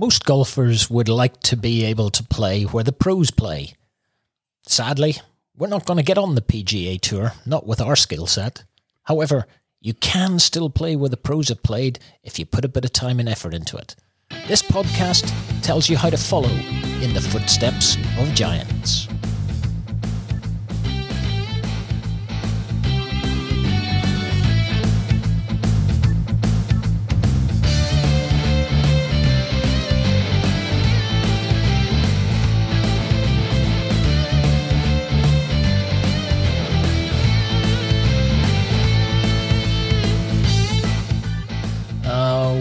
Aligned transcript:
Most 0.00 0.24
golfers 0.24 0.88
would 0.88 1.08
like 1.08 1.40
to 1.40 1.56
be 1.56 1.84
able 1.84 2.08
to 2.10 2.22
play 2.22 2.62
where 2.62 2.84
the 2.84 2.92
pros 2.92 3.32
play. 3.32 3.74
Sadly, 4.64 5.16
we're 5.56 5.66
not 5.66 5.86
going 5.86 5.96
to 5.96 6.04
get 6.04 6.16
on 6.16 6.36
the 6.36 6.40
PGA 6.40 7.00
Tour, 7.00 7.32
not 7.44 7.66
with 7.66 7.80
our 7.80 7.96
skill 7.96 8.28
set. 8.28 8.62
However, 9.02 9.48
you 9.80 9.94
can 9.94 10.38
still 10.38 10.70
play 10.70 10.94
where 10.94 11.08
the 11.08 11.16
pros 11.16 11.48
have 11.48 11.64
played 11.64 11.98
if 12.22 12.38
you 12.38 12.46
put 12.46 12.64
a 12.64 12.68
bit 12.68 12.84
of 12.84 12.92
time 12.92 13.18
and 13.18 13.28
effort 13.28 13.54
into 13.54 13.76
it. 13.76 13.96
This 14.46 14.62
podcast 14.62 15.32
tells 15.62 15.88
you 15.88 15.96
how 15.96 16.10
to 16.10 16.16
follow 16.16 16.48
in 17.02 17.12
the 17.12 17.20
footsteps 17.20 17.96
of 18.20 18.32
giants. 18.34 19.08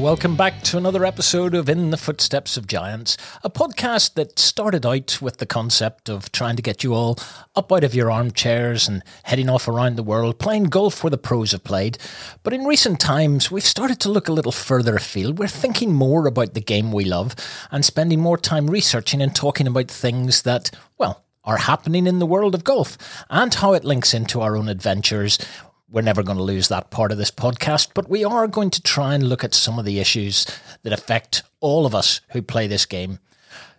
Welcome 0.08 0.38
back 0.38 0.64
to 0.64 0.78
another 0.78 1.04
episode 1.04 1.54
of 1.54 1.68
In 1.68 1.90
the 1.90 1.98
Footsteps 1.98 2.56
of 2.56 2.66
Giants, 2.66 3.18
a 3.44 3.50
podcast 3.50 4.14
that 4.14 4.40
started 4.40 4.86
out 4.86 5.22
with 5.22 5.36
the 5.36 5.46
concept 5.46 6.08
of 6.08 6.32
trying 6.32 6.56
to 6.56 6.62
get 6.62 6.82
you 6.82 6.94
all 6.94 7.20
up 7.58 7.74
out 7.74 7.84
of 7.84 7.94
your 7.94 8.10
armchairs 8.10 8.88
and 8.88 9.04
heading 9.24 9.50
off 9.50 9.68
around 9.68 9.98
the 9.98 10.04
world 10.04 10.40
playing 10.40 10.64
golf 10.64 11.04
where 11.04 11.12
the 11.12 11.18
pros 11.18 11.52
have 11.52 11.66
played. 11.66 11.98
But 12.44 12.54
in 12.54 12.64
recent 12.64 13.02
times, 13.02 13.52
we've 13.52 13.66
started 13.66 14.00
to 14.00 14.10
look 14.10 14.30
a 14.30 14.32
little 14.32 14.54
further 14.54 14.96
afield. 14.96 15.40
We're 15.40 15.50
thinking 15.50 15.92
more 15.92 16.26
about 16.26 16.54
the 16.54 16.62
game 16.62 16.94
we 16.94 17.04
love 17.04 17.36
and 17.70 17.84
spending 17.84 18.22
more 18.22 18.38
time 18.38 18.68
researching 18.70 19.22
and 19.22 19.36
talking 19.36 19.68
about 19.68 19.92
things 19.92 20.44
that, 20.44 20.72
well, 20.98 21.26
are 21.44 21.58
happening 21.58 22.08
in 22.08 22.20
the 22.20 22.26
world 22.26 22.56
of 22.56 22.64
golf 22.64 22.98
and 23.30 23.54
how 23.54 23.74
it 23.74 23.84
links 23.84 24.14
into 24.14 24.40
our 24.40 24.56
own 24.56 24.70
adventures 24.70 25.38
we're 25.90 26.02
never 26.02 26.24
going 26.24 26.38
to 26.38 26.44
lose 26.44 26.68
that 26.68 26.90
part 26.90 27.12
of 27.12 27.18
this 27.18 27.32
podcast, 27.32 27.90
but 27.94 28.10
we 28.10 28.24
are 28.24 28.48
going 28.48 28.70
to 28.72 28.82
try 28.82 29.14
and 29.14 29.30
look 29.30 29.44
at 29.44 29.54
some 29.54 29.80
of 29.80 29.86
the 29.86 30.00
issues 30.00 30.46
that 30.84 30.94
affect 30.94 31.44
all 31.60 31.86
of 31.86 31.96
us 31.96 32.22
who 32.30 32.42
play 32.42 32.68
this 32.68 32.86
game. 32.86 33.20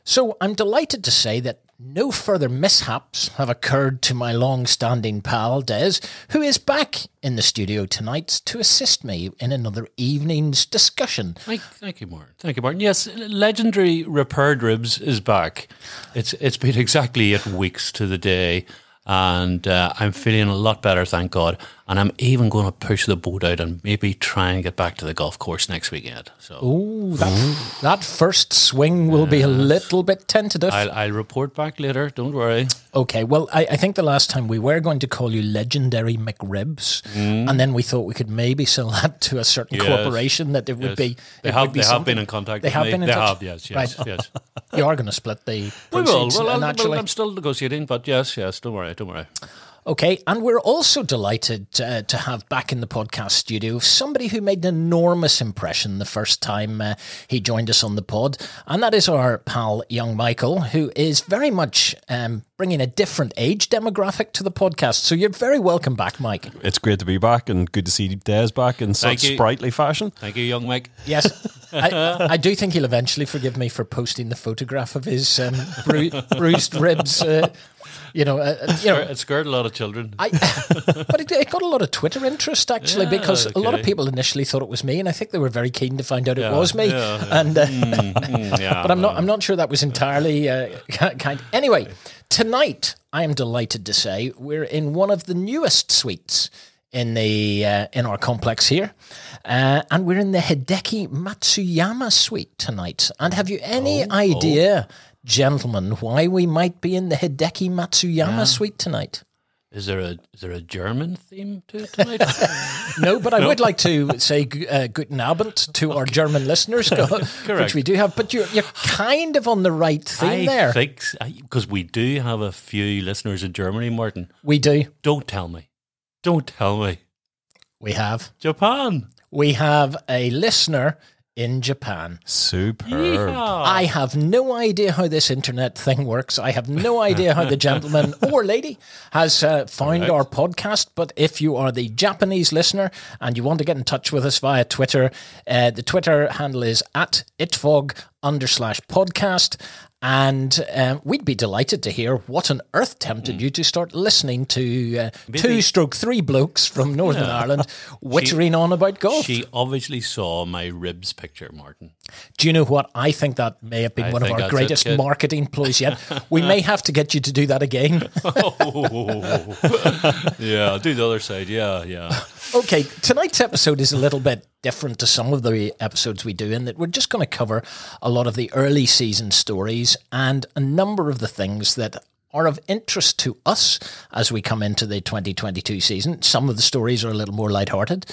So 0.04 0.36
I'm 0.40 0.54
delighted 0.54 1.04
to 1.04 1.10
say 1.10 1.40
that 1.40 1.60
no 1.78 2.10
further 2.10 2.48
mishaps 2.48 3.28
have 3.36 3.48
occurred 3.48 4.02
to 4.02 4.14
my 4.14 4.32
long 4.32 4.66
standing 4.66 5.20
pal 5.20 5.60
Des, 5.60 6.00
who 6.30 6.42
is 6.42 6.58
back 6.58 6.96
in 7.22 7.36
the 7.36 7.42
studio 7.42 7.86
tonight 7.86 8.40
to 8.46 8.58
assist 8.58 9.04
me 9.04 9.30
in 9.38 9.52
another 9.52 9.86
evening's 9.96 10.66
discussion. 10.66 11.34
Thank, 11.40 11.60
thank 11.60 12.00
you, 12.00 12.08
Martin. 12.08 12.34
Thank 12.38 12.56
you, 12.56 12.62
Martin. 12.62 12.80
Yes, 12.80 13.06
legendary 13.16 14.02
repaired 14.02 14.62
ribs 14.62 14.98
is 15.00 15.20
back. 15.20 15.68
It's 16.14 16.32
it's 16.34 16.56
been 16.56 16.76
exactly 16.76 17.34
eight 17.34 17.46
weeks 17.46 17.92
to 17.92 18.06
the 18.06 18.18
day, 18.18 18.66
and 19.06 19.68
uh, 19.68 19.92
I'm 20.00 20.12
feeling 20.12 20.48
a 20.48 20.56
lot 20.56 20.82
better, 20.82 21.04
thank 21.04 21.30
God. 21.30 21.58
And 21.88 21.98
I'm 21.98 22.12
even 22.18 22.50
going 22.50 22.66
to 22.66 22.72
push 22.72 23.06
the 23.06 23.16
boat 23.16 23.42
out 23.42 23.60
and 23.60 23.80
maybe 23.82 24.12
try 24.12 24.50
and 24.52 24.62
get 24.62 24.76
back 24.76 24.98
to 24.98 25.06
the 25.06 25.14
golf 25.14 25.38
course 25.38 25.70
next 25.70 25.90
weekend. 25.90 26.30
So 26.38 26.62
Ooh, 26.62 27.16
that, 27.16 27.78
that 27.80 28.04
first 28.04 28.52
swing 28.52 29.08
will 29.08 29.26
be 29.26 29.40
a 29.40 29.48
little 29.48 30.02
bit 30.02 30.28
tentative. 30.28 30.70
I'll, 30.72 30.92
I'll 30.92 31.10
report 31.12 31.54
back 31.54 31.80
later. 31.80 32.10
Don't 32.10 32.34
worry. 32.34 32.66
Okay, 32.94 33.24
well, 33.24 33.48
I, 33.54 33.66
I 33.70 33.76
think 33.76 33.96
the 33.96 34.02
last 34.02 34.28
time 34.28 34.48
we 34.48 34.58
were 34.58 34.80
going 34.80 34.98
to 34.98 35.06
call 35.06 35.32
you 35.32 35.40
Legendary 35.42 36.16
McRibs, 36.16 37.02
and 37.16 37.58
then 37.58 37.72
we 37.72 37.82
thought 37.82 38.02
we 38.06 38.12
could 38.14 38.28
maybe 38.30 38.64
sell 38.66 38.90
that 38.90 39.20
to 39.22 39.38
a 39.38 39.44
certain 39.44 39.78
Mm. 39.78 39.84
Yes. 39.84 39.96
corporation 39.96 40.52
that 40.52 40.68
it 40.68 40.74
would 40.78 40.90
Yes. 40.90 40.96
be. 40.96 41.16
They 41.42 41.52
have 41.52 41.62
would 41.68 41.72
be 41.72 41.80
they 41.80 41.86
have 41.86 42.04
been 42.04 42.18
in 42.18 42.26
contact. 42.26 42.62
They 42.62 42.68
with 42.68 42.74
have 42.74 42.84
me. 42.86 42.90
been 42.92 43.02
in 43.02 43.06
They 43.08 43.14
touch. 43.14 43.28
have. 43.28 43.42
Yes. 43.42 43.70
Yes. 43.70 43.98
Right. 43.98 44.06
Yes. 44.06 44.30
You 44.76 44.84
are 44.84 44.96
going 44.96 45.06
to 45.06 45.12
split 45.12 45.46
the 45.46 45.52
we 45.52 45.72
will. 45.92 46.04
proceeds 46.04 46.36
Well, 46.38 46.48
I'll, 46.50 46.60
well, 46.60 46.94
I'm 46.98 47.06
still 47.06 47.30
negotiating, 47.32 47.86
but 47.86 48.06
yes, 48.06 48.36
yes. 48.36 48.60
Don't 48.60 48.74
worry. 48.74 48.92
Don't 48.94 49.08
worry. 49.08 49.26
Okay, 49.88 50.22
and 50.26 50.42
we're 50.42 50.60
also 50.60 51.02
delighted 51.02 51.66
uh, 51.80 52.02
to 52.02 52.18
have 52.18 52.46
back 52.50 52.72
in 52.72 52.82
the 52.82 52.86
podcast 52.86 53.30
studio 53.30 53.78
somebody 53.78 54.26
who 54.26 54.42
made 54.42 54.62
an 54.66 54.74
enormous 54.74 55.40
impression 55.40 55.98
the 55.98 56.04
first 56.04 56.42
time 56.42 56.82
uh, 56.82 56.94
he 57.26 57.40
joined 57.40 57.70
us 57.70 57.82
on 57.82 57.96
the 57.96 58.02
pod, 58.02 58.36
and 58.66 58.82
that 58.82 58.92
is 58.92 59.08
our 59.08 59.38
pal, 59.38 59.82
young 59.88 60.14
Michael, 60.14 60.60
who 60.60 60.92
is 60.94 61.22
very 61.22 61.50
much 61.50 61.96
um, 62.10 62.44
bringing 62.58 62.82
a 62.82 62.86
different 62.86 63.32
age 63.38 63.70
demographic 63.70 64.32
to 64.32 64.42
the 64.42 64.50
podcast. 64.50 64.96
So 64.96 65.14
you're 65.14 65.30
very 65.30 65.58
welcome 65.58 65.94
back, 65.94 66.20
Mike. 66.20 66.48
It's 66.62 66.78
great 66.78 66.98
to 66.98 67.06
be 67.06 67.16
back 67.16 67.48
and 67.48 67.72
good 67.72 67.86
to 67.86 67.92
see 67.92 68.14
Des 68.14 68.48
back 68.48 68.82
in 68.82 68.92
such 68.92 69.20
sprightly 69.20 69.70
fashion. 69.70 70.10
Thank 70.10 70.36
you, 70.36 70.44
young 70.44 70.66
Mike. 70.66 70.90
Yes, 71.06 71.56
I, 71.72 72.32
I 72.32 72.36
do 72.36 72.54
think 72.54 72.74
he'll 72.74 72.84
eventually 72.84 73.24
forgive 73.24 73.56
me 73.56 73.70
for 73.70 73.86
posting 73.86 74.28
the 74.28 74.36
photograph 74.36 74.96
of 74.96 75.04
his 75.04 75.40
um, 75.40 75.54
bru- 75.86 76.10
bruised 76.36 76.74
ribs. 76.74 77.22
Uh, 77.22 77.48
you 78.14 78.24
know, 78.24 78.38
uh, 78.38 78.76
you 78.80 78.88
know, 78.88 78.98
It 78.98 79.18
scared 79.18 79.46
a 79.46 79.50
lot 79.50 79.66
of 79.66 79.72
children. 79.72 80.14
I, 80.18 80.28
but 81.10 81.20
it, 81.20 81.30
it 81.32 81.50
got 81.50 81.62
a 81.62 81.66
lot 81.66 81.82
of 81.82 81.90
Twitter 81.90 82.24
interest 82.24 82.70
actually 82.70 83.04
Yeah, 83.04 83.18
because 83.18 83.46
a 83.54 83.58
lot 83.58 83.74
of 83.74 83.82
people 83.84 84.08
initially 84.08 84.44
thought 84.44 84.62
it 84.62 84.68
was 84.68 84.82
me, 84.84 84.98
and 85.00 85.08
I 85.08 85.12
think 85.12 85.30
they 85.30 85.38
were 85.38 85.48
very 85.48 85.70
keen 85.70 85.96
to 85.98 86.04
find 86.04 86.28
out 86.28 86.38
Yeah, 86.38 86.54
it 86.54 86.58
was 86.58 86.74
me. 86.74 86.86
yeah. 86.86 87.24
And 87.40 87.56
uh, 87.58 87.66
Mm, 87.66 88.58
yeah, 88.60 88.82
but 88.82 88.90
I'm 88.90 89.00
not. 89.00 89.16
I'm 89.16 89.26
not 89.26 89.42
sure 89.42 89.56
that 89.56 89.70
was 89.70 89.82
entirely 89.82 90.48
uh, 90.48 90.78
kind. 91.18 91.40
Anyway, 91.52 91.88
tonight 92.28 92.94
I 93.12 93.24
am 93.24 93.34
delighted 93.34 93.84
to 93.86 93.92
say 93.94 94.32
we're 94.38 94.64
in 94.64 94.92
one 94.94 95.10
of 95.10 95.24
the 95.24 95.34
newest 95.34 95.90
suites 95.92 96.50
in 96.92 97.14
the 97.14 97.64
uh, 97.66 97.86
in 97.92 98.06
our 98.06 98.18
complex 98.18 98.66
here, 98.68 98.92
uh, 99.44 99.82
and 99.90 100.06
we're 100.06 100.18
in 100.18 100.32
the 100.32 100.38
Hideki 100.38 101.08
Matsuyama 101.08 102.10
suite 102.12 102.56
tonight. 102.58 103.10
And 103.20 103.34
have 103.34 103.48
you 103.50 103.58
any 103.62 104.04
Oh, 104.04 104.14
idea, 104.14 104.88
gentlemen, 105.28 105.92
why 105.92 106.26
we 106.26 106.46
might 106.46 106.80
be 106.80 106.96
in 106.96 107.10
the 107.10 107.16
Hideki 107.16 107.70
Matsuyama 107.70 108.46
suite 108.46 108.78
tonight? 108.78 109.22
Is 109.70 109.84
there 109.84 110.00
a 110.00 110.16
is 110.32 110.40
there 110.40 110.50
a 110.52 110.62
German 110.62 111.14
theme 111.14 111.62
to 111.68 111.84
it 111.84 111.92
tonight? 111.92 112.22
No, 113.00 113.20
but 113.20 113.32
I 113.32 113.46
would 113.46 113.60
like 113.60 113.76
to 113.78 114.18
say 114.18 114.48
uh, 114.68 114.88
guten 114.88 115.20
Abend 115.20 115.72
to 115.74 115.92
our 115.92 116.04
German 116.06 116.48
listeners, 116.48 116.90
which 117.46 117.74
we 117.74 117.82
do 117.82 117.94
have. 117.94 118.16
But 118.16 118.32
you're 118.32 118.46
you're 118.46 118.64
kind 118.74 119.36
of 119.36 119.46
on 119.46 119.62
the 119.62 119.70
right 119.70 120.02
theme 120.02 120.48
I 120.48 120.72
there. 120.72 120.72
because 120.72 121.68
we 121.68 121.84
do 121.84 122.20
have 122.20 122.40
a 122.40 122.50
few 122.50 123.02
listeners 123.02 123.44
in 123.44 123.52
Germany, 123.52 123.90
Martin. 123.90 124.32
we 124.42 124.58
do. 124.58 124.86
Don't 125.02 125.28
tell 125.28 125.46
me. 125.48 125.68
Don't 126.24 126.46
tell 126.46 126.78
me. 126.80 126.98
We 127.78 127.92
have. 127.92 128.32
Japan. 128.38 129.08
We 129.30 129.52
have 129.52 129.96
a 130.08 130.30
listener 130.30 130.98
in 131.38 131.60
Japan. 131.60 132.18
Superb. 132.24 132.90
Yeehaw. 132.90 133.64
I 133.64 133.84
have 133.84 134.16
no 134.16 134.52
idea 134.52 134.90
how 134.90 135.06
this 135.06 135.30
internet 135.30 135.78
thing 135.78 136.04
works. 136.04 136.36
I 136.36 136.50
have 136.50 136.68
no 136.68 137.00
idea 137.00 137.32
how 137.32 137.44
the 137.44 137.56
gentleman 137.68 138.12
or 138.32 138.44
lady 138.44 138.76
has 139.12 139.44
uh, 139.44 139.66
found 139.66 140.00
Correct. 140.00 140.10
our 140.10 140.24
podcast. 140.24 140.88
But 140.96 141.12
if 141.14 141.40
you 141.40 141.54
are 141.54 141.70
the 141.70 141.90
Japanese 141.90 142.52
listener 142.52 142.90
and 143.20 143.36
you 143.36 143.44
want 143.44 143.60
to 143.60 143.64
get 143.64 143.76
in 143.76 143.84
touch 143.84 144.10
with 144.10 144.26
us 144.26 144.40
via 144.40 144.64
Twitter, 144.64 145.12
uh, 145.46 145.70
the 145.70 145.82
Twitter 145.84 146.28
handle 146.28 146.64
is 146.64 146.82
at 146.92 147.22
itfog 147.38 147.94
under 148.20 148.48
slash 148.48 148.80
podcast. 148.88 149.56
And 150.00 150.64
um, 150.72 151.00
we'd 151.02 151.24
be 151.24 151.34
delighted 151.34 151.82
to 151.82 151.90
hear 151.90 152.18
what 152.28 152.52
on 152.52 152.60
earth 152.72 153.00
tempted 153.00 153.40
you 153.40 153.50
to 153.50 153.64
start 153.64 153.94
listening 153.94 154.46
to 154.46 154.98
uh, 154.98 155.10
two 155.32 155.60
stroke 155.60 155.96
three 155.96 156.20
blokes 156.20 156.66
from 156.66 156.94
Northern 156.94 157.24
Ireland 157.28 157.62
wittering 158.02 158.56
on 158.56 158.72
about 158.72 159.00
golf. 159.00 159.24
She 159.24 159.44
obviously 159.52 160.00
saw 160.00 160.44
my 160.44 160.66
ribs 160.66 161.12
picture, 161.12 161.50
Martin. 161.52 161.90
Do 162.36 162.46
you 162.46 162.52
know 162.52 162.64
what? 162.64 162.90
I 162.94 163.10
think 163.10 163.36
that 163.36 163.60
may 163.60 163.82
have 163.82 163.96
been 163.96 164.06
I 164.06 164.12
one 164.12 164.22
of 164.22 164.30
our 164.30 164.38
that's 164.38 164.52
it, 164.52 164.56
greatest 164.56 164.88
marketing 164.90 165.46
ploys 165.46 165.80
yet. 165.80 165.98
We 166.30 166.42
may 166.42 166.60
have 166.60 166.82
to 166.84 166.92
get 166.92 167.14
you 167.14 167.20
to 167.20 167.32
do 167.32 167.46
that 167.46 167.62
again. 167.62 168.08
yeah, 170.38 170.70
I'll 170.70 170.78
do 170.78 170.94
the 170.94 171.04
other 171.04 171.20
side. 171.20 171.48
Yeah, 171.48 171.84
yeah. 171.84 172.20
Okay, 172.54 172.84
tonight's 173.02 173.42
episode 173.42 173.78
is 173.78 173.92
a 173.92 173.98
little 173.98 174.20
bit 174.20 174.46
different 174.62 174.98
to 175.00 175.06
some 175.06 175.34
of 175.34 175.42
the 175.42 175.74
episodes 175.80 176.24
we 176.24 176.32
do 176.32 176.50
in 176.50 176.64
that 176.64 176.78
we're 176.78 176.86
just 176.86 177.10
going 177.10 177.22
to 177.22 177.26
cover 177.26 177.62
a 178.00 178.08
lot 178.08 178.26
of 178.26 178.36
the 178.36 178.50
early 178.54 178.86
season 178.86 179.30
stories 179.30 179.98
and 180.12 180.46
a 180.56 180.60
number 180.60 181.10
of 181.10 181.18
the 181.18 181.28
things 181.28 181.74
that 181.74 182.02
are 182.32 182.46
of 182.46 182.58
interest 182.66 183.18
to 183.18 183.36
us 183.44 183.78
as 184.12 184.32
we 184.32 184.40
come 184.40 184.62
into 184.62 184.86
the 184.86 185.02
2022 185.02 185.78
season. 185.80 186.22
Some 186.22 186.48
of 186.48 186.56
the 186.56 186.62
stories 186.62 187.04
are 187.04 187.10
a 187.10 187.14
little 187.14 187.34
more 187.34 187.50
lighthearted. 187.50 188.06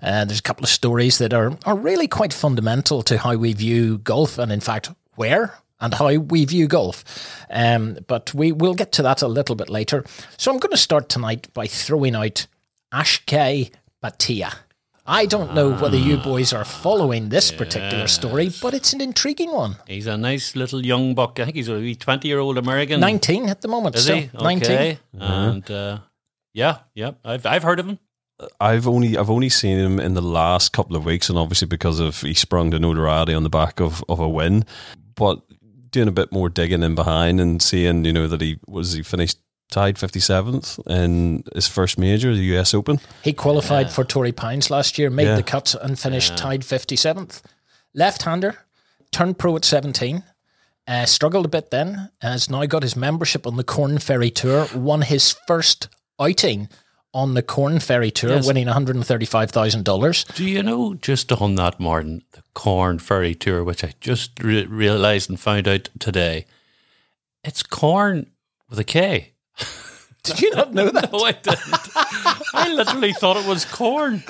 Uh, 0.00 0.24
there's 0.24 0.38
a 0.38 0.42
couple 0.42 0.62
of 0.62 0.70
stories 0.70 1.18
that 1.18 1.34
are, 1.34 1.58
are 1.66 1.76
really 1.76 2.06
quite 2.06 2.32
fundamental 2.32 3.02
to 3.02 3.18
how 3.18 3.34
we 3.34 3.52
view 3.54 3.98
golf 3.98 4.38
and, 4.38 4.52
in 4.52 4.60
fact, 4.60 4.90
where 5.16 5.54
and 5.80 5.94
how 5.94 6.14
we 6.14 6.44
view 6.44 6.68
golf. 6.68 7.04
Um, 7.50 7.98
but 8.06 8.32
we 8.34 8.52
will 8.52 8.74
get 8.74 8.92
to 8.92 9.02
that 9.02 9.20
a 9.20 9.28
little 9.28 9.56
bit 9.56 9.68
later. 9.68 10.04
So 10.36 10.52
I'm 10.52 10.58
going 10.58 10.70
to 10.70 10.76
start 10.76 11.08
tonight 11.08 11.52
by 11.54 11.66
throwing 11.66 12.14
out 12.14 12.46
Ashkei 12.92 13.70
Bhatia. 14.02 14.54
I 15.06 15.26
don't 15.26 15.54
know 15.54 15.72
whether 15.72 15.96
you 15.96 16.18
boys 16.18 16.52
are 16.52 16.64
following 16.64 17.30
this 17.30 17.50
particular 17.50 18.06
story, 18.06 18.50
but 18.62 18.74
it's 18.74 18.92
an 18.92 19.00
intriguing 19.00 19.50
one. 19.50 19.76
He's 19.86 20.06
a 20.06 20.16
nice 20.16 20.54
little 20.54 20.84
young 20.84 21.14
buck. 21.14 21.40
I 21.40 21.44
think 21.44 21.56
he's 21.56 21.68
a 21.68 21.94
twenty-year-old 21.94 22.58
American. 22.58 23.00
19 23.00 23.48
at 23.48 23.60
the 23.60 23.68
moment. 23.68 23.96
Is 23.96 24.04
still. 24.04 24.16
he? 24.18 24.30
19. 24.40 24.70
Okay. 24.70 24.98
And 25.18 25.70
uh, 25.70 25.98
yeah, 26.54 26.78
yeah, 26.94 27.12
I've 27.24 27.44
I've 27.44 27.62
heard 27.62 27.80
of 27.80 27.88
him. 27.88 27.98
I've 28.60 28.86
only 28.86 29.16
I've 29.18 29.30
only 29.30 29.48
seen 29.48 29.78
him 29.78 30.00
in 30.00 30.14
the 30.14 30.22
last 30.22 30.72
couple 30.72 30.96
of 30.96 31.04
weeks, 31.04 31.28
and 31.28 31.38
obviously 31.38 31.66
because 31.66 31.98
of 31.98 32.20
he 32.20 32.34
sprung 32.34 32.70
to 32.70 32.78
notoriety 32.78 33.34
on 33.34 33.42
the 33.42 33.50
back 33.50 33.80
of, 33.80 34.04
of 34.08 34.20
a 34.20 34.28
win. 34.28 34.64
But 35.14 35.40
doing 35.90 36.08
a 36.08 36.12
bit 36.12 36.32
more 36.32 36.48
digging 36.48 36.82
in 36.82 36.94
behind 36.94 37.40
and 37.40 37.60
seeing, 37.60 38.04
you 38.04 38.12
know, 38.12 38.28
that 38.28 38.40
he 38.40 38.58
was 38.66 38.92
he 38.92 39.02
finished 39.02 39.38
tied 39.70 39.98
fifty 39.98 40.20
seventh 40.20 40.78
in 40.86 41.44
his 41.54 41.66
first 41.68 41.98
major, 41.98 42.34
the 42.34 42.56
US 42.58 42.74
Open. 42.74 43.00
He 43.22 43.32
qualified 43.32 43.90
for 43.92 44.04
Torrey 44.04 44.32
Pines 44.32 44.70
last 44.70 44.98
year, 44.98 45.10
made 45.10 45.26
Yeah. 45.26 45.36
the 45.36 45.42
cut, 45.42 45.74
and 45.80 45.98
finished 45.98 46.36
tied 46.36 46.62
57th. 46.62 47.42
Left 47.94 48.22
hander, 48.22 48.58
turned 49.12 49.38
pro 49.38 49.56
at 49.56 49.64
17. 49.64 50.22
Uh, 50.86 51.06
struggled 51.06 51.44
a 51.44 51.48
bit 51.48 51.70
then, 51.70 52.10
has 52.20 52.50
now 52.50 52.64
got 52.66 52.82
his 52.82 52.96
membership 52.96 53.46
on 53.46 53.56
the 53.56 53.64
Korn 53.64 53.98
Ferry 53.98 54.30
Tour, 54.30 54.66
won 54.74 55.02
his 55.02 55.36
first 55.46 55.88
outing 56.18 56.68
on 57.12 57.34
the 57.34 57.42
Korn 57.42 57.78
Ferry 57.80 58.10
Tour, 58.10 58.30
Yes. 58.36 58.46
winning 58.46 58.66
$135,000. 58.68 60.24
Do 60.34 60.44
you 60.44 60.62
know, 60.62 60.94
just 60.94 61.30
on 61.32 61.54
that, 61.56 61.78
Martin, 61.80 62.22
the 62.32 62.42
Korn 62.54 62.98
Ferry 62.98 63.34
Tour, 63.34 63.64
which 63.64 63.84
I 63.84 63.94
just 64.00 64.32
re- 64.42 64.66
realised 64.66 65.28
and 65.30 65.38
found 65.38 65.66
out 65.68 65.88
today, 65.98 66.46
it's 67.44 67.62
corn 67.62 68.26
with 68.68 68.78
a 68.78 68.84
K. 68.84 69.32
Did 70.22 70.42
you 70.42 70.50
not 70.54 70.74
know 70.74 70.90
that? 70.90 71.10
No, 71.12 71.20
I 71.20 71.32
didn't. 71.32 72.54
I 72.54 72.70
literally 72.74 73.14
thought 73.14 73.38
it 73.38 73.46
was 73.46 73.64
corn. 73.64 74.22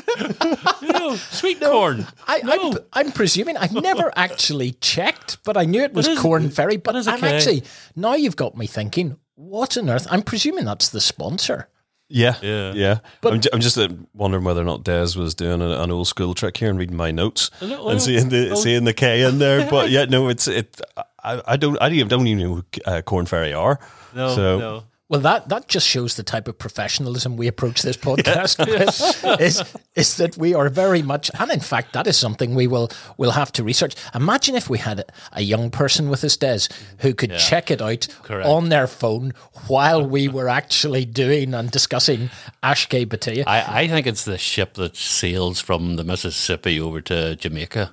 You 0.80 0.92
know, 0.92 1.16
sweet 1.16 1.60
corn. 1.60 2.06
I, 2.28 2.38
no. 2.42 2.70
I'm, 2.70 2.78
I'm 2.92 3.12
presuming 3.12 3.56
I've 3.56 3.72
never 3.72 4.12
actually 4.16 4.72
checked, 4.80 5.38
but 5.44 5.56
I 5.56 5.64
knew 5.64 5.82
it 5.82 5.92
was 5.92 6.06
is- 6.06 6.18
Korn 6.20 6.48
Ferry. 6.50 6.76
But 6.76 6.94
is 6.94 7.08
I'm 7.08 7.16
okay. 7.16 7.34
actually 7.36 7.64
now 7.96 8.14
you've 8.14 8.36
got 8.36 8.56
me 8.56 8.66
thinking. 8.68 9.16
What 9.34 9.76
on 9.78 9.88
earth? 9.90 10.06
I'm 10.10 10.22
presuming 10.22 10.64
that's 10.64 10.90
the 10.90 11.00
sponsor. 11.00 11.68
Yeah, 12.12 12.34
Yeah. 12.42 12.72
yeah. 12.74 12.98
I'm, 13.24 13.40
ju- 13.40 13.48
I'm 13.52 13.60
just 13.60 13.78
uh, 13.78 13.88
wondering 14.14 14.44
whether 14.44 14.60
or 14.60 14.64
not 14.64 14.84
Des 14.84 15.16
was 15.16 15.34
doing 15.34 15.62
a, 15.62 15.80
an 15.80 15.90
old 15.90 16.08
school 16.08 16.34
trick 16.34 16.56
here 16.56 16.68
and 16.68 16.78
reading 16.78 16.96
my 16.96 17.10
notes 17.12 17.50
no, 17.62 17.88
and 17.88 18.02
seeing 18.02 18.28
the 18.28 18.54
seeing 18.56 18.84
the 18.84 18.92
K 18.92 19.22
in 19.22 19.38
there. 19.38 19.66
But 19.70 19.90
yeah, 19.90 20.04
no, 20.04 20.28
it's 20.28 20.46
it. 20.46 20.80
I, 21.24 21.40
I 21.46 21.56
don't. 21.56 21.80
I 21.80 21.88
don't 21.88 22.26
even 22.26 22.38
know 22.38 22.54
who 22.56 22.64
uh, 22.84 23.02
Korn 23.02 23.26
Ferry 23.26 23.52
are. 23.54 23.78
No, 24.14 24.34
so, 24.34 24.58
no. 24.58 24.82
Well, 25.10 25.20
that, 25.22 25.48
that 25.48 25.66
just 25.66 25.88
shows 25.88 26.14
the 26.14 26.22
type 26.22 26.46
of 26.46 26.56
professionalism 26.56 27.36
we 27.36 27.48
approach 27.48 27.82
this 27.82 27.96
podcast 28.08 28.64
with. 28.64 29.40
Is, 29.40 29.62
is 29.96 30.16
that 30.18 30.36
we 30.36 30.54
are 30.54 30.68
very 30.68 31.02
much, 31.02 31.32
and 31.36 31.50
in 31.50 31.58
fact, 31.58 31.94
that 31.94 32.06
is 32.06 32.16
something 32.16 32.54
we 32.54 32.68
will 32.68 32.90
will 33.18 33.32
have 33.32 33.50
to 33.52 33.64
research. 33.64 33.96
Imagine 34.14 34.54
if 34.54 34.70
we 34.70 34.78
had 34.78 35.04
a 35.32 35.42
young 35.42 35.68
person 35.70 36.10
with 36.10 36.22
us, 36.22 36.36
Des, 36.36 36.60
who 36.98 37.12
could 37.12 37.36
check 37.36 37.72
it 37.72 37.82
out 37.82 38.06
Correct. 38.22 38.48
on 38.48 38.68
their 38.68 38.86
phone 38.86 39.32
while 39.66 40.06
we 40.06 40.28
were 40.28 40.48
actually 40.48 41.04
doing 41.04 41.54
and 41.54 41.72
discussing 41.72 42.30
Ashke 42.62 43.04
Bhatia. 43.04 43.42
I, 43.48 43.82
I 43.82 43.88
think 43.88 44.06
it's 44.06 44.24
the 44.24 44.38
ship 44.38 44.74
that 44.74 44.94
sails 44.94 45.58
from 45.58 45.96
the 45.96 46.04
Mississippi 46.04 46.78
over 46.78 47.00
to 47.00 47.34
Jamaica. 47.34 47.92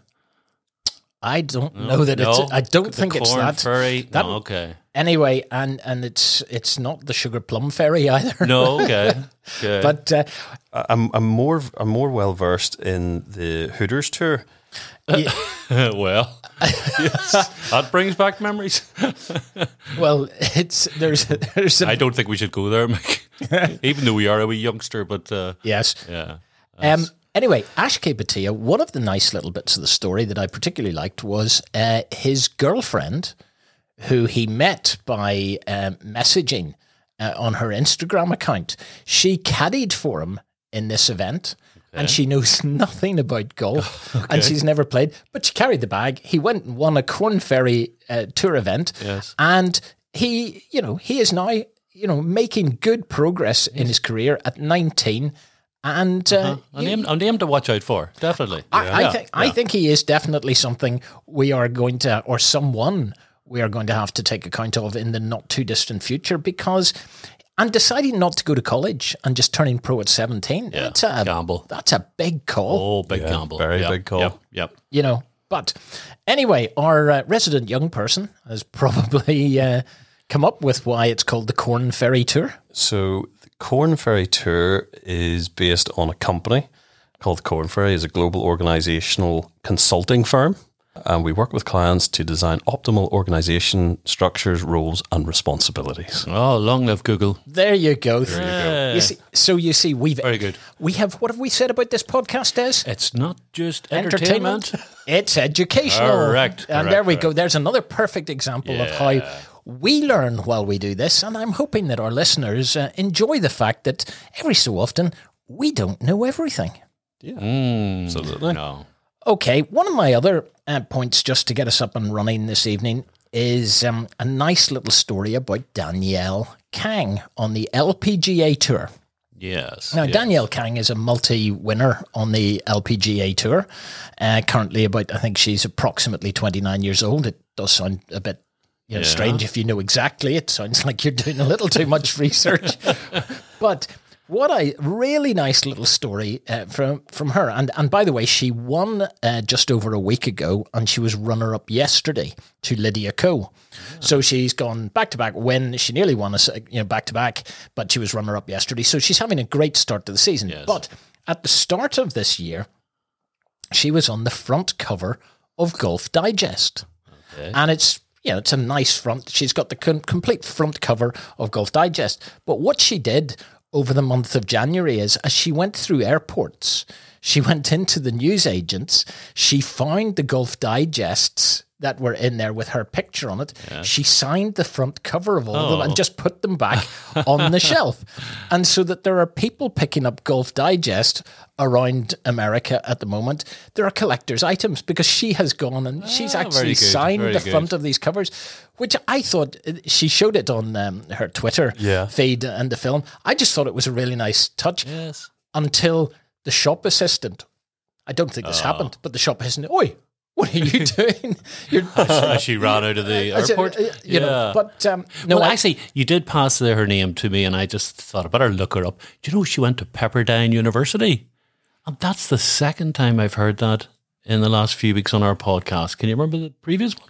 I 1.22 1.42
don't 1.42 1.76
know 1.76 2.06
that 2.06 2.20
it's. 2.20 2.52
I 2.52 2.62
don't 2.62 2.92
the 2.92 2.92
think 2.92 3.16
it's 3.16 3.34
that. 3.34 3.60
Ferry. 3.60 4.04
That- 4.12 4.26
no, 4.26 4.36
okay. 4.36 4.76
Anyway, 4.94 5.44
and 5.52 5.80
and 5.86 6.06
it's 6.06 6.42
it's 6.50 6.80
not 6.80 7.06
the 7.06 7.14
Sugar 7.14 7.40
Plum 7.40 7.72
fairy 7.72 8.10
either. 8.18 8.46
No, 8.46 8.82
okay. 8.82 9.14
okay. 9.58 9.82
But 9.82 10.12
uh, 10.12 10.24
I'm 10.90 11.10
I'm 11.14 11.26
more 11.26 11.62
I'm 11.78 11.90
more 11.90 12.10
well 12.10 12.34
versed 12.34 12.80
in 12.80 13.24
the 13.28 13.72
Hooters 13.78 14.10
tour. 14.10 14.46
well, 15.08 16.42
yes, 17.00 17.32
that 17.70 17.92
brings 17.92 18.16
back 18.16 18.42
memories. 18.42 18.82
well, 20.00 20.28
it's 20.40 20.88
there's 20.98 21.26
there's 21.26 21.82
a, 21.82 21.88
I 21.88 21.96
don't 21.96 22.16
think 22.16 22.28
we 22.28 22.36
should 22.38 22.52
go 22.52 22.70
there, 22.70 22.88
Mick. 22.88 23.80
Even 23.84 24.06
though 24.06 24.14
we 24.14 24.28
are 24.28 24.42
a 24.42 24.48
wee 24.48 24.58
youngster, 24.58 25.06
but 25.06 25.32
uh, 25.32 25.54
yes. 25.64 25.96
yeah. 26.10 26.38
Um, 26.78 27.06
anyway, 27.38 27.62
Ashke 27.78 28.14
Bhatia, 28.14 28.52
one 28.52 28.82
of 28.82 28.92
the 28.92 29.00
nice 29.00 29.34
little 29.34 29.52
bits 29.52 29.76
of 29.76 29.82
the 29.82 29.88
story 29.88 30.26
that 30.26 30.38
I 30.38 30.48
particularly 30.48 30.94
liked 30.94 31.24
was 31.24 31.62
uh, 31.74 32.02
his 32.12 32.48
girlfriend, 32.48 33.34
who 34.02 34.26
he 34.26 34.46
met 34.48 34.98
by 35.06 35.58
um, 35.68 35.96
messaging 35.96 36.74
uh, 37.20 37.34
on 37.38 37.56
her 37.56 37.68
Instagram 37.70 38.32
account. 38.34 38.76
She 39.06 39.38
caddied 39.38 39.94
for 39.94 40.22
him 40.22 40.40
in 40.74 40.88
this 40.90 41.10
event. 41.10 41.56
And 41.94 42.10
she 42.10 42.28
knows 42.28 42.64
nothing 42.64 43.18
about 43.18 43.56
golf, 43.56 44.14
and 44.30 44.44
she's 44.44 44.64
never 44.64 44.84
played. 44.84 45.14
But 45.32 45.46
she 45.46 45.54
carried 45.54 45.82
the 45.82 45.88
bag. 45.88 46.20
He 46.20 46.38
went 46.38 46.66
and 46.66 46.78
won 46.78 46.96
a 46.96 47.02
Korn 47.02 47.40
Ferry 47.40 47.94
uh, 48.08 48.28
tour 48.36 48.56
event, 48.56 48.92
Yes. 49.04 49.34
and 49.40 49.80
he, 50.14 50.64
you 50.70 50.82
know, 50.82 50.98
he 50.98 51.18
is 51.20 51.34
now, 51.34 51.50
you 51.50 52.06
know, 52.08 52.22
making 52.22 52.78
good 52.82 53.10
progress 53.10 53.66
in 53.66 53.88
his 53.88 53.98
career 53.98 54.40
at 54.46 54.60
nineteen. 54.60 55.34
And 56.02 56.32
uh, 56.34 56.58
A 56.74 56.82
name, 56.84 57.06
a 57.08 57.16
name 57.16 57.38
to 57.40 57.46
watch 57.46 57.70
out 57.70 57.84
for, 57.84 58.12
definitely. 58.20 58.64
I, 58.72 58.88
I 58.88 59.02
Yeah, 59.02 59.12
think 59.12 59.30
I 59.34 59.50
think 59.50 59.72
he 59.72 59.88
is 59.90 60.04
definitely 60.04 60.54
something 60.54 61.02
we 61.26 61.52
are 61.52 61.68
going 61.70 62.00
to, 62.00 62.22
or 62.26 62.40
someone 62.40 63.14
we 63.46 63.62
are 63.62 63.70
going 63.70 63.88
to 63.88 63.94
have 63.94 64.12
to 64.14 64.24
take 64.24 64.46
account 64.46 64.78
of 64.78 64.96
in 64.96 65.12
the 65.14 65.20
not 65.20 65.50
too 65.50 65.64
distant 65.64 66.04
future 66.04 66.38
because. 66.38 66.94
And 67.60 67.72
deciding 67.72 68.20
not 68.20 68.38
to 68.38 68.44
go 68.44 68.54
to 68.54 68.62
college 68.62 69.16
and 69.24 69.36
just 69.36 69.52
turning 69.52 69.80
pro 69.80 70.00
at 70.00 70.08
seventeen, 70.10 70.66
Yeah, 70.66 70.84
that's 70.84 71.02
a 71.04 71.24
gamble. 71.26 71.66
That's 71.68 71.92
a 71.92 72.06
big 72.16 72.46
call, 72.46 73.00
Oh, 73.00 73.04
big 73.04 73.26
gamble. 73.26 73.58
very 73.58 73.80
Yep, 73.82 73.90
big 73.90 74.06
call. 74.06 74.20
Yep, 74.20 74.38
yep. 74.52 74.76
you 74.92 75.02
know. 75.02 75.24
But 75.50 75.74
anyway, 76.28 76.72
our 76.78 77.10
uh, 77.10 77.24
resident 77.26 77.68
young 77.70 77.90
person 77.90 78.30
has 78.48 78.62
probably 78.82 79.60
uh, 79.60 79.82
come 80.30 80.46
up 80.46 80.62
with 80.62 80.86
why 80.86 81.08
it's 81.08 81.24
called 81.24 81.48
the 81.48 81.54
Korn 81.54 81.90
Ferry 81.92 82.24
Tour. 82.24 82.54
So 82.74 83.28
the 83.37 83.37
Korn 83.60 83.96
Ferry 83.96 84.28
Tour 84.28 84.88
is 85.04 85.50
based 85.50 85.90
on 85.98 86.10
a 86.10 86.14
company 86.14 86.68
called 87.20 87.44
Korn 87.44 87.68
Ferry. 87.68 87.94
is 87.94 88.04
a 88.04 88.08
global 88.08 88.42
organizational 88.42 89.52
consulting 89.64 90.24
firm. 90.24 90.56
And 91.06 91.24
we 91.24 91.32
work 91.32 91.54
with 91.54 91.64
clients 91.64 92.08
to 92.08 92.24
design 92.24 92.60
optimal 92.62 93.12
organization 93.12 94.00
structures, 94.04 94.64
roles, 94.64 95.04
and 95.12 95.28
responsibilities. 95.28 96.26
Oh, 96.28 96.58
long 96.58 96.88
live 96.88 97.04
Google. 97.04 97.38
There 97.46 97.76
you 97.76 97.96
go. 97.96 98.22
Yeah. 98.22 98.96
You 98.96 99.02
see, 99.02 99.18
so 99.32 99.58
you 99.58 99.74
see, 99.74 99.94
we've 99.94 100.18
Very 100.18 100.40
good. 100.40 100.58
We 100.80 100.94
have 100.94 101.14
what 101.16 101.30
have 101.30 101.40
we 101.40 101.50
said 101.50 101.70
about 101.70 101.92
this 101.92 102.02
podcast, 102.02 102.56
Des? 102.56 102.90
It's 102.90 103.14
not 103.14 103.38
just 103.54 103.88
entertainment. 103.94 104.74
It's 105.06 105.38
educational. 105.38 106.10
Correct, 106.10 106.62
And 106.62 106.68
correct, 106.68 106.90
there 106.90 107.04
we 107.04 107.16
go. 107.16 107.32
There's 107.32 107.56
another 107.56 107.82
perfect 107.82 108.30
example 108.30 108.82
of 108.82 108.90
how 108.90 109.22
we 109.68 110.02
learn 110.02 110.38
while 110.38 110.66
we 110.66 110.78
do 110.80 110.96
this. 110.96 111.24
And 111.24 111.38
I'm 111.38 111.52
hoping 111.52 111.88
that 111.88 112.00
our 112.00 112.12
listeners 112.12 112.78
uh, 112.78 112.92
enjoy 112.96 113.40
the 113.40 113.50
fact 113.50 113.84
that 113.84 114.06
every 114.40 114.56
so 114.56 114.80
often 114.80 115.14
we 115.48 115.72
don't 115.72 116.02
know 116.02 116.24
everything. 116.24 116.72
Yeah, 117.22 117.40
Absolutely. 118.06 118.54
No. 118.54 118.86
Okay, 119.26 119.62
one 119.64 119.88
of 119.88 119.94
my 119.94 120.14
other 120.14 120.46
uh, 120.68 120.80
points 120.82 121.22
just 121.22 121.48
to 121.48 121.54
get 121.54 121.68
us 121.68 121.82
up 121.82 121.98
and 121.98 122.14
running 122.14 122.46
this 122.46 122.66
evening 122.66 123.04
is 123.34 123.84
um, 123.84 124.08
a 124.20 124.26
nice 124.26 124.72
little 124.72 124.92
story 124.92 125.34
about 125.34 125.74
Danielle 125.74 126.56
Kang 126.72 127.22
on 127.36 127.54
the 127.54 127.70
LPGA 127.74 128.58
Tour. 128.58 128.90
Yes. 129.38 129.94
Now, 129.94 130.04
yes. 130.04 130.14
Danielle 130.14 130.48
Kang 130.48 130.78
is 130.78 130.90
a 130.90 130.96
multi 130.96 131.52
winner 131.52 132.04
on 132.14 132.32
the 132.32 132.62
LPGA 132.68 133.36
Tour. 133.36 133.68
Uh, 134.20 134.42
currently, 134.48 134.86
about, 134.86 135.14
I 135.14 135.18
think 135.18 135.38
she's 135.38 135.66
approximately 135.66 136.32
29 136.32 136.82
years 136.82 137.04
old. 137.04 137.28
It 137.28 137.40
does 137.58 137.72
sound 137.72 138.00
a 138.12 138.22
bit 138.22 138.42
you 138.88 138.96
know, 138.96 139.02
Yeah. 139.02 139.08
strange 139.08 139.44
if 139.44 139.58
you 139.58 139.64
know 139.64 139.80
exactly. 139.80 140.36
It 140.36 140.50
sounds 140.50 140.86
like 140.88 141.04
you're 141.04 141.12
doing 141.14 141.40
a 141.40 141.48
little 141.48 141.68
too 141.70 141.86
much 141.86 142.18
research. 142.18 142.78
but 143.60 143.88
what 144.28 144.52
a 144.52 144.76
really 144.80 145.34
nice 145.34 145.66
little 145.66 145.86
story 145.86 146.42
uh, 146.50 146.66
from 146.66 147.02
from 147.10 147.30
her. 147.30 147.50
And 147.50 147.72
and 147.78 147.90
by 147.90 148.04
the 148.04 148.12
way, 148.12 148.26
she 148.26 148.52
won 148.52 149.08
uh, 149.24 149.42
just 149.42 149.72
over 149.72 149.94
a 149.94 150.00
week 150.00 150.28
ago, 150.28 150.66
and 150.74 150.90
she 150.90 151.00
was 151.00 151.16
runner 151.16 151.56
up 151.56 151.70
yesterday 151.70 152.34
to 152.64 152.76
Lydia 152.76 153.14
Ko. 153.14 153.52
So 154.02 154.20
she's 154.22 154.52
gone 154.54 154.90
back 154.90 155.12
to 155.12 155.18
back 155.18 155.34
win. 155.36 155.78
She 155.78 155.94
nearly 155.94 156.16
won 156.16 156.34
a 156.34 156.36
s- 156.36 156.50
you 156.70 156.80
know 156.80 156.84
back 156.86 157.06
to 157.06 157.14
back, 157.14 157.44
but 157.76 157.90
she 157.92 158.00
was 158.00 158.14
runner 158.14 158.36
up 158.36 158.50
yesterday. 158.50 158.84
So 158.84 159.00
she's 159.00 159.20
having 159.20 159.40
a 159.40 159.44
great 159.46 159.78
start 159.78 160.06
to 160.08 160.12
the 160.12 160.18
season. 160.18 160.50
Yes. 160.50 160.66
But 160.66 160.90
at 161.26 161.44
the 161.44 161.50
start 161.50 161.98
of 161.98 162.14
this 162.14 162.38
year, 162.40 162.68
she 163.72 163.92
was 163.92 164.10
on 164.10 164.24
the 164.26 164.30
front 164.30 164.78
cover 164.78 165.20
of 165.58 165.78
Golf 165.78 166.12
Digest, 166.12 166.84
and 167.38 167.72
it's 167.72 168.02
you 168.24 168.32
know 168.32 168.38
it's 168.38 168.54
a 168.54 168.58
nice 168.58 168.98
front. 168.98 169.30
She's 169.30 169.54
got 169.54 169.70
the 169.70 169.76
com- 169.76 170.02
complete 170.02 170.44
front 170.44 170.82
cover 170.82 171.14
of 171.38 171.52
Golf 171.52 171.72
Digest. 171.72 172.24
But 172.46 172.60
what 172.60 172.82
she 172.82 173.00
did 173.00 173.38
over 173.74 173.94
the 173.94 174.02
month 174.02 174.36
of 174.36 174.46
January 174.46 175.00
is, 175.00 175.18
as 175.18 175.32
she 175.32 175.52
went 175.52 175.76
through 175.76 176.02
airports, 176.04 176.86
she 177.22 177.42
went 177.50 177.72
into 177.72 178.00
the 178.00 178.12
news 178.12 178.46
agents. 178.46 179.06
She 179.34 179.62
found 179.62 180.16
the 180.16 180.24
Golf 180.24 180.60
Digests 180.60 181.64
that 181.80 182.00
were 182.00 182.14
in 182.14 182.38
there 182.38 182.54
with 182.54 182.70
her 182.70 182.84
picture 182.84 183.30
on 183.30 183.40
it. 183.40 183.54
She 183.84 184.02
signed 184.02 184.56
the 184.56 184.64
front 184.64 185.04
cover 185.04 185.38
of 185.38 185.48
all 185.48 185.56
of 185.56 185.70
them 185.72 185.82
and 185.82 185.96
just 185.96 186.18
put 186.18 186.42
them 186.42 186.56
back 186.58 186.88
on 187.28 187.52
the 187.52 187.60
shelf. 187.60 188.04
And 188.50 188.66
so 188.66 188.84
that 188.84 189.04
there 189.04 189.20
are 189.20 189.28
people 189.28 189.70
picking 189.70 190.06
up 190.06 190.24
Golf 190.24 190.54
Digest 190.56 191.22
around 191.60 192.16
America 192.26 192.82
at 192.90 193.00
the 193.00 193.06
moment. 193.06 193.44
There 193.76 193.86
are 193.86 193.92
collector's 193.92 194.42
items 194.44 194.82
because 194.82 195.06
she 195.06 195.34
has 195.34 195.54
gone 195.54 195.86
and 195.86 196.08
she's 196.08 196.34
Ah, 196.36 196.40
actually 196.40 196.70
good, 196.74 196.78
signed 196.78 197.22
the 197.24 197.40
good. 197.40 197.52
front 197.52 197.74
of 197.74 197.84
these 197.84 197.98
covers, 198.00 198.32
which 198.78 198.96
I 199.08 199.22
thought 199.22 199.56
uh, 199.68 199.74
she 199.86 200.08
showed 200.08 200.36
it 200.36 200.50
on 200.50 200.76
um, 200.76 201.04
her 201.12 201.28
Twitter 201.28 201.74
Yeah. 201.78 202.08
feed 202.08 202.44
and 202.44 202.72
the 202.72 202.78
film. 202.78 203.04
I 203.24 203.36
just 203.36 203.54
thought 203.54 203.68
it 203.68 203.76
was 203.76 203.86
a 203.88 203.92
really 203.92 204.16
nice 204.16 204.50
touch. 204.50 204.86
Yes. 204.86 205.30
until 205.54 206.12
the 206.44 206.52
shop 206.52 206.86
assistant. 206.86 207.46
I 208.06 208.14
don't 208.14 208.32
think 208.34 208.46
Oh. 208.48 208.50
this 208.52 208.62
happened, 208.62 208.98
but 209.02 209.12
the 209.14 209.20
shop 209.20 209.42
assistant, 209.42 209.70
oi, 209.72 209.96
what 210.38 210.54
are 210.54 210.58
you 210.60 210.86
doing? 210.86 211.36
You're, 211.70 212.40
she 212.40 212.58
ran 212.58 212.84
out 212.84 212.98
of 212.98 213.06
the 213.06 213.34
I 213.34 213.42
said, 213.42 213.52
airport. 213.52 213.78
uh, 213.78 213.90
you 214.04 214.20
know, 214.20 214.52
but 214.54 214.86
um, 214.86 215.06
no, 215.26 215.38
well, 215.38 215.46
I- 215.46 215.52
actually, 215.54 215.80
you 215.94 216.06
did 216.06 216.26
pass 216.26 216.60
her 216.60 216.86
name 216.88 217.14
to 217.16 217.30
me, 217.30 217.44
and 217.44 217.56
I 217.56 217.66
just 217.66 217.96
thought 218.02 218.26
I 218.26 218.30
better 218.30 218.50
look 218.50 218.76
her 218.76 218.86
up. 218.86 219.00
Do 219.22 219.32
you 219.32 219.38
know 219.38 219.44
she 219.44 219.60
went 219.62 219.78
to 219.80 219.86
Pepperdine 219.86 220.54
University? 220.54 221.28
And 221.86 221.98
that's 222.00 222.28
the 222.28 222.38
second 222.38 222.96
time 222.96 223.20
I've 223.20 223.34
heard 223.36 223.58
that 223.58 223.88
in 224.26 224.42
the 224.42 224.50
last 224.50 224.76
few 224.76 224.94
weeks 224.94 225.14
on 225.14 225.24
our 225.24 225.36
podcast. 225.36 225.98
Can 225.98 226.10
you 226.10 226.16
remember 226.16 226.38
the 226.38 226.50
previous 226.62 226.96
one? 226.98 227.10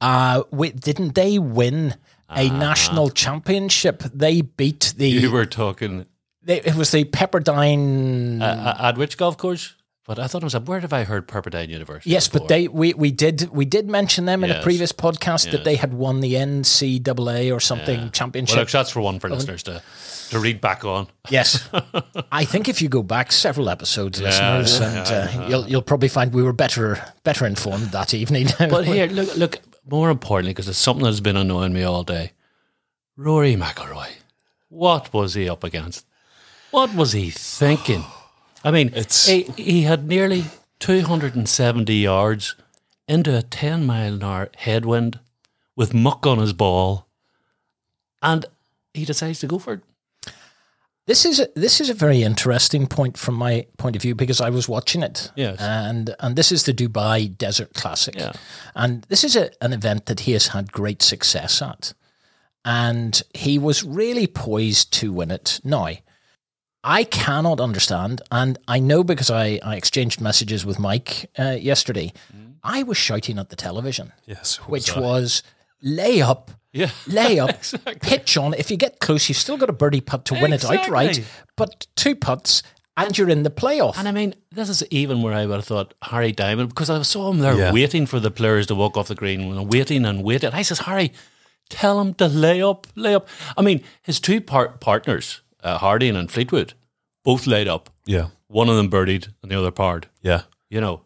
uh, 0.00 0.42
wait, 0.50 0.80
didn't 0.80 1.14
they 1.14 1.38
win 1.38 1.94
a 2.28 2.48
national 2.50 3.10
championship? 3.10 4.02
They 4.12 4.40
beat 4.40 4.94
the. 4.96 5.08
You 5.08 5.30
were 5.30 5.46
talking 5.46 6.06
they, 6.42 6.60
it 6.62 6.74
was 6.74 6.90
the 6.90 7.04
Pepperdine. 7.04 8.40
uh, 8.42 8.74
at 8.80 8.98
which 8.98 9.16
golf 9.16 9.36
course? 9.38 9.75
But 10.06 10.20
I 10.20 10.28
thought 10.28 10.42
it 10.42 10.44
was 10.44 10.54
a 10.54 10.60
where 10.60 10.78
have 10.78 10.92
I 10.92 11.02
heard 11.02 11.26
Pepperdine 11.26 11.68
University? 11.68 12.10
Yes, 12.10 12.28
but 12.28 12.46
they 12.46 12.68
we, 12.68 12.94
we 12.94 13.10
did 13.10 13.50
we 13.50 13.64
did 13.64 13.88
mention 13.88 14.24
them 14.24 14.44
in 14.44 14.52
a 14.52 14.62
previous 14.62 14.92
podcast 14.92 15.50
that 15.50 15.64
they 15.64 15.74
had 15.74 15.92
won 15.92 16.20
the 16.20 16.34
NCAA 16.34 17.52
or 17.52 17.58
something 17.58 18.12
championship. 18.12 18.54
Well, 18.54 18.62
look, 18.62 18.70
that's 18.70 18.90
for 18.90 19.00
one 19.00 19.18
for 19.18 19.28
listeners 19.28 19.64
to 19.64 19.82
to 20.30 20.38
read 20.38 20.60
back 20.60 20.84
on. 20.84 21.08
Yes, 21.28 21.68
I 22.32 22.44
think 22.44 22.68
if 22.68 22.80
you 22.80 22.88
go 22.88 23.02
back 23.02 23.32
several 23.32 23.68
episodes, 23.68 24.22
listeners, 24.22 24.80
and 24.80 25.08
uh, 25.08 25.46
you'll 25.48 25.68
you'll 25.68 25.82
probably 25.82 26.08
find 26.08 26.32
we 26.32 26.42
were 26.44 26.52
better 26.52 27.02
better 27.24 27.44
informed 27.44 27.86
that 27.86 28.14
evening. 28.14 28.46
But 28.58 28.84
here, 28.84 29.06
look, 29.08 29.36
look. 29.36 29.58
More 29.88 30.10
importantly, 30.10 30.52
because 30.52 30.68
it's 30.68 30.78
something 30.78 31.04
that's 31.04 31.20
been 31.20 31.36
annoying 31.36 31.72
me 31.72 31.82
all 31.82 32.02
day. 32.02 32.32
Rory 33.16 33.54
McIlroy, 33.54 34.10
what 34.68 35.12
was 35.12 35.34
he 35.34 35.48
up 35.48 35.64
against? 35.64 36.06
What 36.70 36.94
was 36.94 37.12
he 37.12 37.30
thinking? 37.30 38.04
I 38.64 38.70
mean, 38.70 38.88
It's- 38.88 39.26
he, 39.26 39.42
he 39.56 39.82
had 39.82 40.06
nearly 40.08 40.44
270 40.80 41.94
yards 41.94 42.54
into 43.08 43.36
a 43.36 43.42
10 43.42 43.86
mile 43.86 44.14
an 44.14 44.22
hour 44.22 44.48
headwind 44.56 45.18
with 45.76 45.94
muck 45.94 46.26
on 46.26 46.38
his 46.38 46.52
ball, 46.52 47.06
and 48.22 48.46
he 48.94 49.04
decides 49.04 49.40
to 49.40 49.46
go 49.46 49.58
for 49.58 49.74
it. 49.74 49.80
This 51.06 51.24
is 51.24 51.38
a, 51.38 51.48
this 51.54 51.80
is 51.80 51.88
a 51.88 51.94
very 51.94 52.24
interesting 52.24 52.88
point 52.88 53.16
from 53.16 53.36
my 53.36 53.66
point 53.78 53.94
of 53.94 54.02
view 54.02 54.16
because 54.16 54.40
I 54.40 54.50
was 54.50 54.68
watching 54.68 55.04
it. 55.04 55.30
Yes. 55.36 55.60
And 55.60 56.16
and 56.18 56.34
this 56.34 56.50
is 56.50 56.64
the 56.64 56.72
Dubai 56.74 57.28
Desert 57.38 57.74
Classic. 57.74 58.16
Yeah. 58.16 58.32
And 58.74 59.02
this 59.08 59.22
is 59.22 59.36
a, 59.36 59.50
an 59.62 59.72
event 59.72 60.06
that 60.06 60.20
he 60.20 60.32
has 60.32 60.48
had 60.48 60.72
great 60.72 61.02
success 61.02 61.62
at. 61.62 61.92
And 62.64 63.22
he 63.34 63.56
was 63.56 63.84
really 63.84 64.26
poised 64.26 64.92
to 64.94 65.12
win 65.12 65.30
it. 65.30 65.60
Now, 65.62 65.90
I 66.88 67.02
cannot 67.02 67.60
understand, 67.60 68.22
and 68.30 68.58
I 68.68 68.78
know 68.78 69.02
because 69.02 69.28
I, 69.28 69.58
I 69.62 69.74
exchanged 69.74 70.20
messages 70.20 70.64
with 70.64 70.78
Mike 70.78 71.28
uh, 71.36 71.56
yesterday, 71.60 72.12
I 72.62 72.84
was 72.84 72.96
shouting 72.96 73.38
at 73.40 73.48
the 73.50 73.56
television, 73.56 74.12
Yes. 74.24 74.56
which 74.68 74.94
was 74.94 75.42
lay 75.82 76.22
up 76.22 76.52
Yeah. 76.72 76.90
lay 77.08 77.40
up, 77.40 77.56
pitch 78.02 78.36
on. 78.36 78.54
If 78.54 78.70
you 78.70 78.76
get 78.76 79.00
close, 79.00 79.28
you've 79.28 79.36
still 79.38 79.56
got 79.56 79.68
a 79.68 79.72
birdie 79.72 80.00
putt 80.00 80.26
to 80.26 80.34
win 80.34 80.52
it 80.52 80.64
outright. 80.64 81.24
But 81.56 81.88
two 81.96 82.14
putts, 82.14 82.62
and 82.96 83.18
you're 83.18 83.30
in 83.30 83.42
the 83.42 83.50
playoff. 83.50 83.98
And 83.98 84.06
I 84.06 84.12
mean, 84.12 84.34
this 84.52 84.68
is 84.68 84.84
even 84.90 85.22
where 85.22 85.34
I 85.34 85.44
would 85.46 85.56
have 85.56 85.64
thought 85.64 85.92
Harry 86.02 86.30
Diamond, 86.32 86.68
because 86.68 86.88
I 86.88 87.02
saw 87.02 87.30
him 87.32 87.40
there 87.40 87.56
Yeah. 87.58 87.72
waiting 87.72 88.06
for 88.06 88.20
the 88.20 88.30
players 88.30 88.66
to 88.68 88.76
walk 88.76 88.96
off 88.96 89.08
the 89.08 89.16
green, 89.16 89.66
waiting 89.68 90.04
and 90.06 90.22
waiting. 90.22 90.50
I 90.52 90.62
says, 90.62 90.78
Harry, 90.80 91.12
tell 91.68 92.00
him 92.00 92.14
to 92.14 92.28
lay 92.28 92.62
up, 92.62 92.86
lay 92.94 93.14
up. 93.16 93.26
I 93.56 93.62
mean, 93.62 93.82
his 94.02 94.20
two 94.20 94.40
par- 94.40 94.76
partners, 94.80 95.40
uh, 95.66 95.78
Harding 95.78 96.16
and 96.16 96.30
Fleetwood, 96.30 96.74
both 97.24 97.46
laid 97.46 97.68
up. 97.68 97.90
Yeah. 98.06 98.28
One 98.48 98.68
of 98.68 98.76
them 98.76 98.88
birdied 98.88 99.28
and 99.42 99.50
the 99.50 99.58
other 99.58 99.70
parred. 99.72 100.08
Yeah. 100.22 100.42
You 100.70 100.80
know, 100.80 101.02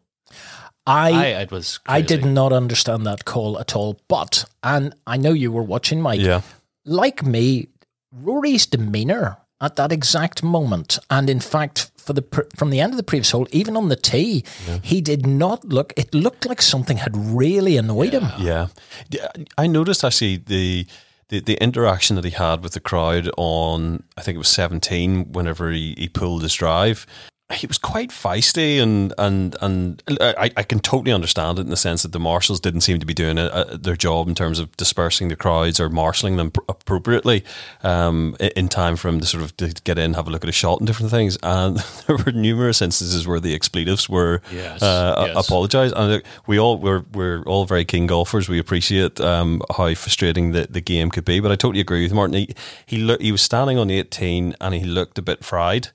I, 0.86 1.10
I, 1.10 1.26
it 1.42 1.50
was. 1.50 1.80
I 1.86 2.00
did 2.00 2.24
not 2.24 2.52
understand 2.52 3.06
that 3.06 3.24
call 3.24 3.58
at 3.58 3.74
all. 3.76 4.00
But, 4.08 4.44
and 4.62 4.94
I 5.06 5.16
know 5.16 5.32
you 5.32 5.52
were 5.52 5.62
watching, 5.62 6.00
Mike. 6.00 6.20
Yeah. 6.20 6.42
Like 6.84 7.24
me, 7.24 7.68
Rory's 8.12 8.66
demeanour 8.66 9.38
at 9.60 9.76
that 9.76 9.92
exact 9.92 10.42
moment, 10.42 10.98
and 11.10 11.28
in 11.28 11.40
fact, 11.40 11.90
for 11.98 12.14
the 12.14 12.46
from 12.56 12.70
the 12.70 12.80
end 12.80 12.92
of 12.92 12.96
the 12.96 13.02
previous 13.02 13.30
hole, 13.30 13.46
even 13.52 13.76
on 13.76 13.88
the 13.88 13.96
tee, 13.96 14.42
he 14.82 15.02
did 15.02 15.26
not 15.26 15.64
look. 15.64 15.92
It 15.96 16.14
looked 16.14 16.46
like 16.46 16.62
something 16.62 16.96
had 16.96 17.14
really 17.14 17.76
annoyed 17.76 18.14
him. 18.14 18.28
Yeah, 18.38 18.68
Yeah, 19.10 19.28
I 19.58 19.66
noticed 19.66 20.02
actually 20.02 20.38
the, 20.38 20.86
the 21.30 21.40
the 21.40 21.54
interaction 21.62 22.16
that 22.16 22.24
he 22.24 22.30
had 22.32 22.62
with 22.62 22.72
the 22.72 22.80
crowd 22.80 23.30
on 23.36 24.02
I 24.16 24.22
think 24.22 24.34
it 24.34 24.38
was 24.38 24.48
seventeen. 24.48 25.32
Whenever 25.32 25.70
he, 25.70 25.94
he 25.96 26.08
pulled 26.08 26.42
his 26.42 26.54
drive, 26.54 27.06
he 27.52 27.66
was 27.66 27.78
quite 27.78 28.10
feisty, 28.10 28.80
and 28.80 29.12
and 29.18 29.56
and 29.60 30.02
I, 30.20 30.50
I 30.56 30.62
can 30.62 30.78
totally 30.80 31.12
understand 31.12 31.58
it 31.58 31.62
in 31.62 31.70
the 31.70 31.76
sense 31.76 32.02
that 32.02 32.12
the 32.12 32.20
marshals 32.20 32.60
didn't 32.60 32.82
seem 32.82 33.00
to 33.00 33.06
be 33.06 33.14
doing 33.14 33.38
a, 33.38 33.46
a, 33.46 33.76
their 33.76 33.96
job 33.96 34.28
in 34.28 34.34
terms 34.34 34.58
of 34.58 34.76
dispersing 34.76 35.28
the 35.28 35.36
crowds 35.36 35.80
or 35.80 35.88
marshalling 35.88 36.36
them 36.36 36.50
pr- 36.52 36.60
appropriately 36.68 37.44
um, 37.82 38.36
in 38.56 38.68
time 38.68 38.96
for 38.96 39.08
him 39.08 39.20
to 39.20 39.26
sort 39.26 39.42
of 39.42 39.56
to 39.56 39.68
get 39.84 39.98
in, 39.98 40.14
have 40.14 40.28
a 40.28 40.30
look 40.30 40.44
at 40.44 40.48
a 40.48 40.52
shot 40.52 40.78
and 40.78 40.86
different 40.86 41.10
things. 41.10 41.38
And 41.42 41.76
there 42.06 42.16
were 42.16 42.32
numerous 42.32 42.80
instances 42.80 43.26
where 43.26 43.40
the 43.40 43.54
expletives 43.54 44.08
were 44.08 44.42
Yes, 44.52 44.82
uh, 44.82 45.30
yes. 45.34 45.46
apologise. 45.46 45.92
And 45.94 46.22
we 46.46 46.58
all 46.58 46.78
we're 46.78 47.04
we're 47.12 47.42
all 47.42 47.64
very 47.64 47.84
keen 47.84 48.06
golfers. 48.06 48.48
We 48.48 48.58
appreciate 48.58 49.20
um, 49.20 49.62
how 49.76 49.94
frustrating 49.94 50.52
the, 50.52 50.66
the 50.70 50.80
game 50.80 51.10
could 51.10 51.24
be. 51.24 51.40
But 51.40 51.50
I 51.52 51.56
totally 51.56 51.80
agree 51.80 52.02
with 52.02 52.12
Martin. 52.12 52.34
He 52.36 52.54
he, 52.86 52.98
look, 52.98 53.20
he 53.20 53.32
was 53.32 53.42
standing 53.42 53.78
on 53.78 53.90
eighteen 53.90 54.54
and 54.60 54.74
he 54.74 54.84
looked 54.84 55.18
a 55.18 55.22
bit 55.22 55.44
fried. 55.44 55.88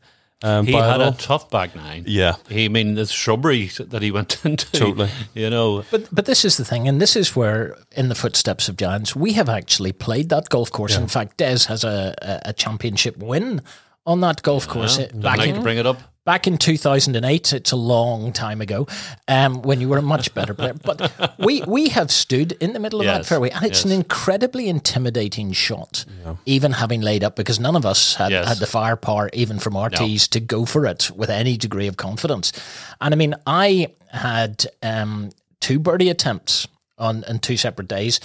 Um, 0.45 0.65
He 0.67 0.73
had 0.73 1.01
a 1.01 1.11
tough 1.13 1.49
back 1.49 1.75
nine. 1.75 2.03
yeah. 2.07 2.35
He, 2.49 2.65
I 2.65 2.67
mean, 2.67 2.95
the 2.95 3.05
shrubbery 3.05 3.67
that 3.79 4.01
he 4.01 4.11
went 4.11 4.37
into. 4.45 4.71
Totally. 4.71 5.09
You 5.33 5.49
know, 5.49 5.83
But 5.91 6.07
but 6.11 6.25
this 6.25 6.45
is 6.45 6.57
the 6.57 6.65
thing, 6.65 6.87
and 6.87 7.01
this 7.01 7.15
is 7.15 7.35
where, 7.35 7.75
in 7.95 8.09
the 8.09 8.15
footsteps 8.15 8.69
of 8.69 8.77
giants, 8.77 9.15
we 9.15 9.33
have 9.33 9.49
actually 9.49 9.91
played 9.91 10.29
that 10.29 10.49
golf 10.49 10.71
course. 10.71 10.95
In 10.97 11.07
fact, 11.07 11.37
Des 11.37 11.65
has 11.67 11.83
a, 11.83 12.13
a, 12.21 12.49
a 12.49 12.53
championship 12.53 13.17
win 13.17 13.61
on 14.05 14.21
that 14.21 14.41
golf 14.43 14.67
course 14.67 14.99
I'd 14.99 15.19
back 15.21 15.37
like 15.39 15.49
in 15.49 15.55
to 15.55 15.61
bring 15.61 15.77
it 15.79 15.87
up. 15.87 15.97
Back 16.25 16.47
in 16.47 16.57
two 16.57 16.77
thousand 16.77 17.15
and 17.15 17.25
eight. 17.25 17.53
It's 17.53 17.71
a 17.71 17.75
long 17.75 18.33
time 18.33 18.59
ago, 18.61 18.87
um, 19.27 19.61
when 19.61 19.79
you 19.79 19.87
were 19.87 19.97
a 19.97 20.01
much 20.01 20.33
better 20.33 20.53
player. 20.53 20.73
But 20.73 21.11
we 21.39 21.61
we 21.63 21.89
have 21.89 22.11
stood 22.11 22.51
in 22.53 22.73
the 22.73 22.79
middle 22.79 22.99
of 22.99 23.05
that 23.05 23.25
fairway, 23.25 23.51
and 23.51 23.63
it's 23.63 23.85
an 23.85 23.91
incredibly 23.91 24.67
intimidating 24.67 25.53
shot. 25.53 26.05
Even 26.45 26.73
having 26.73 27.01
laid 27.01 27.23
up, 27.23 27.35
because 27.35 27.59
none 27.59 27.75
of 27.75 27.85
us 27.85 28.15
had, 28.15 28.31
Yes. 28.31 28.47
had 28.47 28.57
the 28.57 28.65
firepower, 28.67 29.29
even 29.33 29.59
from 29.59 29.77
our 29.77 29.89
tees, 29.89 30.27
to 30.29 30.39
go 30.39 30.65
for 30.65 30.85
it 30.85 31.11
with 31.15 31.29
any 31.29 31.55
degree 31.57 31.87
of 31.87 31.97
confidence. 31.97 32.51
And 32.99 33.13
I 33.13 33.17
mean, 33.17 33.35
I 33.47 33.89
had 34.11 34.65
um, 34.81 35.29
two 35.61 35.77
birdie 35.79 36.09
attempts 36.09 36.67
on, 36.97 37.23
on 37.25 37.39
two 37.39 37.57
separate 37.57 37.87
days 37.87 38.19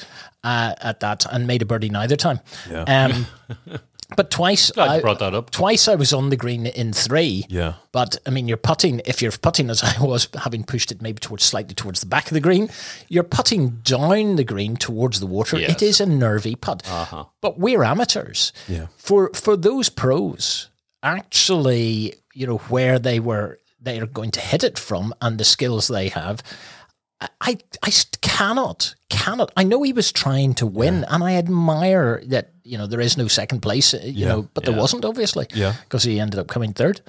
uh, 0.45 0.75
at 0.81 1.01
that, 1.01 1.27
and 1.31 1.47
made 1.47 1.61
a 1.63 1.67
birdie 1.67 1.91
neither 1.91 2.17
time. 2.17 2.41
Um, 2.87 3.27
but 4.17 4.31
twice, 4.31 4.71
Glad 4.71 4.89
I, 4.91 5.01
brought 5.01 5.19
that 5.21 5.35
up. 5.35 5.51
twice 5.51 5.89
I 5.89 5.95
was 5.95 6.13
on 6.13 6.31
the 6.31 6.37
green 6.37 6.67
in 6.67 6.93
three. 6.93 7.45
Yeah. 7.49 7.75
But 7.93 8.17
I 8.27 8.31
mean, 8.31 8.49
you're 8.49 8.57
putting, 8.57 9.01
if 9.07 9.21
you're 9.23 9.33
putting 9.33 9.71
as 9.71 9.83
I 9.83 10.03
was, 10.03 10.29
having 10.43 10.65
pushed 10.65 10.93
it 10.93 11.01
maybe 11.03 11.19
towards 11.21 11.45
slightly 11.45 11.75
towards 11.75 12.01
the 12.01 12.07
back 12.07 12.27
of 12.27 12.35
the 12.35 12.41
green, 12.41 12.69
you're 13.09 13.23
putting 13.25 13.81
down 13.83 14.37
the 14.37 14.45
green 14.45 14.77
towards 14.77 15.21
the 15.21 15.27
water. 15.27 15.59
Yes. 15.59 15.71
It 15.71 15.83
is 15.83 16.01
a 16.01 16.07
nervy 16.07 16.55
putt. 16.55 16.83
Uh-huh. 16.89 17.25
But 17.41 17.59
we're 17.59 17.83
amateurs. 17.85 18.53
Yeah. 18.69 18.87
For 18.97 19.31
for 19.35 19.57
those 19.57 19.89
pros, 19.89 20.69
actually, 21.03 22.15
you 22.35 22.47
know, 22.47 22.59
where 22.59 22.99
they 22.99 23.21
were 23.21 23.59
they 23.81 23.99
are 23.99 24.07
going 24.07 24.31
to 24.33 24.41
hit 24.41 24.63
it 24.63 24.79
from 24.79 25.15
and 25.21 25.39
the 25.39 25.45
skills 25.45 25.89
they 25.89 26.09
have. 26.09 26.43
I, 27.41 27.59
I 27.83 27.91
cannot, 28.23 28.95
cannot. 29.09 29.51
I 29.57 29.65
know 29.65 29.83
he 29.83 29.93
was 29.93 30.13
trying 30.13 30.55
to 30.55 30.67
win, 30.67 31.05
and 31.09 31.23
I 31.25 31.35
admire 31.37 32.23
that. 32.29 32.51
You 32.65 32.79
know, 32.79 32.87
there 32.87 33.01
is 33.01 33.17
no 33.17 33.27
second 33.29 33.61
place. 33.61 33.93
uh, 33.95 34.01
You 34.05 34.27
know, 34.27 34.49
but 34.55 34.65
there 34.65 34.77
wasn't 34.77 35.05
obviously. 35.05 35.47
Yeah. 35.55 35.75
because 35.83 36.05
he 36.05 36.21
ended 36.21 36.39
up 36.39 36.47
coming 36.47 36.73
third. 36.73 37.01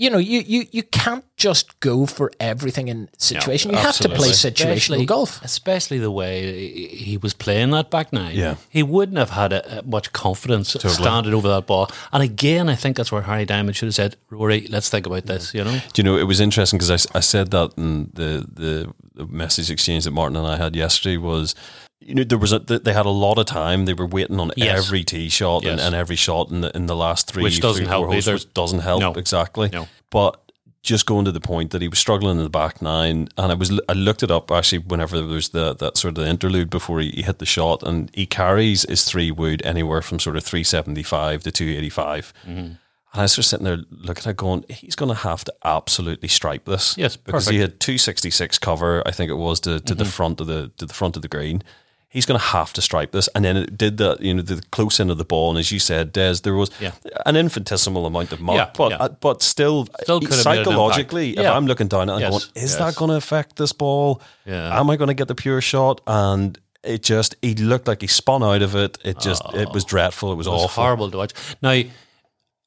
You 0.00 0.10
know, 0.10 0.18
you 0.18 0.40
you 0.46 0.64
you 0.70 0.82
can't 0.84 1.24
just 1.36 1.80
go 1.80 2.06
for 2.06 2.30
everything 2.38 2.88
in 2.88 3.08
situation. 3.18 3.70
you 3.72 3.76
have 3.78 3.96
to 3.98 4.08
play 4.08 4.28
situational 4.30 5.04
golf. 5.06 5.40
Especially 5.44 5.98
the 5.98 6.10
way 6.10 6.68
he- 6.68 6.86
he 7.10 7.16
was 7.16 7.34
playing 7.34 7.70
that 7.72 7.90
back 7.90 8.12
nine. 8.12 8.34
Yeah. 8.36 8.54
He 8.70 8.82
wouldn't 8.84 9.18
have 9.18 9.30
had 9.30 9.52
a, 9.52 9.78
a 9.78 9.82
much 9.82 10.12
confidence 10.12 10.76
standing 10.88 11.34
over 11.34 11.48
that 11.48 11.66
ball. 11.66 11.90
And 12.12 12.22
again, 12.22 12.68
I 12.68 12.76
think 12.76 12.96
that's 12.96 13.10
where 13.12 13.22
Harry 13.22 13.44
Diamond 13.44 13.76
should 13.76 13.86
have 13.88 13.94
said, 13.94 14.16
Rory, 14.30 14.66
let's 14.70 14.88
think 14.88 15.06
about 15.06 15.26
this, 15.26 15.52
you 15.54 15.64
know? 15.64 15.72
Do 15.92 16.02
you 16.02 16.04
know, 16.04 16.16
it 16.16 16.26
was 16.28 16.38
interesting 16.40 16.78
because 16.78 17.06
I, 17.06 17.18
I 17.18 17.20
said 17.20 17.50
that 17.50 17.72
in 17.76 18.10
the, 18.14 18.46
the, 18.54 18.62
the 18.62 18.94
message 19.26 19.70
exchange 19.70 20.04
that 20.04 20.10
Martin 20.12 20.36
and 20.36 20.46
I 20.46 20.56
had 20.56 20.76
yesterday 20.76 21.16
was, 21.16 21.54
you 22.00 22.14
know, 22.14 22.24
there 22.24 22.38
was 22.38 22.52
a, 22.52 22.58
they 22.60 22.92
had 22.92 23.06
a 23.06 23.10
lot 23.10 23.38
of 23.38 23.46
time. 23.46 23.84
They 23.86 23.94
were 23.94 24.06
waiting 24.06 24.38
on 24.40 24.52
Yes. 24.56 24.86
every 24.86 25.04
tee 25.04 25.28
shot 25.28 25.64
and, 25.64 25.78
Yes. 25.78 25.86
and 25.86 25.94
every 25.94 26.16
shot 26.16 26.50
in 26.50 26.60
the, 26.60 26.74
in 26.76 26.86
the 26.86 26.96
last 26.96 27.26
three, 27.28 27.42
Which 27.42 27.60
doesn't 27.60 27.84
three, 27.84 27.88
help 27.88 28.06
holes, 28.06 28.28
either. 28.28 28.34
which 28.36 28.52
doesn't 28.54 28.80
help 28.80 29.00
No. 29.00 29.12
exactly. 29.12 29.68
No. 29.72 29.88
But 30.10 30.40
just 30.84 31.06
going 31.06 31.24
to 31.24 31.32
the 31.32 31.40
point 31.40 31.72
that 31.72 31.82
he 31.82 31.88
was 31.88 31.98
struggling 31.98 32.38
in 32.38 32.44
the 32.44 32.48
back 32.48 32.80
nine, 32.80 33.28
and 33.36 33.52
I 33.52 33.54
was 33.56 33.78
I 33.88 33.92
looked 33.94 34.22
it 34.22 34.30
up 34.30 34.50
actually 34.50 34.78
whenever 34.78 35.16
there 35.18 35.26
was 35.26 35.48
the 35.50 35.74
that 35.74 35.96
sort 35.98 36.16
of 36.16 36.24
interlude 36.24 36.70
before 36.70 37.00
he, 37.00 37.10
he 37.10 37.22
hit 37.22 37.40
the 37.40 37.46
shot, 37.46 37.82
and 37.82 38.10
he 38.14 38.24
carries 38.26 38.84
his 38.88 39.04
three 39.04 39.30
wood 39.32 39.60
anywhere 39.64 40.00
from 40.02 40.18
sort 40.20 40.36
of 40.36 40.44
three 40.44 40.62
seventy 40.64 41.02
five 41.02 41.42
to 41.42 41.50
two 41.50 41.68
eighty 41.68 41.90
five. 41.90 42.32
Mm-hmm. 42.46 42.74
And 43.12 43.20
I 43.20 43.24
was 43.24 43.36
just 43.36 43.48
sitting 43.50 43.64
there 43.64 43.78
looking 43.90 44.20
at 44.22 44.26
it 44.32 44.36
going, 44.36 44.64
he's 44.68 44.94
going 44.94 45.08
to 45.08 45.14
have 45.22 45.42
to 45.44 45.54
absolutely 45.64 46.28
stripe 46.28 46.66
this. 46.66 46.94
Yes, 46.98 47.16
because 47.16 47.48
he 47.48 47.58
had 47.58 47.80
266 47.80 48.58
cover, 48.58 49.02
I 49.06 49.12
think 49.12 49.30
it 49.30 49.34
was, 49.38 49.60
to, 49.60 49.80
to 49.80 49.94
the 49.94 50.04
front 50.04 50.40
of 50.40 50.46
the 50.46 50.70
to 50.76 50.84
the 50.86 50.92
front 50.94 51.16
of 51.16 51.22
the 51.22 51.28
green. 51.28 51.62
He's 52.10 52.24
going 52.24 52.40
to 52.40 52.46
have 52.46 52.72
to 52.72 52.80
stripe 52.80 53.12
this, 53.12 53.28
and 53.34 53.44
then 53.44 53.56
it 53.58 53.76
did 53.76 53.98
the 53.98 54.16
you 54.20 54.32
know 54.34 54.40
the 54.42 54.62
close 54.70 54.98
end 54.98 55.10
of 55.10 55.18
the 55.18 55.24
ball, 55.26 55.50
and 55.50 55.58
as 55.58 55.70
you 55.70 55.78
said, 55.78 56.10
Des, 56.12 56.36
there 56.42 56.54
was 56.54 56.70
Yeah. 56.80 56.92
an 57.26 57.36
infinitesimal 57.36 58.06
amount 58.06 58.32
of 58.32 58.40
muck, 58.40 58.56
Yeah, 58.56 58.70
but 58.76 58.90
yeah. 58.92 58.96
uh, 58.98 59.08
but 59.08 59.42
still, 59.42 59.86
Still 60.02 60.20
could 60.20 60.30
have 60.32 60.44
made 60.46 60.58
an 60.58 60.64
psychologically, 60.64 61.30
if. 61.36 61.46
I'm 61.46 61.66
looking 61.66 61.86
down 61.88 62.08
at 62.08 62.12
it, 62.12 62.16
I'm 62.16 62.20
Yes, 62.20 62.30
going, 62.30 62.42
is 62.64 62.70
yes. 62.72 62.76
that 62.76 62.96
going 62.96 63.10
to 63.10 63.16
affect 63.16 63.56
this 63.56 63.72
ball? 63.74 64.22
Yeah. 64.46 64.78
Am 64.80 64.88
I 64.88 64.96
going 64.96 65.08
to 65.08 65.14
get 65.14 65.28
the 65.28 65.34
pure 65.34 65.60
shot? 65.60 66.00
And 66.06 66.58
it 66.82 67.02
just 67.02 67.36
he 67.42 67.54
looked 67.54 67.86
like 67.88 68.00
he 68.00 68.06
spun 68.06 68.42
out 68.42 68.62
of 68.62 68.74
it. 68.74 68.96
It 69.04 69.18
just 69.20 69.42
it 69.54 69.70
was 69.72 69.84
dreadful. 69.84 70.32
It 70.32 70.36
was 70.36 70.46
It 70.46 70.50
was 70.50 70.62
awful. 70.64 70.82
horrible 70.82 71.10
to 71.10 71.16
watch. 71.18 71.32
Now, 71.60 71.82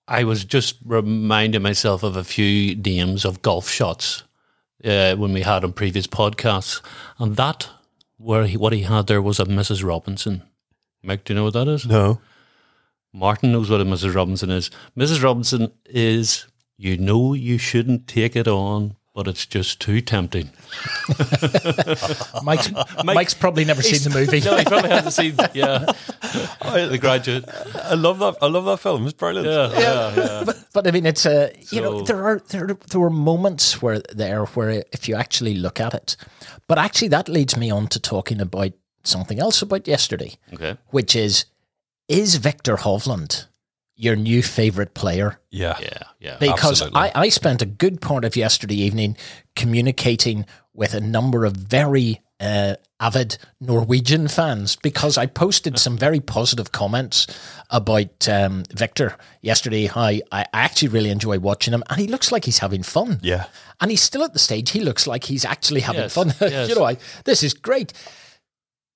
I 0.08 0.24
was 0.24 0.44
just 0.44 0.78
reminding 0.86 1.62
myself 1.62 2.04
of 2.04 2.16
a 2.16 2.24
few 2.24 2.76
names 2.76 3.26
of 3.26 3.42
golf 3.42 3.70
shots 3.70 4.24
uh, 4.84 5.16
when 5.16 5.34
we 5.34 5.42
had 5.42 5.64
on 5.64 5.74
previous 5.74 6.08
podcasts, 6.08 6.82
and 7.20 7.36
that 7.36 7.70
where 8.18 8.46
he, 8.46 8.58
what 8.58 8.74
he 8.74 8.82
had 8.82 9.08
there 9.08 9.22
was 9.22 9.40
a 9.40 9.46
Mrs. 9.46 9.84
Robinson. 9.84 10.44
Mike, 11.04 11.24
do 11.24 11.34
you 11.34 11.40
know 11.40 11.46
what 11.46 11.54
that 11.54 11.68
is? 11.68 11.86
No. 11.86 12.20
Martin 13.14 13.52
knows 13.52 13.70
what 13.70 13.82
a 13.82 13.86
Mrs. 13.86 14.16
Robinson 14.16 14.50
is. 14.50 14.70
Mrs. 14.98 15.24
Robinson 15.24 15.72
is 15.86 16.46
you 16.78 16.98
know 16.98 17.34
you 17.34 17.58
shouldn't 17.58 18.08
take 18.08 18.36
it 18.36 18.48
on, 18.48 18.96
but 19.24 19.28
it's 19.30 19.46
just 19.46 19.80
too 19.80 20.02
tempting. 20.02 20.50
Mike's, 22.44 22.72
Mike's 23.04 23.36
probably 23.36 23.66
never 23.66 23.84
seen 23.84 24.02
the 24.02 24.18
movie. 24.18 24.40
no, 24.40 24.58
he 24.58 24.66
probably 24.66 24.90
hasn't 24.90 25.14
seen. 25.14 25.36
Yeah, 25.54 25.86
the 26.88 26.98
graduate. 27.00 27.46
I 27.76 27.94
love 27.94 28.18
that. 28.20 28.38
I 28.42 28.48
love 28.48 28.66
that 28.66 28.78
film. 28.80 29.04
It's 29.06 29.14
brilliant. 29.14 29.48
Yeah, 29.48 29.80
yeah, 29.80 30.16
yeah. 30.16 30.44
But, 30.44 30.58
but 30.74 30.88
I 30.88 30.92
mean, 30.92 31.06
it's 31.06 31.26
a 31.28 31.52
you 31.70 31.82
know 31.82 32.02
there 32.02 32.24
are 32.26 32.40
there 32.50 32.68
there 32.90 33.00
were 33.00 33.10
moments 33.12 33.80
where 33.82 34.00
there 34.16 34.46
where 34.46 34.84
if 34.92 35.08
you 35.08 35.14
actually 35.16 35.54
look 35.56 35.80
at 35.80 35.94
it, 35.94 36.16
but 36.68 36.80
actually 36.80 37.10
that 37.10 37.30
leads 37.30 37.56
me 37.58 37.70
on 37.70 37.88
to 37.90 38.00
talking 38.00 38.42
about 38.42 38.72
something 39.04 39.40
else 39.40 39.62
about 39.62 39.88
yesterday, 39.88 40.36
Okay. 40.54 40.78
which 40.90 41.16
is 41.16 41.46
is 42.08 42.36
Viktor 42.38 42.78
Hovland 42.78 43.46
your 43.96 44.16
new 44.16 44.42
favorite 44.42 44.94
player? 44.94 45.40
Yeah. 45.50 45.78
Yeah, 45.82 46.04
yeah. 46.20 46.38
because 46.40 46.82
Absolutely. 46.82 47.00
I, 47.00 47.12
I 47.16 47.30
spent 47.30 47.62
a 47.62 47.66
good 47.66 48.02
part 48.02 48.26
of 48.26 48.36
yesterday 48.36 48.76
evening 48.76 49.18
communicating 49.56 50.46
with 50.74 50.94
a 50.94 51.02
number 51.02 51.46
of 51.46 51.54
very 51.54 52.22
uh, 52.40 52.76
avid 53.00 53.38
Norwegian 53.60 54.28
fans 54.28 54.76
because 54.76 55.18
I 55.18 55.28
posted 55.28 55.78
some 55.78 55.98
very 55.98 56.20
positive 56.20 56.72
comments 56.72 57.28
about 57.70 58.28
um, 58.28 58.64
Viktor 58.74 59.16
yesterday. 59.42 59.86
How 59.86 60.02
I, 60.02 60.22
I 60.32 60.46
actually 60.54 60.88
really 60.88 61.10
enjoy 61.12 61.38
watching 61.40 61.74
him, 61.74 61.84
and 61.90 62.00
he 62.00 62.08
looks 62.08 62.32
like 62.32 62.46
he's 62.46 62.58
having 62.60 62.82
fun. 62.84 63.20
Yeah. 63.22 63.46
and 63.80 63.92
he's 63.92 64.02
still 64.02 64.24
at 64.24 64.34
the 64.34 64.40
stage. 64.40 64.72
He 64.72 64.80
looks 64.80 65.06
like 65.06 65.24
he's 65.26 65.46
actually 65.46 65.82
having 65.82 66.02
Yes, 66.02 66.14
fun. 66.16 66.34
yes. 66.42 66.70
you 66.70 66.76
know, 66.76 66.84
I, 66.84 66.98
this 67.26 67.44
is 67.44 67.54
great. 67.54 67.94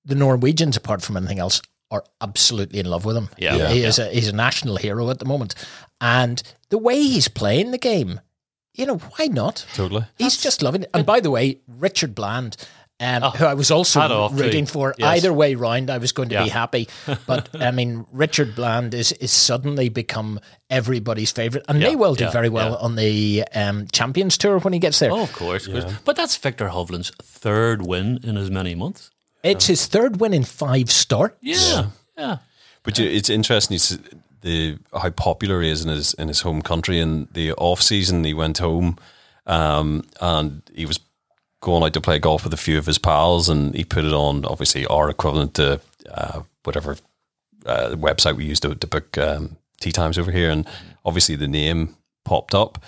The 0.04 0.14
Norwegians, 0.16 0.76
apart 0.76 1.02
from 1.02 1.16
anything 1.16 1.38
else, 1.38 1.60
are 1.90 2.04
absolutely 2.20 2.80
in 2.80 2.86
love 2.86 3.04
with 3.04 3.16
him. 3.16 3.28
Yeah. 3.38 3.52
he, 3.54 3.58
Yeah. 3.58 3.68
he 3.70 3.82
is 3.84 3.98
a 3.98 4.08
he's 4.10 4.28
a 4.28 4.34
national 4.34 4.76
hero 4.76 5.10
at 5.10 5.18
the 5.18 5.24
moment, 5.26 5.54
and 6.00 6.42
the 6.70 6.78
way 6.78 6.96
he's 7.00 7.28
playing 7.28 7.70
the 7.70 7.78
game, 7.78 8.20
you 8.74 8.86
know, 8.86 8.96
why 8.98 9.26
not? 9.26 9.64
Totally. 9.74 10.04
He's 10.18 10.36
just 10.36 10.62
loving 10.62 10.82
it. 10.82 10.90
And 10.92 11.06
by 11.06 11.20
the 11.20 11.30
way, 11.30 11.60
Richard 11.68 12.14
Bland. 12.14 12.56
Um, 12.98 13.24
who 13.32 13.44
I 13.44 13.52
was 13.52 13.70
also 13.70 13.98
Oh, 13.98 14.02
hat 14.04 14.10
off 14.10 14.34
to 14.34 14.42
rooting 14.42 14.60
you. 14.64 14.66
for. 14.72 14.94
Yes. 14.96 15.18
Either 15.18 15.30
way 15.30 15.54
round, 15.54 15.90
I 15.90 15.98
was 15.98 16.12
going 16.12 16.30
to 16.30 16.42
be 16.42 16.48
happy. 16.48 16.88
But 17.26 17.50
I 17.54 17.70
mean, 17.70 18.06
Richard 18.10 18.54
Bland 18.54 18.94
is 18.94 19.12
is 19.12 19.30
suddenly 19.30 19.90
become 19.90 20.40
everybody's 20.70 21.30
favorite, 21.30 21.66
and 21.68 21.78
Yeah, 21.78 21.88
may 21.90 21.96
well 21.96 22.14
do 22.14 22.24
yeah, 22.24 22.30
very 22.30 22.48
well 22.48 22.70
yeah. 22.70 22.76
on 22.76 22.96
the 22.96 23.44
um, 23.54 23.86
Champions 23.92 24.38
Tour 24.38 24.60
when 24.60 24.72
he 24.72 24.78
gets 24.78 24.98
there. 24.98 25.12
Oh, 25.12 25.20
of 25.24 25.32
course, 25.34 25.66
of 25.66 25.74
course. 25.74 25.94
But 26.06 26.16
that's 26.16 26.38
Viktor 26.38 26.68
Hovland's 26.70 27.12
third 27.22 27.82
win 27.86 28.18
in 28.22 28.38
as 28.38 28.50
many 28.50 28.74
months. 28.74 29.10
It's 29.42 29.66
his 29.66 29.86
third 29.86 30.20
win 30.20 30.34
in 30.34 30.44
five 30.44 30.90
starts. 30.90 31.36
Yeah, 31.40 31.86
yeah. 32.18 32.38
But 32.82 32.98
you, 32.98 33.08
it's 33.08 33.30
interesting 33.30 33.74
you 33.74 33.78
s- 33.78 33.98
the 34.42 34.78
how 34.92 35.10
popular 35.10 35.62
he 35.62 35.70
is 35.70 35.82
in 35.84 35.88
his 35.90 36.14
in 36.14 36.28
his 36.28 36.40
home 36.40 36.62
country. 36.62 37.00
In 37.00 37.28
the 37.32 37.52
off 37.52 37.80
season, 37.82 38.24
he 38.24 38.34
went 38.34 38.58
home, 38.58 38.96
um, 39.46 40.04
and 40.20 40.62
he 40.74 40.86
was 40.86 41.00
going 41.60 41.82
out 41.82 41.92
to 41.94 42.00
play 42.00 42.18
golf 42.18 42.44
with 42.44 42.52
a 42.54 42.56
few 42.58 42.78
of 42.78 42.86
his 42.86 42.98
pals, 42.98 43.48
and 43.48 43.74
he 43.74 43.84
put 43.84 44.04
it 44.04 44.12
on 44.12 44.44
obviously 44.44 44.86
our 44.86 45.08
equivalent 45.10 45.54
to 45.54 45.80
uh, 46.10 46.42
whatever 46.64 46.96
uh, 47.64 47.90
website 47.96 48.36
we 48.36 48.44
use 48.44 48.60
to, 48.60 48.74
to 48.74 48.86
book 48.86 49.16
um, 49.18 49.56
tee 49.80 49.92
times 49.92 50.18
over 50.18 50.30
here, 50.30 50.50
and 50.50 50.66
obviously 51.04 51.34
the 51.36 51.48
name 51.48 51.96
popped 52.24 52.54
up. 52.54 52.78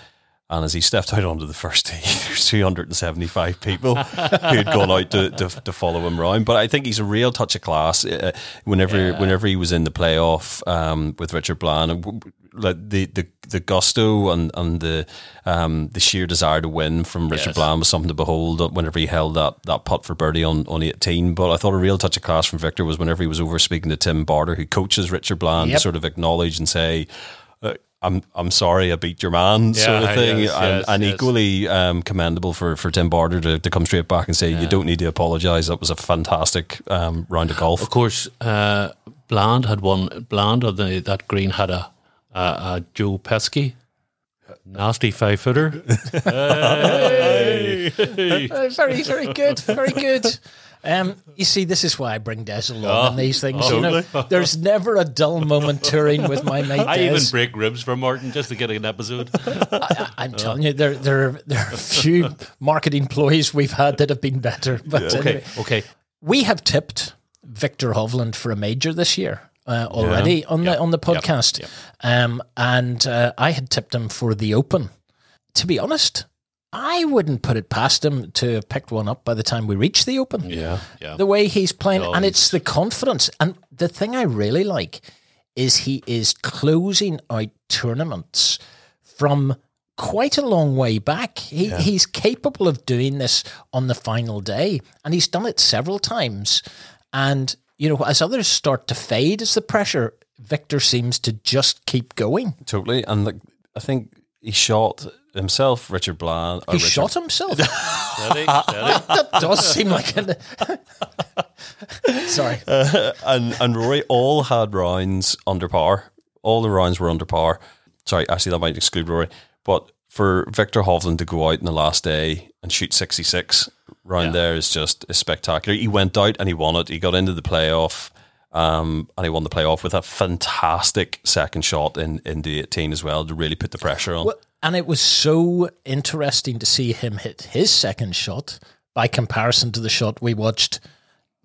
And 0.51 0.65
as 0.65 0.73
he 0.73 0.81
stepped 0.81 1.13
out 1.13 1.25
onto 1.25 1.45
the 1.45 1.53
first 1.53 1.85
tee, 1.87 2.01
there's 2.27 2.47
275 2.47 3.61
people 3.61 3.97
who'd 3.97 4.65
gone 4.67 4.91
out 4.91 5.11
to, 5.11 5.31
to, 5.31 5.49
to 5.63 5.73
follow 5.73 6.01
him 6.07 6.19
around. 6.19 6.47
But 6.47 6.57
I 6.57 6.67
think 6.67 6.87
he's 6.87 6.99
a 6.99 7.05
real 7.05 7.33
touch 7.33 7.55
of 7.55 7.61
class. 7.61 8.05
Uh, 8.05 8.33
whenever 8.65 9.13
whenever 9.15 9.47
he 9.47 9.57
was 9.57 9.73
in 9.73 9.85
the 9.85 9.91
playoff 9.91 10.67
um, 10.67 11.15
with 11.19 11.35
Richard 11.35 11.59
Bland, 11.59 11.91
and 11.91 12.03
w- 12.03 12.19
w- 12.19 12.33
like 12.55 12.77
the, 12.89 13.05
the 13.07 13.27
the 13.51 13.61
gusto 13.61 14.31
and 14.31 14.51
and 14.55 14.81
the 14.81 15.07
um, 15.45 15.89
the 15.93 16.01
sheer 16.01 16.27
desire 16.27 16.63
to 16.63 16.69
win 16.69 17.05
from 17.05 17.29
Richard 17.29 17.49
Yes. 17.51 17.55
Bland 17.57 17.81
was 17.81 17.89
something 17.89 18.09
to 18.09 18.15
behold. 18.15 18.75
Whenever 18.75 18.99
he 18.99 19.05
held 19.07 19.35
that 19.35 19.63
that 19.65 19.85
putt 19.85 20.07
for 20.07 20.15
birdie 20.15 20.45
on, 20.45 20.67
on 20.67 20.83
18, 20.83 21.35
but 21.35 21.53
I 21.53 21.59
thought 21.59 21.75
a 21.75 21.77
real 21.77 21.99
touch 21.99 22.17
of 22.17 22.23
class 22.23 22.47
from 22.47 22.59
Viktor 22.59 22.87
was 22.87 22.99
whenever 22.99 23.23
he 23.23 23.27
was 23.27 23.39
over 23.41 23.59
speaking 23.59 23.91
to 23.91 23.99
Tim 23.99 24.25
Barter, 24.25 24.55
who 24.55 24.65
coaches 24.65 25.11
Richard 25.13 25.39
Bland, 25.41 25.69
Yep. 25.71 25.77
to 25.77 25.83
sort 25.83 25.97
of 25.97 26.07
acknowledge 26.07 26.59
and 26.59 26.67
say. 26.67 27.07
I'm 28.01 28.23
I'm 28.35 28.51
sorry 28.51 28.93
I 28.93 28.97
beat 28.97 29.23
your 29.23 29.33
man 29.33 29.75
sort 29.75 30.05
of 30.05 30.15
thing 30.15 30.39
yes, 30.39 30.55
and, 30.55 30.79
yes, 30.79 30.85
and 30.89 31.03
yes. 31.03 31.15
equally 31.15 31.67
um, 31.67 32.03
commendable 32.03 32.53
for, 32.53 32.77
for 32.77 32.91
Tim 32.93 33.09
Barter 33.09 33.41
to, 33.41 33.59
to 33.59 33.71
come 33.71 33.85
straight 33.87 34.07
back 34.07 34.29
and 34.29 34.37
say 34.37 34.51
you 34.51 34.69
don't 34.69 34.87
need 34.87 35.01
to 35.01 35.07
apologise 35.07 35.67
that 35.67 35.81
was 35.81 35.91
a 35.91 35.97
fantastic 35.97 36.81
um, 36.89 37.27
round 37.29 37.51
of 37.51 37.57
golf 37.57 37.83
Of 37.83 37.91
course, 37.91 38.29
uh, 38.41 38.93
Bland 39.27 39.67
had 39.67 39.81
one. 39.81 40.27
Bland 40.29 40.63
on 40.65 40.77
the, 40.77 41.01
that 41.01 41.27
green 41.27 41.51
had 41.51 41.71
a, 41.71 41.91
a, 42.33 42.41
a 42.41 42.85
Joe 42.95 43.19
Pesci, 43.19 43.75
nasty 44.65 45.11
five 45.11 45.41
footer. 45.41 45.83
Uh, 47.89 48.69
very, 48.71 49.03
very 49.03 49.33
good. 49.33 49.59
Very 49.61 49.91
good. 49.93 50.39
Um, 50.89 51.17
you 51.37 51.45
see, 51.45 51.65
this 51.65 51.85
is 51.85 51.99
why 51.99 52.15
I 52.15 52.19
bring 52.19 52.45
Des 52.45 52.71
along 52.71 52.85
Oh, 52.87 53.09
on 53.11 53.17
these 53.17 53.41
things. 53.41 53.69
you 53.69 53.81
know, 53.81 54.01
there's 54.31 54.57
never 54.57 54.97
a 54.97 55.05
dull 55.05 55.41
moment 55.43 55.85
touring 55.85 56.27
with 56.29 56.45
my 56.45 56.63
mate 56.63 56.81
I 56.81 56.97
Des. 56.97 57.05
even 57.15 57.23
break 57.31 57.55
ribs 57.55 57.83
for 57.83 57.95
Martin 57.95 58.33
just 58.33 58.49
to 58.49 58.55
get 58.57 58.71
an 58.71 58.85
episode. 58.87 59.29
I, 59.45 60.11
I'm 60.17 60.33
telling 60.33 60.63
you, 60.63 60.73
there, 60.73 60.95
there, 60.95 61.33
there 61.47 61.59
are 61.59 61.75
a 61.75 61.77
few 61.77 62.31
market 62.59 62.95
employees 62.95 63.53
we've 63.53 63.73
had 63.73 63.99
that 63.99 64.09
have 64.09 64.23
been 64.23 64.41
better. 64.41 64.81
But 64.87 65.15
okay, 65.15 65.19
anyway, 65.31 65.45
okay. 65.59 65.83
we 66.23 66.45
have 66.45 66.65
tipped 66.65 67.15
Viktor 67.45 67.93
Hovland 67.93 68.35
for 68.35 68.51
a 68.51 68.57
major 68.57 68.93
this 68.95 69.19
year 69.19 69.43
uh, 69.67 69.87
already 69.91 70.45
on 70.47 70.65
the 70.65 70.79
on 70.79 70.91
the 70.91 70.99
podcast, 70.99 71.63
Um, 72.03 72.43
and 72.57 73.07
uh, 73.07 73.33
I 73.37 73.51
had 73.51 73.69
tipped 73.69 73.95
him 73.95 74.09
for 74.09 74.35
the 74.35 74.55
Open. 74.55 74.89
To 75.55 75.67
be 75.67 75.79
honest, 75.79 76.25
I 76.73 77.05
wouldn't 77.05 77.43
put 77.43 77.57
it 77.57 77.71
past 77.71 78.05
him 78.05 78.31
to 78.33 78.55
have 78.55 78.69
picked 78.69 78.91
one 78.91 79.09
up 79.09 79.25
by 79.25 79.35
the 79.35 79.43
time 79.43 79.67
we 79.67 79.77
reach 79.77 80.05
the 80.05 80.19
Open. 80.19 80.51
yeah 80.51 80.81
Yeah. 81.01 81.17
The 81.17 81.27
way 81.27 81.47
he's 81.49 81.73
playing, 81.73 82.03
No, 82.03 82.13
and 82.13 82.25
it's 82.25 82.51
the 82.51 82.61
confidence. 82.61 83.31
And 83.41 83.57
the 83.73 83.89
thing 83.89 84.15
I 84.15 84.23
really 84.23 84.65
like 84.65 85.01
is 85.57 85.79
he 85.79 86.03
is 86.07 86.33
closing 86.35 87.21
out 87.31 87.49
tournaments 87.69 88.59
from 89.03 89.57
quite 89.97 90.39
a 90.39 90.47
long 90.47 90.77
way 90.77 90.99
back. 90.99 91.39
He, 91.39 91.71
He's 91.71 92.07
capable 92.07 92.69
of 92.69 92.87
doing 92.87 93.19
this 93.19 93.43
on 93.73 93.89
the 93.89 93.95
final 93.95 94.41
day, 94.41 94.81
and 95.05 95.13
he's 95.15 95.27
done 95.27 95.47
it 95.47 95.59
several 95.59 95.99
times. 95.99 96.63
And, 97.13 97.57
you 97.79 97.89
know, 97.89 97.97
as 98.05 98.23
others 98.23 98.47
start 98.47 98.87
to 98.89 98.95
fade 98.95 99.43
as 99.43 99.55
the 99.55 99.63
pressure, 99.63 100.15
Viktor 100.39 100.79
seems 100.81 101.19
to 101.21 101.33
just 101.33 101.85
keep 101.87 102.15
going. 102.15 102.55
totally 102.67 103.03
and 103.05 103.25
like, 103.25 103.37
I 103.75 103.81
think 103.81 104.13
he 104.41 104.53
shot 104.53 105.07
himself 105.39 105.91
Richard 105.91 106.19
Bland 106.19 106.63
He 106.69 106.75
Richard, 106.75 106.89
shot 106.89 107.15
himself. 107.15 107.53
Steady, 107.61 108.45
steady. 108.45 108.45
that 109.09 109.29
does 109.41 109.65
seem 109.67 109.89
like 109.89 110.17
an. 110.17 110.35
Sorry. 112.27 112.59
and 112.67 113.57
and 113.61 113.77
Rory 113.77 114.03
all 114.09 114.45
had 114.45 114.75
rounds 114.75 115.37
under 115.47 115.69
par. 115.69 116.13
All 116.43 116.63
the 116.63 116.71
rounds 116.71 117.01
were 117.01 117.11
under 117.11 117.25
par. 117.25 117.61
Sorry, 118.07 118.29
actually 118.29 118.51
that 118.51 118.59
might 118.59 118.77
exclude 118.77 119.09
Rory. 119.09 119.29
But 119.65 119.91
for 120.09 120.49
Viktor 120.51 120.83
Hovland 120.83 121.19
to 121.19 121.25
go 121.25 121.49
out 121.49 121.59
in 121.59 121.65
the 121.65 121.73
last 121.73 122.05
day 122.05 122.51
and 122.63 122.73
shoot 122.73 122.93
sixty 122.93 123.23
six 123.23 123.69
round 124.05 124.27
Yeah. 124.27 124.33
there 124.33 124.55
is 124.57 124.71
just 124.71 125.05
is 125.09 125.19
spectacular. 125.19 125.77
He 125.79 125.89
went 125.89 126.17
out 126.17 126.37
and 126.39 126.49
he 126.49 126.55
won 126.55 126.77
it. 126.77 126.89
He 126.89 126.99
got 126.99 127.15
into 127.15 127.33
the 127.33 127.43
playoff. 127.43 128.11
Um, 128.51 129.11
and 129.19 129.27
he 129.27 129.31
won 129.31 129.43
the 129.45 129.51
playoff 129.51 129.83
with 129.83 129.93
a 129.93 130.01
fantastic 130.01 131.21
second 131.23 131.67
shot 131.67 131.99
in, 131.99 132.23
in 132.25 132.41
the 132.41 132.61
18 132.61 132.93
as 132.93 133.05
well 133.05 133.27
to 133.27 133.35
really 133.35 133.55
put 133.55 133.73
the 133.73 133.79
pressure 133.79 134.15
on. 134.15 134.25
Well, 134.25 134.41
and 134.63 134.77
it 134.77 134.87
was 134.87 135.01
so 135.01 135.69
interesting 135.85 136.59
to 136.59 136.67
see 136.67 136.93
him 136.93 137.19
hit 137.19 137.43
his 137.53 137.71
second 137.71 138.17
shot 138.17 138.59
by 138.95 139.07
comparison 139.07 139.73
to 139.73 139.81
the 139.81 139.89
shot 139.89 140.21
we 140.21 140.35
watched 140.35 140.81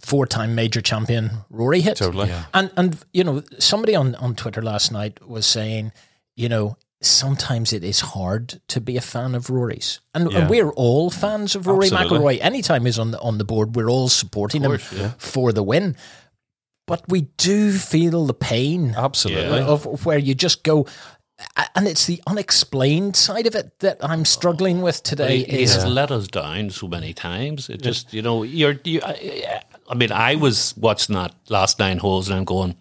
four-time 0.01 0.53
major 0.55 0.81
champion 0.81 1.29
Rory 1.49 1.81
hit. 1.81 1.97
Totally. 1.97 2.31
And 2.53 2.71
and 2.75 2.97
you 3.13 3.23
know, 3.23 3.43
somebody 3.59 3.95
on 3.95 4.15
on 4.15 4.35
Twitter 4.35 4.61
last 4.61 4.91
night 4.91 5.25
was 5.27 5.45
saying, 5.45 5.91
you 6.35 6.49
know, 6.49 6.77
sometimes 7.01 7.71
it 7.73 7.83
is 7.83 7.99
hard 7.99 8.61
to 8.69 8.81
be 8.81 8.97
a 8.97 9.01
fan 9.01 9.35
of 9.35 9.49
Rory's, 9.49 9.99
and, 10.13 10.31
Yeah. 10.31 10.39
and 10.39 10.49
we're 10.49 10.71
all 10.71 11.09
fans 11.09 11.55
of 11.55 11.67
Rory 11.67 11.87
Absolutely. 11.91 12.19
McIlroy. 12.19 12.39
Anytime 12.41 12.85
he's 12.85 12.99
on 12.99 13.11
the 13.11 13.19
on 13.19 13.37
the 13.37 13.45
board, 13.45 13.75
we're 13.75 13.89
all 13.89 14.09
supporting 14.09 14.63
course, 14.63 14.89
him 14.89 14.99
yeah. 14.99 15.11
for 15.17 15.53
the 15.53 15.63
win. 15.63 15.95
But 16.85 17.03
we 17.07 17.21
do 17.37 17.71
feel 17.71 18.25
the 18.25 18.33
pain 18.33 18.93
Absolutely. 18.97 19.59
of, 19.59 19.87
of 19.87 20.05
where 20.05 20.17
you 20.17 20.35
just 20.35 20.63
go, 20.63 20.85
and 21.75 21.87
it's 21.87 22.05
the 22.05 22.21
unexplained 22.27 23.15
side 23.15 23.47
of 23.47 23.55
it 23.55 23.79
that 23.79 23.97
I'm 24.01 24.25
struggling 24.25 24.81
with 24.81 25.03
today. 25.03 25.43
He, 25.43 25.57
he 25.57 25.61
has 25.61 25.85
let 25.85 26.11
us 26.11 26.27
down 26.27 26.69
so 26.69 26.87
many 26.87 27.13
times. 27.13 27.69
It 27.69 27.81
just, 27.81 28.13
you 28.13 28.21
know, 28.21 28.43
you're. 28.43 28.75
You, 28.83 29.01
I, 29.03 29.61
I 29.89 29.95
mean, 29.95 30.11
I 30.11 30.35
was 30.35 30.75
watching 30.77 31.15
that 31.15 31.33
last 31.49 31.79
nine 31.79 31.97
holes 31.97 32.29
and 32.29 32.37
I'm 32.37 32.45
going, 32.45 32.75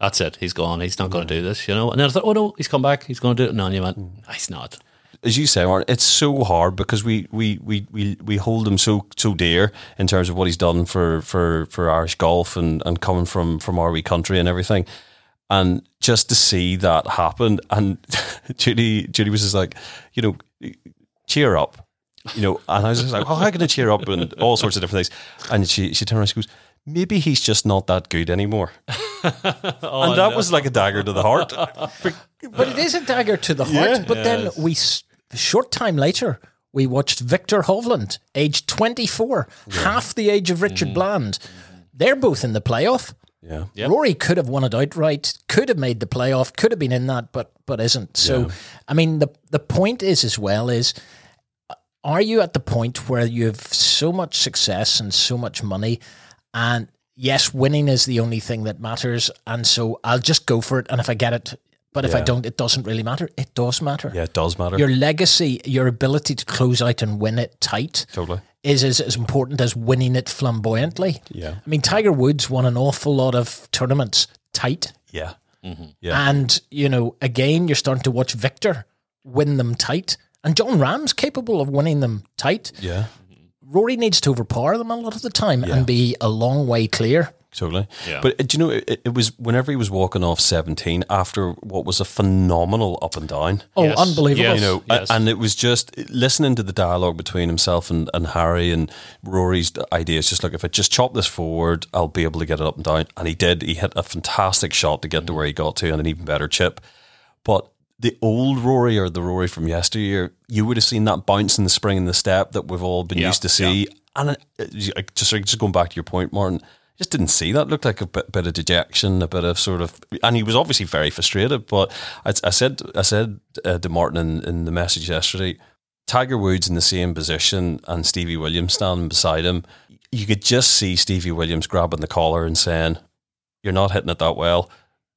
"That's 0.00 0.20
it. 0.20 0.36
He's 0.36 0.52
gone. 0.52 0.80
He's 0.80 0.98
not 0.98 1.10
going 1.10 1.26
to 1.26 1.34
do 1.34 1.42
this." 1.42 1.68
You 1.68 1.74
know. 1.74 1.90
And 1.90 2.00
then 2.00 2.08
I 2.08 2.10
thought, 2.10 2.24
"Oh 2.24 2.32
no, 2.32 2.54
he's 2.56 2.68
come 2.68 2.82
back. 2.82 3.04
He's 3.04 3.20
going 3.20 3.36
to 3.36 3.44
do 3.44 3.50
it." 3.50 3.54
No, 3.54 3.66
and 3.66 3.74
you 3.74 3.82
went, 3.82 3.98
mm. 3.98 4.32
"He's 4.32 4.50
not." 4.50 4.78
as 5.24 5.38
you 5.38 5.46
say, 5.46 5.64
Martin, 5.64 5.92
it's 5.92 6.02
so 6.02 6.42
hard 6.42 6.74
because 6.74 7.04
we, 7.04 7.28
we, 7.30 7.58
we, 7.62 7.86
we, 7.92 8.16
we 8.24 8.36
hold 8.36 8.66
him 8.66 8.76
so 8.76 9.06
so 9.16 9.34
dear 9.34 9.72
in 9.98 10.06
terms 10.06 10.28
of 10.28 10.36
what 10.36 10.46
he's 10.46 10.56
done 10.56 10.84
for, 10.84 11.22
for, 11.22 11.66
for 11.66 11.90
Irish 11.90 12.16
golf 12.16 12.56
and, 12.56 12.82
and 12.84 13.00
coming 13.00 13.24
from, 13.24 13.58
from 13.60 13.78
our 13.78 13.92
wee 13.92 14.02
country 14.02 14.38
and 14.38 14.48
everything. 14.48 14.84
And 15.52 15.86
just 16.00 16.30
to 16.30 16.34
see 16.34 16.76
that 16.76 17.06
happen, 17.06 17.60
and 17.68 17.98
Judy 18.56 19.06
Judy 19.08 19.28
was 19.28 19.42
just 19.42 19.54
like, 19.54 19.74
you 20.14 20.22
know, 20.22 20.36
cheer 21.26 21.58
up, 21.58 21.86
you 22.34 22.40
know. 22.40 22.60
And 22.68 22.86
I 22.86 22.88
was 22.88 23.02
just 23.02 23.12
like, 23.12 23.28
oh, 23.28 23.34
how 23.34 23.50
can 23.50 23.60
I 23.60 23.66
cheer 23.66 23.90
up 23.90 24.08
and 24.08 24.32
all 24.40 24.56
sorts 24.56 24.76
of 24.76 24.80
different 24.80 25.06
things. 25.06 25.50
And 25.50 25.68
she 25.68 25.92
she 25.92 26.06
turned 26.06 26.16
around, 26.16 26.22
and 26.22 26.28
she 26.30 26.34
goes, 26.36 26.48
maybe 26.86 27.18
he's 27.18 27.42
just 27.42 27.66
not 27.66 27.86
that 27.88 28.08
good 28.08 28.30
anymore. 28.30 28.72
and 28.88 29.34
oh, 29.82 30.14
that 30.16 30.34
was 30.34 30.50
like 30.50 30.64
a 30.64 30.70
dagger 30.70 31.02
to 31.02 31.12
the 31.12 31.22
heart. 31.22 31.52
But 32.50 32.68
it 32.68 32.78
is 32.78 32.94
a 32.94 33.04
dagger 33.04 33.36
to 33.36 33.54
the 33.54 33.64
heart. 33.64 33.90
Yeah. 33.90 34.04
but 34.08 34.24
then 34.24 34.50
we, 34.58 34.74
short 35.32 35.70
time 35.70 35.96
later, 35.96 36.40
we 36.72 36.88
watched 36.88 37.20
Viktor 37.20 37.62
Hovland, 37.62 38.18
aged 38.34 38.66
24, 38.66 39.46
half 39.84 40.12
the 40.12 40.28
age 40.28 40.50
of 40.50 40.60
Richard 40.60 40.88
mm-hmm. 40.88 40.94
Bland. 40.94 41.38
They're 41.94 42.16
both 42.16 42.42
in 42.42 42.52
the 42.52 42.60
playoff. 42.60 43.14
Yeah. 43.42 43.64
Yep. 43.74 43.90
Rory 43.90 44.14
could 44.14 44.36
have 44.36 44.48
won 44.48 44.64
it 44.64 44.74
outright, 44.74 45.36
could 45.48 45.68
have 45.68 45.78
made 45.78 46.00
the 46.00 46.06
playoff, 46.06 46.56
could 46.56 46.70
have 46.70 46.78
been 46.78 46.92
in 46.92 47.08
that, 47.08 47.32
but 47.32 47.52
but 47.66 47.80
isn't. 47.80 48.16
So, 48.16 48.48
I 48.86 48.94
mean, 48.94 49.18
the 49.18 49.28
the 49.50 49.58
point 49.58 50.02
is 50.02 50.24
as 50.24 50.38
well 50.38 50.70
is, 50.70 50.94
are 52.04 52.20
you 52.20 52.40
at 52.40 52.52
the 52.52 52.60
point 52.60 53.08
where 53.08 53.26
you 53.26 53.46
have 53.46 53.60
so 53.60 54.12
much 54.12 54.36
success 54.36 55.00
and 55.00 55.12
so 55.12 55.36
much 55.36 55.62
money, 55.62 55.98
and 56.54 56.86
yes, 57.16 57.52
winning 57.52 57.88
is 57.88 58.04
the 58.04 58.20
only 58.20 58.40
thing 58.40 58.62
that 58.64 58.80
matters, 58.80 59.30
and 59.46 59.66
so 59.66 59.98
I'll 60.04 60.20
just 60.20 60.46
go 60.46 60.60
for 60.60 60.78
it, 60.78 60.86
and 60.88 61.00
if 61.00 61.08
I 61.10 61.14
get 61.14 61.32
it, 61.32 61.60
but 61.92 62.04
if 62.04 62.14
I 62.14 62.20
don't, 62.20 62.46
it 62.46 62.56
doesn't 62.56 62.86
really 62.86 63.02
matter. 63.02 63.28
It 63.36 63.54
does 63.54 63.82
matter. 63.82 64.10
Yeah, 64.14 64.22
it 64.22 64.32
does 64.32 64.58
matter. 64.58 64.78
Your 64.78 64.88
legacy, 64.88 65.60
your 65.64 65.86
ability 65.86 66.34
to 66.34 66.44
close 66.44 66.80
out 66.80 67.02
and 67.02 67.20
win 67.20 67.38
it 67.38 67.60
tight 67.60 68.06
totally. 68.12 68.40
is 68.62 68.82
as, 68.82 69.00
as 69.00 69.16
important 69.16 69.60
as 69.60 69.76
winning 69.76 70.16
it 70.16 70.28
flamboyantly. 70.28 71.20
Yeah. 71.30 71.56
I 71.64 71.68
mean, 71.68 71.82
Tiger 71.82 72.12
Woods 72.12 72.48
won 72.48 72.64
an 72.64 72.76
awful 72.76 73.14
lot 73.14 73.34
of 73.34 73.68
tournaments 73.72 74.26
tight. 74.52 74.92
Yeah. 75.10 75.34
Mm-hmm. 75.62 75.84
Yeah. 76.00 76.28
And, 76.30 76.60
you 76.70 76.88
know, 76.88 77.16
again, 77.20 77.68
you're 77.68 77.74
starting 77.74 78.02
to 78.04 78.10
watch 78.10 78.32
Viktor 78.32 78.86
win 79.24 79.58
them 79.58 79.74
tight. 79.74 80.16
And 80.42 80.56
Jon 80.56 80.78
Rahm's 80.78 81.12
capable 81.12 81.60
of 81.60 81.68
winning 81.68 82.00
them 82.00 82.24
tight. 82.36 82.72
Yeah. 82.80 83.04
Rory 83.60 83.96
needs 83.96 84.20
to 84.22 84.30
overpower 84.30 84.76
them 84.76 84.90
a 84.90 84.96
lot 84.96 85.14
of 85.14 85.22
the 85.22 85.30
time 85.30 85.62
and 85.64 85.86
be 85.86 86.16
a 86.20 86.28
long 86.28 86.66
way 86.66 86.86
clear. 86.86 87.32
Totally. 87.54 87.86
Yeah. 88.08 88.20
But 88.22 88.40
uh, 88.40 88.44
do 88.46 88.56
you 88.56 88.64
know, 88.64 88.70
it, 88.70 89.02
it 89.04 89.14
was 89.14 89.38
whenever 89.38 89.70
he 89.70 89.76
was 89.76 89.90
walking 89.90 90.24
off 90.24 90.40
17 90.40 91.04
after 91.10 91.50
what 91.52 91.84
was 91.84 92.00
a 92.00 92.04
phenomenal 92.06 92.98
up 93.02 93.14
and 93.16 93.28
down. 93.28 93.62
Oh, 93.76 93.84
Yes. 93.84 93.98
unbelievable. 93.98 94.42
Yes. 94.44 94.60
You 94.60 94.66
know, 94.66 94.82
a- 94.88 94.94
Yes. 95.00 95.10
and 95.10 95.28
it 95.28 95.36
was 95.38 95.54
just 95.54 95.94
listening 96.10 96.54
to 96.54 96.62
the 96.62 96.72
dialogue 96.72 97.18
between 97.18 97.48
himself 97.50 97.90
and, 97.90 98.08
and 98.14 98.28
Harry 98.28 98.70
and 98.72 98.90
Rory's 99.22 99.70
ideas. 99.92 100.30
Just 100.30 100.42
like, 100.42 100.54
if 100.54 100.64
I 100.64 100.68
just 100.68 100.90
chop 100.90 101.12
this 101.12 101.26
forward, 101.26 101.86
I'll 101.92 102.08
be 102.08 102.22
able 102.24 102.40
to 102.40 102.46
get 102.46 102.58
it 102.60 102.66
up 102.66 102.76
and 102.76 102.84
down. 102.84 103.04
And 103.18 103.28
he 103.28 103.34
did. 103.34 103.60
He 103.62 103.74
hit 103.74 103.92
a 103.96 104.02
fantastic 104.02 104.72
shot 104.72 105.02
to 105.02 105.08
get 105.08 105.26
to 105.26 105.34
where 105.34 105.44
he 105.46 105.52
got 105.52 105.76
to 105.76 105.90
and 105.92 106.00
an 106.00 106.06
even 106.06 106.24
better 106.24 106.48
chip. 106.48 106.80
But 107.44 107.68
the 108.00 108.16
old 108.22 108.60
Rory 108.60 108.98
or 108.98 109.10
the 109.10 109.20
Rory 109.22 109.46
from 109.46 109.68
yesteryear, 109.68 110.32
you 110.48 110.64
would 110.64 110.78
have 110.78 110.84
seen 110.84 111.04
that 111.04 111.26
bounce 111.26 111.58
in 111.58 111.64
the 111.64 111.70
spring 111.70 111.98
and 111.98 112.08
the 112.08 112.14
step 112.14 112.52
that 112.52 112.68
we've 112.68 112.82
all 112.82 113.04
been 113.04 113.18
Yeah, 113.18 113.26
used 113.28 113.42
to 113.42 113.48
see. 113.50 113.88
And 114.16 114.30
it, 114.30 114.42
it- 114.58 115.14
just, 115.14 115.30
just 115.32 115.58
going 115.58 115.72
back 115.72 115.90
to 115.90 115.96
your 115.96 116.02
point, 116.04 116.32
Martin, 116.32 116.60
just 116.98 117.10
didn't 117.10 117.28
see 117.28 117.52
that. 117.52 117.68
Looked 117.68 117.84
like 117.84 118.00
a 118.00 118.06
bit, 118.06 118.30
bit 118.30 118.46
of 118.46 118.52
dejection, 118.52 119.22
a 119.22 119.28
bit 119.28 119.44
of 119.44 119.58
sort 119.58 119.80
of, 119.80 119.98
and 120.22 120.36
he 120.36 120.42
was 120.42 120.56
obviously 120.56 120.86
very 120.86 121.10
frustrated. 121.10 121.66
But 121.66 121.90
I, 122.24 122.32
I 122.44 122.50
said, 122.50 122.80
I 122.94 123.02
said 123.02 123.40
uh, 123.64 123.78
to 123.78 123.88
Martin 123.88 124.18
in, 124.18 124.44
in 124.44 124.64
the 124.64 124.72
message 124.72 125.08
yesterday, 125.08 125.58
Tiger 126.06 126.36
Woods 126.36 126.68
in 126.68 126.74
the 126.74 126.80
same 126.80 127.14
position 127.14 127.80
and 127.86 128.04
Stevie 128.04 128.36
Williams 128.36 128.74
standing 128.74 129.08
beside 129.08 129.44
him. 129.44 129.64
You 130.10 130.26
could 130.26 130.42
just 130.42 130.72
see 130.72 130.96
Stevie 130.96 131.32
Williams 131.32 131.66
grabbing 131.66 132.00
the 132.00 132.06
collar 132.06 132.44
and 132.44 132.58
saying, 132.58 132.98
"You're 133.62 133.72
not 133.72 133.92
hitting 133.92 134.10
it 134.10 134.18
that 134.18 134.36
well." 134.36 134.70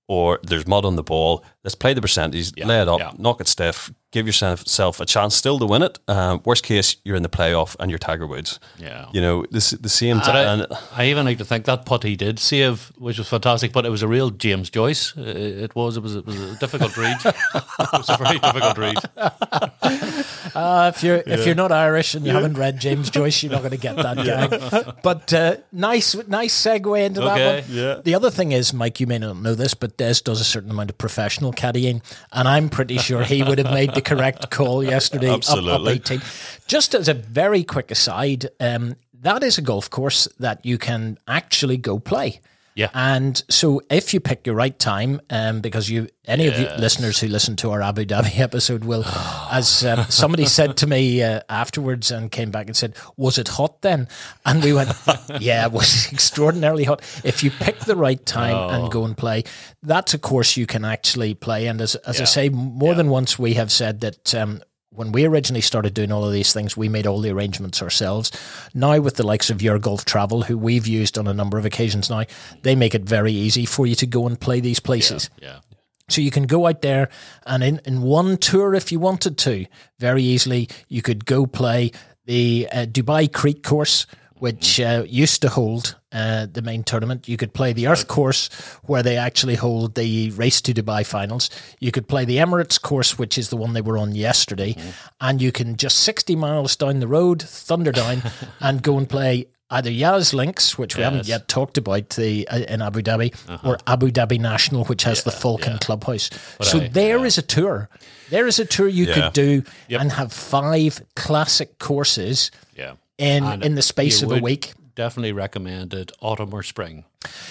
Or 0.08 0.40
there's 0.44 0.68
mud 0.68 0.86
on 0.86 0.96
the 0.96 1.04
ball. 1.04 1.44
Let's 1.66 1.74
play 1.74 1.96
the 1.96 2.02
percentage, 2.02 2.56
lay 2.64 2.80
it 2.80 2.88
up, 2.88 3.00
yeah. 3.00 3.12
knock 3.18 3.42
it 3.42 3.48
stiff, 3.48 3.92
give 4.12 4.28
yourself 4.28 5.00
a 5.00 5.06
chance 5.06 5.36
still 5.36 5.58
to 5.58 5.66
win 5.66 5.82
it. 5.82 5.98
Um, 6.08 6.42
worst 6.46 6.64
case, 6.64 6.96
you're 7.04 7.18
in 7.18 7.24
the 7.24 7.30
playoff 7.30 7.76
and 7.80 7.90
you're 7.92 7.98
Tiger 7.98 8.28
Woods. 8.28 8.60
Yeah. 8.78 9.08
You 9.14 9.20
know, 9.20 9.46
this 9.50 9.72
the 9.72 9.90
same 9.90 10.22
And 10.22 10.62
I. 10.62 10.78
I 10.96 11.06
even 11.08 11.26
like 11.26 11.40
to 11.40 11.46
think 11.46 11.66
that 11.66 11.86
putt 11.86 12.04
he 12.04 12.16
did 12.16 12.40
save, 12.40 12.92
which 12.98 13.18
was 13.18 13.28
fantastic, 13.28 13.74
but 13.74 13.86
it 13.86 13.90
was 13.90 14.04
a 14.04 14.08
real 14.08 14.30
James 14.30 14.70
Joyce. 14.70 15.18
Uh, 15.18 15.24
It 15.66 15.76
was. 15.76 15.98
It 15.98 16.04
was. 16.04 16.16
It 16.16 16.26
was 16.26 16.40
a 16.40 16.56
difficult 16.60 16.96
read. 16.96 17.18
it 17.26 17.90
was 17.94 18.10
a 18.10 18.18
very 18.18 18.40
difficult 18.40 18.78
read. 18.78 18.98
Uh, 20.56 20.90
if 20.96 21.04
you're 21.04 21.22
if 21.26 21.46
you're 21.46 21.56
not 21.56 21.72
Irish 21.74 22.16
and 22.16 22.26
you 22.26 22.32
haven't 22.32 22.54
read 22.58 22.80
James 22.80 23.10
Joyce, 23.10 23.44
you're 23.44 23.52
not 23.52 23.60
going 23.60 23.72
to 23.72 23.78
get 23.78 23.98
that 23.98 24.16
guy. 24.16 24.94
But 25.04 25.34
uh, 25.34 25.58
nice 25.74 26.16
nice 26.28 26.56
segue 26.56 27.06
into 27.06 27.20
that 27.22 27.66
one. 27.66 27.76
Yeah. 27.76 28.00
The 28.02 28.16
other 28.16 28.30
thing 28.32 28.54
is, 28.54 28.74
Mike, 28.74 29.02
you 29.02 29.08
may 29.08 29.18
not 29.18 29.36
know 29.36 29.54
this, 29.54 29.74
but 29.74 29.98
Des 29.98 30.16
does 30.24 30.40
a 30.40 30.46
certain 30.46 30.72
amount 30.72 30.92
of 30.92 30.98
professional 30.98 31.52
caddying, 31.56 32.02
and 32.32 32.48
I'm 32.48 32.70
pretty 32.70 32.98
sure 32.98 33.24
he 33.24 33.42
would 33.44 33.58
have 33.58 33.74
made 33.74 33.94
the 33.94 34.02
correct 34.02 34.50
call 34.52 34.84
yesterday. 34.84 35.28
up- 35.30 35.34
Up, 35.36 35.38
Absolutely. 35.58 35.94
18. 35.94 36.22
Just 36.68 36.94
as 36.94 37.08
a 37.08 37.14
very 37.14 37.64
quick 37.64 37.92
aside, 37.92 38.48
um, 38.60 38.96
that 39.22 39.44
is 39.44 39.58
a 39.58 39.62
golf 39.62 39.90
course 39.90 40.28
that 40.40 40.66
you 40.66 40.78
can 40.78 41.18
actually 41.28 41.78
go 41.78 41.98
play. 42.00 42.42
Yeah. 42.76 42.90
And 42.94 43.42
so 43.50 43.82
if 43.90 44.14
you 44.14 44.20
pick 44.20 44.46
your 44.46 44.56
right 44.56 44.78
time, 44.78 45.22
um, 45.30 45.62
because 45.62 45.90
you, 45.90 46.10
any 46.26 46.48
of 46.48 46.60
you 46.60 46.68
listeners 46.78 47.18
who 47.22 47.28
listen 47.28 47.56
to 47.58 47.72
our 47.72 47.82
Abu 47.82 48.04
Dhabi 48.06 48.38
episode 48.40 48.84
will, 48.84 49.06
as 49.52 49.86
um, 49.86 50.06
somebody 50.10 50.46
said 50.46 50.76
to 50.78 50.88
me 50.88 51.24
uh, 51.24 51.40
afterwards 51.48 52.12
and 52.12 52.30
came 52.30 52.52
back 52.52 52.68
and 52.68 52.76
said, 52.76 52.98
was 53.16 53.38
it 53.38 53.48
hot 53.48 53.82
then? 53.82 54.10
And 54.46 54.62
we 54.62 54.74
went, 54.74 54.92
yeah, 55.40 55.66
it 55.66 55.72
was 55.72 56.08
extraordinarily 56.12 56.84
hot. 56.84 57.02
If 57.24 57.44
you 57.44 57.52
pick 57.52 57.80
the 57.80 57.96
right 57.96 58.24
time 58.26 58.74
and 58.74 58.92
go 58.92 59.06
and 59.06 59.18
play, 59.18 59.46
that's 59.82 60.14
a 60.14 60.20
course 60.20 60.58
you 60.58 60.68
can 60.68 60.84
actually 60.84 61.34
play. 61.34 61.68
And 61.68 61.80
as, 61.80 61.96
as 61.96 62.20
I 62.20 62.26
say, 62.26 62.50
more 62.50 62.94
than 62.94 63.10
once 63.10 63.40
we 63.40 63.54
have 63.54 63.72
said 63.72 64.02
that, 64.02 64.36
um, 64.36 64.62
when 64.96 65.12
we 65.12 65.26
originally 65.26 65.62
started 65.62 65.94
doing 65.94 66.12
all 66.12 66.26
of 66.26 66.32
these 66.32 66.54
things, 66.54 66.76
we 66.76 66.90
made 66.90 67.08
all 67.08 67.20
the 67.20 67.32
arrangements 67.32 67.82
ourselves. 67.82 68.32
Now, 68.74 69.00
with 69.00 69.16
the 69.16 69.26
likes 69.26 69.50
of 69.50 69.62
Your 69.62 69.80
Golf 69.80 70.06
Travel, 70.06 70.44
who 70.44 70.58
we've 70.58 70.88
used 70.88 71.18
on 71.18 71.28
a 71.28 71.34
number 71.34 71.58
of 71.58 71.66
occasions 71.66 72.10
now, 72.10 72.24
they 72.64 72.76
make 72.76 72.96
it 72.96 73.04
very 73.04 73.32
easy 73.32 73.66
for 73.66 73.86
you 73.86 73.96
to 73.96 74.08
go 74.08 74.28
and 74.28 74.40
play 74.40 74.60
these 74.60 74.80
places. 74.80 75.30
Yeah. 75.42 75.60
So 76.08 76.22
you 76.22 76.32
can 76.32 76.44
go 76.44 76.68
out 76.68 76.82
there 76.82 77.10
and 77.46 77.64
in, 77.64 77.82
in 77.86 78.02
one 78.02 78.38
tour, 78.38 78.76
if 78.76 78.92
you 78.92 79.00
wanted 79.00 79.38
to, 79.40 79.66
very 80.00 80.24
easily, 80.24 80.70
you 80.88 81.02
could 81.02 81.26
go 81.26 81.46
play 81.46 81.92
the 82.26 82.68
uh, 82.72 82.86
Dubai 82.86 83.32
Creek 83.32 83.64
course, 83.64 84.06
which 84.36 84.80
uh, 84.80 85.04
used 85.08 85.42
to 85.42 85.50
hold 85.50 85.96
uh, 86.16 86.48
the 86.52 86.62
main 86.62 86.84
tournament. 86.84 87.28
You 87.28 87.38
could 87.38 87.54
play 87.54 87.74
the 87.74 87.88
Earth 87.88 88.08
course, 88.08 88.48
where 88.86 89.04
they 89.04 89.18
actually 89.18 89.56
hold 89.56 89.96
the 89.96 90.32
Race 90.32 90.62
to 90.62 90.74
Dubai 90.74 91.06
finals. 91.06 91.50
You 91.80 91.92
could 91.92 92.08
play 92.08 92.24
the 92.26 92.38
Emirates 92.38 92.82
course, 92.82 93.20
which 93.20 93.38
is 93.38 93.50
the 93.50 93.58
one 93.58 93.74
they 93.74 93.82
were 93.82 93.98
on 93.98 94.16
yesterday. 94.16 94.76
And 95.20 95.42
you 95.42 95.52
can 95.52 95.76
just 95.76 96.00
60 96.00 96.36
miles 96.36 96.76
down 96.76 97.00
the 97.02 97.08
road, 97.08 97.42
thunder 97.42 97.92
down, 97.92 98.24
and 98.62 98.82
go 98.82 98.98
and 98.98 99.08
play 99.10 99.48
either 99.72 99.90
Yas 99.92 100.32
Links, 100.34 100.78
which 100.78 100.96
we 100.96 101.02
haven't 101.04 101.28
yet 101.28 101.48
talked 101.48 101.78
about 101.78 102.10
the 102.12 102.48
uh, 102.48 102.60
in 102.60 102.82
Abu 102.84 103.02
Dhabi, 103.02 103.34
or 103.66 103.78
Abu 103.88 104.12
Dhabi 104.12 104.40
National, 104.40 104.86
which 104.86 105.04
has 105.04 105.24
the 105.24 105.32
Falcon 105.32 105.80
Clubhouse. 105.80 106.30
so 106.62 106.80
I- 106.82 106.88
there 106.88 107.26
is 107.26 107.38
a 107.38 107.42
tour. 107.42 107.90
There 108.30 108.48
is 108.48 108.60
a 108.60 108.66
tour 108.66 108.88
you 108.88 109.06
Yeah. 109.06 109.14
could 109.16 109.34
do 109.34 109.64
Yep. 109.90 110.02
and 110.02 110.12
have 110.14 110.32
five 110.32 111.02
classic 111.16 111.78
courses 111.80 112.52
Yeah. 112.78 112.94
in 113.18 113.44
And 113.44 113.64
in 113.66 113.76
the 113.76 113.82
space 113.82 114.22
of 114.24 114.32
a 114.32 114.38
week. 114.40 114.74
Definitely 114.96 115.34
recommend 115.34 115.94
it 115.94 116.12
autumn 116.22 116.54
or 116.54 116.64
spring, 116.64 117.04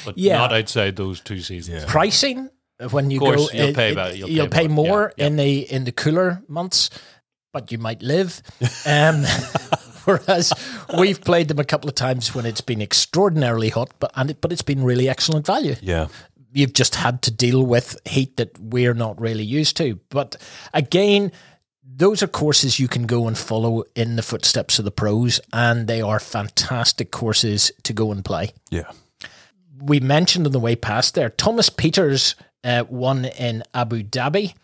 but 0.04 0.16
Yeah. 0.18 0.38
not 0.38 0.52
outside 0.52 0.96
those 0.96 1.20
two 1.20 1.40
seasons. 1.40 1.84
Pricing 1.84 2.48
when 2.90 3.10
you 3.10 3.20
course, 3.20 3.50
go, 3.52 3.56
you'll 3.58 3.68
it- 3.68 3.76
pay 3.76 3.88
it- 3.88 3.92
about- 3.92 4.16
you'll 4.16 4.30
you'll 4.30 4.48
pay 4.48 4.62
pay 4.62 4.68
more. 4.68 4.86
more 4.88 5.12
Yeah, 5.16 5.26
in 5.26 5.36
the 5.36 5.58
in 5.72 5.84
the 5.84 5.92
cooler 5.92 6.42
months, 6.48 6.90
but 7.52 7.70
you 7.70 7.78
might 7.78 8.02
live. 8.02 8.42
Um, 8.86 9.24
whereas 10.04 10.52
we've 10.98 11.20
played 11.20 11.48
them 11.48 11.58
a 11.58 11.64
couple 11.64 11.88
of 11.88 11.94
times 11.94 12.34
when 12.34 12.46
it's 12.46 12.60
been 12.60 12.82
extraordinarily 12.82 13.68
hot, 13.70 13.90
but 14.00 14.10
and 14.16 14.30
it, 14.30 14.40
but 14.40 14.52
it's 14.52 14.62
been 14.62 14.82
really 14.84 15.08
excellent 15.08 15.46
value. 15.46 15.76
yeah. 15.82 16.08
you've 16.56 16.72
just 16.72 16.94
had 16.94 17.20
to 17.20 17.32
deal 17.32 17.66
with 17.66 17.96
heat 18.06 18.36
that 18.36 18.56
we're 18.60 18.94
not 18.94 19.20
really 19.20 19.42
used 19.42 19.76
to. 19.76 19.98
But 20.08 20.36
again, 20.72 21.32
those 21.96 22.22
are 22.22 22.26
courses 22.26 22.78
you 22.80 22.88
can 22.88 23.06
go 23.06 23.26
and 23.28 23.36
follow 23.38 23.84
in 23.94 24.16
the 24.16 24.22
footsteps 24.22 24.78
of 24.78 24.84
the 24.84 24.90
pros, 24.90 25.40
and 25.52 25.86
they 25.86 26.00
are 26.00 26.18
fantastic 26.20 27.10
courses 27.10 27.70
to 27.84 27.92
go 27.92 28.10
and 28.12 28.24
play. 28.24 28.52
Yeah. 28.70 28.90
We 29.80 30.00
mentioned 30.00 30.46
on 30.46 30.52
the 30.52 30.60
way 30.60 30.76
past 30.76 31.14
there, 31.14 31.30
Thomas 31.30 31.70
Pieters 31.70 32.34
uh, 32.62 32.84
won 32.88 33.24
in 33.26 33.62
Abu 33.74 34.02
Dhabi. 34.02 34.54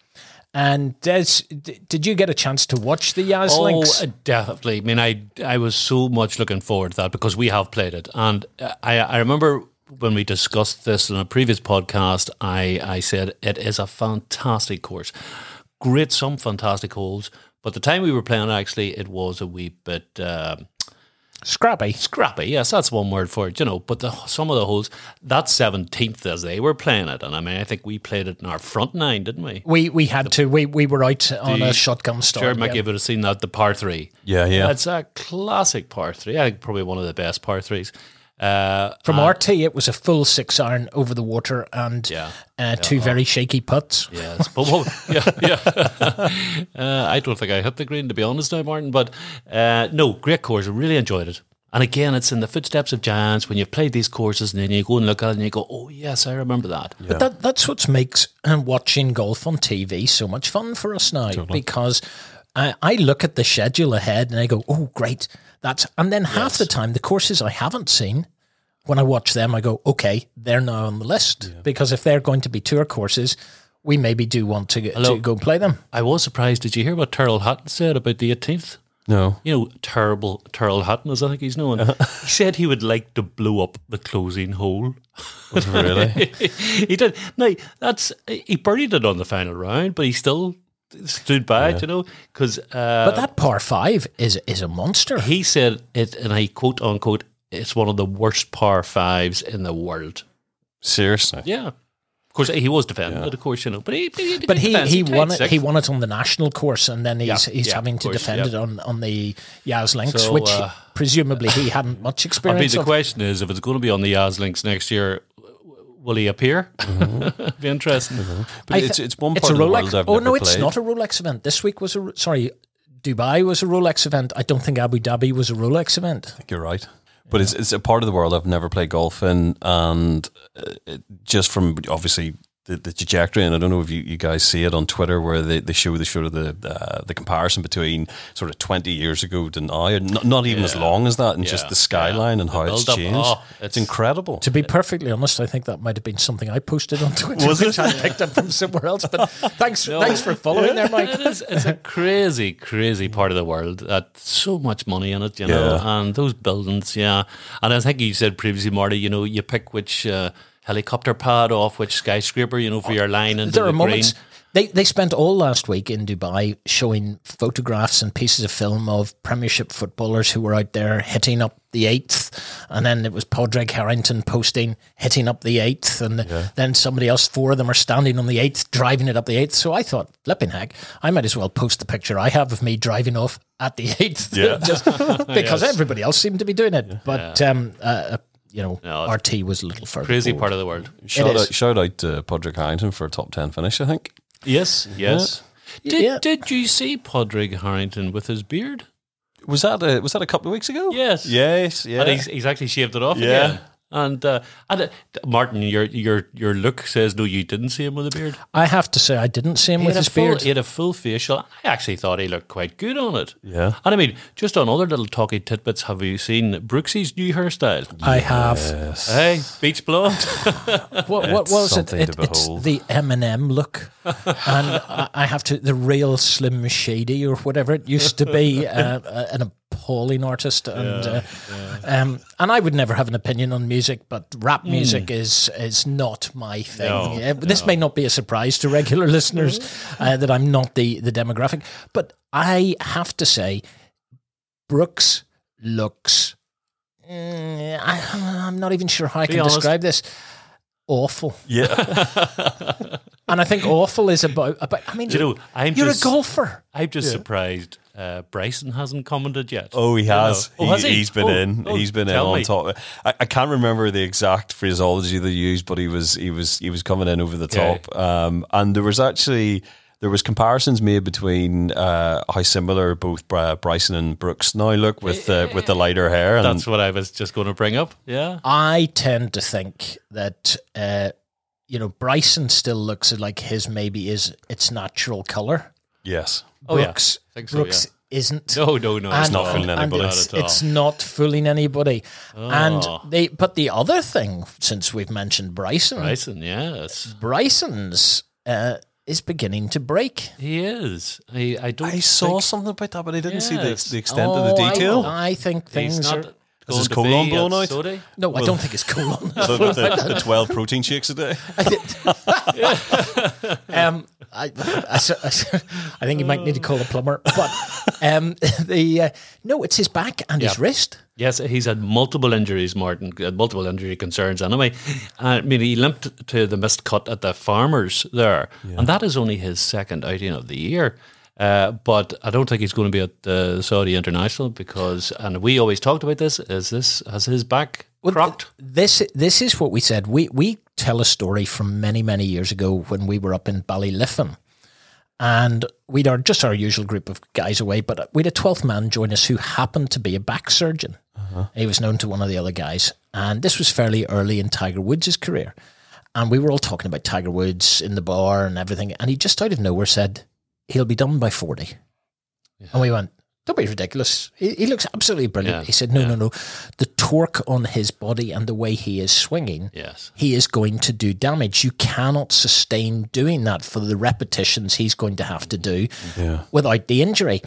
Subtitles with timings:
[0.53, 4.03] And Des, d- did you get a chance to watch the Yas Oh, Links?
[4.03, 4.79] uh, definitely.
[4.79, 7.95] I mean, I I was so much looking forward to that because we have played
[7.95, 9.63] it, and uh, I I remember
[10.01, 12.31] when we discussed this in a previous podcast.
[12.41, 15.13] I I said it is a fantastic course,
[15.81, 17.31] great some fantastic holes.
[17.63, 20.19] But the time we were playing, actually, it was a wee bit.
[20.19, 20.67] Um,
[21.43, 21.93] Scrappy.
[21.93, 22.45] scrappy.
[22.47, 23.79] Yes, that's one word for it, you know.
[23.79, 24.91] But the, some of the holes,
[25.23, 28.41] that seventeenth as they were playing it, and I mean, I think we played it
[28.41, 29.63] in our front nine, didn't we?
[29.65, 30.47] We we had to.
[30.51, 32.43] We we were out on a shotgun start.
[32.43, 32.69] Jared yeah.
[32.69, 34.11] McGee would have seen that the par three.
[34.25, 34.71] Yeah, yeah.
[34.71, 36.39] It's a classic par three.
[36.39, 37.91] I think probably one of the best par threes.
[38.41, 42.31] Uh, From RT, it was a full six iron over the water and Yeah.
[42.59, 44.09] uh, two very shaky putts.
[44.13, 46.29] yes, but what, yeah, yeah.
[46.75, 48.91] uh, I don't think I hit the green to be honest now, Martin.
[48.91, 49.11] But
[49.51, 50.67] uh, no, great course.
[50.67, 51.43] I really enjoyed it.
[51.73, 54.73] And again, it's in the footsteps of giants when you've played these courses and then
[54.73, 56.95] you go and look at it and you go, oh yes, I remember that.
[56.99, 61.13] But that, that's what makes uh, watching golf on TV so much fun for us
[61.13, 62.01] now because
[62.55, 65.29] I, I look at the schedule ahead and I go, oh, great.
[65.61, 68.27] That's And then half the time, the courses I haven't seen,
[68.87, 72.21] when I watch them, I go, okay, they're now on the list because if they're
[72.21, 73.37] going to be tour courses,
[73.83, 75.17] we maybe do want to, Hello.
[75.17, 75.79] to go play them.
[75.93, 76.63] I was surprised.
[76.63, 78.79] Did you hear what Tyrrell Hatton said about the 18th?
[79.09, 79.37] No.
[79.43, 81.79] You know, terrible Tyrrell Hatton, as I think he's known.
[81.99, 84.95] he said he would like to blow up the closing hole.
[85.69, 86.09] really?
[86.39, 87.17] he did.
[87.37, 90.55] No, that's he buried it on the final round, but he still
[91.05, 95.21] stood by it, you know, because uh, But that par five is is a monster.
[95.21, 99.63] he said it, and I quote unquote, it's one of the worst par fives in
[99.63, 100.25] the world.
[100.83, 101.43] Seriously?
[101.45, 104.59] Yeah, of course he was defending it, of course, you know, but he, he But
[104.59, 105.37] he, defends he won it.
[105.37, 105.51] sixth.
[105.51, 108.09] He won it on the national course, and then he's Yeah, he's yeah, having to
[108.09, 108.47] course, defend yeah.
[108.49, 112.59] it on, on the Yas Links, So, which uh, presumably he hadn't much experience.
[112.61, 112.87] I mean, the of.
[112.87, 115.21] question is, if it's going to be on the Yas links next year, w-
[116.03, 116.71] will he appear?
[117.61, 118.19] be interesting.
[118.67, 119.83] But I it's, it's one it's part a of the Rolex.
[119.83, 120.61] world I've oh never no, it's played.
[120.61, 121.43] not a Rolex event.
[121.45, 122.51] This week was a sorry.
[123.03, 124.33] Dubai was a Rolex event.
[124.37, 126.27] I don't think Abu Dhabi was a Rolex event.
[126.29, 126.87] I think you're right.
[127.31, 130.73] But it's it's a part of the world I've never played golf in, and uh,
[130.87, 132.35] it, just from obviously
[132.71, 135.21] the, the trajectory, and I don't know if you, you guys see it on Twitter
[135.21, 138.93] where they, they show the sort of the uh, the comparison between sort of twenty
[138.93, 141.75] years ago to now, and not, not even as long as that, and just the
[141.75, 142.43] skyline yeah.
[142.43, 143.17] and The how it's build-up, changed.
[143.19, 144.39] oh, it's, it's- incredible.
[144.39, 147.47] To be perfectly honest, I think that might have been something I posted on Twitter,
[147.47, 147.85] Was which it?
[147.85, 149.05] I picked up from somewhere else.
[149.07, 149.29] But
[149.59, 151.09] thanks, thanks for following there, Mike.
[151.11, 153.81] It is, it's a crazy, crazy part of the world.
[153.81, 156.01] That so much money in it, you know, Yeah.
[156.01, 157.25] and those buildings, yeah.
[157.63, 160.31] And I think you said previously, Marty, you know, you pick which uh,
[160.71, 163.79] helicopter pad off which skyscraper, you know, for your line into there the are green.
[163.79, 164.15] moments
[164.53, 169.15] they they spent all last week in Dubai showing photographs and pieces of film of
[169.23, 172.31] Premiership footballers who were out there hitting up the eighth,
[172.69, 176.19] and then it was Padraig Harrington posting hitting up the eighth, and
[176.57, 179.37] then somebody else, four of them are standing on the eighth, driving it up the
[179.37, 179.55] eighth.
[179.55, 182.61] So I thought, flipping heck, I might as well post the picture I have of
[182.61, 184.59] me driving off at the eighth, Yeah.
[184.71, 184.85] just
[185.41, 187.05] because everybody else seemed to be doing it.
[187.05, 188.17] But um, uh,
[188.53, 190.07] you know, No, it's RT was a little further.
[190.07, 190.41] Crazy forward.
[190.41, 190.91] part of the world.
[191.07, 193.81] shout out, shout out uh, to Padraig Harrington for a top ten finish.
[193.81, 194.13] I think.
[194.45, 195.43] Yes, yes.
[195.85, 196.19] Did, Yeah.
[196.21, 198.87] did you see Padraig Harrington with his beard?
[199.47, 200.91] Was that a, was that a couple of weeks ago?
[200.93, 201.25] Yes.
[201.27, 201.87] Yes.
[201.87, 202.01] Yeah.
[202.01, 203.27] And he's, he's actually shaved it off Yeah.
[203.53, 203.61] again.
[203.93, 204.89] And uh, and uh,
[205.27, 208.37] Martin, your your your look says no, you didn't see him with a beard.
[208.55, 210.43] I have to say, I didn't see him He with his a full, beard.
[210.43, 211.39] he had a full facial.
[211.65, 213.35] I actually thought he looked quite good on it.
[213.43, 213.75] Yeah.
[213.85, 217.87] And I mean, just on other little talky tidbits, have you seen Brooksy's new hairstyle?
[218.03, 218.61] I have.
[219.07, 220.17] Hey, beach blonde.
[221.07, 221.75] What, what It's was it?
[221.75, 222.63] something it to it's behold.
[222.63, 227.89] the Eminem look, and I, I have to the real Slim Shady or whatever it
[227.89, 231.21] used to be, uh, uh, an appalling artist, and uh,
[231.85, 235.87] um, and I would never have an opinion on music, but rap music is is
[235.87, 236.89] not my thing.
[236.89, 239.59] No, Uh, this may not be a surprise to regular listeners
[239.99, 241.63] uh, that I'm not the the demographic,
[241.93, 243.63] but I have to say,
[244.69, 245.25] Brooks
[245.63, 246.37] looks.
[247.11, 249.57] Mm, I, I'm not even sure how I Be can honest.
[249.57, 250.03] describe this.
[250.91, 251.37] Awful.
[251.47, 252.97] Yeah.
[253.29, 254.81] And I think awful is about about.
[254.89, 256.65] I mean, Do you know, I'm you're just- a golfer.
[256.75, 259.69] I'm just surprised uh, Bryson hasn't commented yet.
[259.73, 260.51] Oh, he has.
[260.59, 260.73] You know.
[260.73, 260.99] Oh, has he, he?
[260.99, 261.69] has been Oh, in.
[261.69, 262.45] oh, he's been in tell on me.
[262.45, 262.77] top.
[263.05, 266.71] I, I can't remember the exact phraseology they used, but he was he was he
[266.71, 267.81] was coming in over the Okay.
[267.85, 267.95] top.
[267.97, 269.63] Um, and there was actually
[270.01, 275.03] there was comparisons made between uh, how similar both Bri- Bryson and Brooks now look
[275.03, 276.37] with uh, with the lighter hair.
[276.37, 277.95] And That's what I was just going to bring up.
[278.07, 278.41] Yeah.
[278.45, 281.11] I tend to think that uh,
[281.69, 285.73] you know, Bryson still looks like his maybe is its natural color.
[286.03, 286.43] Yes.
[286.69, 286.85] Oh, yeah.
[286.87, 288.57] Brooks, I think so, Brooks isn't.
[288.57, 289.11] No, no, no.
[289.11, 289.53] It's And- not not.
[289.53, 290.05] fooling anybody.
[290.05, 290.47] It's, Not at all.
[290.47, 292.03] it's not fooling anybody.
[292.37, 292.51] Oh.
[292.51, 297.15] And they, but the other thing, since we've mentioned Bryson, Bryson, yes.
[297.21, 298.77] Bryson's uh,
[299.11, 300.21] is beginning to break.
[300.39, 301.21] He is.
[301.35, 304.31] I, I don't I saw something about that, but I didn't see the, the extent
[304.31, 305.03] of the Oh, I- detail.
[305.07, 306.23] I, think things not are.
[306.23, 306.35] going
[306.79, 307.69] his to colon be blown out?
[307.69, 308.01] Sodi.
[308.17, 309.33] No, I don't think it's colon.
[309.47, 311.35] So the, the, the 12 protein shakes a day.
[313.69, 314.51] um, I, I,
[314.89, 315.31] I,
[316.01, 317.21] I think you might need to call a plumber.
[317.25, 317.51] But
[318.03, 319.11] um, the uh,
[319.45, 320.99] no, it's his back and his wrist.
[321.17, 324.73] Yes, he's had multiple injuries, Martin, uh, multiple injury concerns anyway.
[325.19, 329.17] I mean, he limped to the missed cut at the Farmers there, and that is
[329.17, 330.97] only his second outing of the year.
[331.39, 335.39] Uh, but I don't think he's going to be at the Saudi International because, and
[335.39, 338.47] we always talked about this, is this, has his back crocked?
[338.59, 340.07] This this is what we said.
[340.07, 343.63] We we tell a story from many many years ago when we were up in
[343.63, 344.37] Ballyliffin,
[345.19, 348.65] and we'd our just our usual group of guys away, but we had a twelfth
[348.65, 350.97] man join us who happened to be a back surgeon.
[351.15, 351.47] Uh-huh.
[351.55, 354.49] He was known to one of the other guys, and this was fairly early in
[354.49, 355.55] Tiger Woods' career.
[356.15, 359.17] And we were all talking about Tiger Woods in the bar and everything, and he
[359.17, 360.25] just out of nowhere said
[360.67, 361.75] he'll be done by forty,
[362.73, 363.11] and we went.
[363.47, 364.31] Don't be ridiculous.
[364.37, 365.59] He, he looks absolutely brilliant.
[365.61, 366.09] Yeah, He said, "No, yeah.
[366.09, 366.31] no, no.
[366.77, 370.13] The torque on his body and the way he is swinging, Yes.
[370.15, 371.65] he is going to do damage.
[371.65, 376.43] You cannot sustain doing that for the repetitions he's going to have to do Yeah.
[376.53, 377.41] without the injury.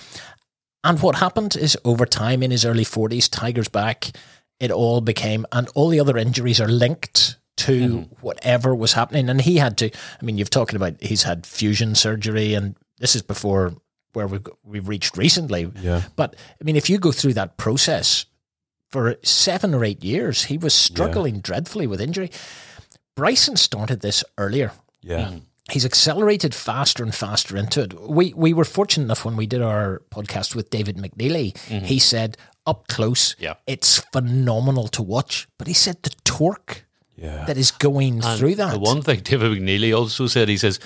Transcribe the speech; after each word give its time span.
And 0.83 0.99
what 1.01 1.15
happened 1.15 1.55
is 1.55 1.77
over 1.85 2.05
time 2.05 2.43
in 2.43 2.51
his 2.51 2.65
early 2.65 2.83
40s, 2.83 3.29
Tiger's 3.29 3.69
back, 3.69 4.11
it 4.59 4.71
all 4.71 4.99
became, 4.99 5.45
and 5.51 5.69
all 5.75 5.89
the 5.89 5.99
other 5.99 6.17
injuries 6.17 6.59
are 6.59 6.67
linked 6.67 7.37
to 7.57 7.71
mm-hmm. 7.89 8.15
whatever 8.21 8.73
was 8.75 8.93
happening. 8.93 9.29
And 9.29 9.39
he 9.39 9.57
had 9.57 9.77
to, 9.77 9.91
I 9.91 10.25
mean, 10.25 10.37
you've 10.37 10.49
talking 10.49 10.75
about 10.75 11.01
he's 11.01 11.23
had 11.23 11.45
fusion 11.45 11.95
surgery, 11.95 12.53
and 12.55 12.75
this 12.99 13.15
is 13.15 13.21
before 13.21 13.75
where 14.13 14.27
we've, 14.27 14.45
we've 14.63 14.87
reached 14.87 15.17
recently. 15.17 15.69
Yeah. 15.81 16.03
But 16.15 16.35
I 16.59 16.63
mean, 16.63 16.75
if 16.75 16.89
you 16.89 16.97
go 16.99 17.11
through 17.11 17.33
that 17.33 17.57
process 17.57 18.25
for 18.89 19.15
seven 19.23 19.73
or 19.73 19.83
eight 19.83 20.03
years, 20.03 20.43
he 20.45 20.57
was 20.57 20.73
struggling 20.73 21.39
dreadfully 21.39 21.87
with 21.87 21.99
injury. 22.01 22.31
Bryson 23.15 23.57
started 23.57 24.01
this 24.01 24.23
earlier. 24.37 24.71
Yeah. 25.01 25.25
Mm. 25.31 25.41
He's 25.71 25.85
accelerated 25.85 26.53
faster 26.53 27.03
and 27.03 27.15
faster 27.15 27.55
into 27.55 27.81
it. 27.83 27.93
We 28.01 28.33
we 28.35 28.53
were 28.53 28.65
fortunate 28.65 29.05
enough 29.05 29.23
when 29.23 29.37
we 29.37 29.47
did 29.47 29.61
our 29.61 30.01
podcast 30.11 30.55
with 30.55 30.69
David 30.69 30.97
McNeely. 30.97 31.53
Mm-hmm. 31.53 31.85
He 31.85 31.99
said 31.99 32.37
up 32.65 32.87
close, 32.87 33.35
Yeah. 33.39 33.55
it's 33.67 33.99
phenomenal 34.13 34.87
to 34.89 35.01
watch. 35.03 35.47
But 35.57 35.67
he 35.67 35.73
said 35.73 35.97
the 36.03 36.11
torque 36.23 36.85
Yeah. 37.15 37.45
that 37.45 37.57
is 37.57 37.71
going 37.71 38.23
And 38.23 38.37
through 38.39 38.55
that. 38.55 38.71
The 38.73 38.79
one 38.79 39.01
thing 39.01 39.21
David 39.23 39.51
McNeely 39.57 39.97
also 39.97 40.27
said, 40.27 40.49
he 40.49 40.57
says, 40.57 40.79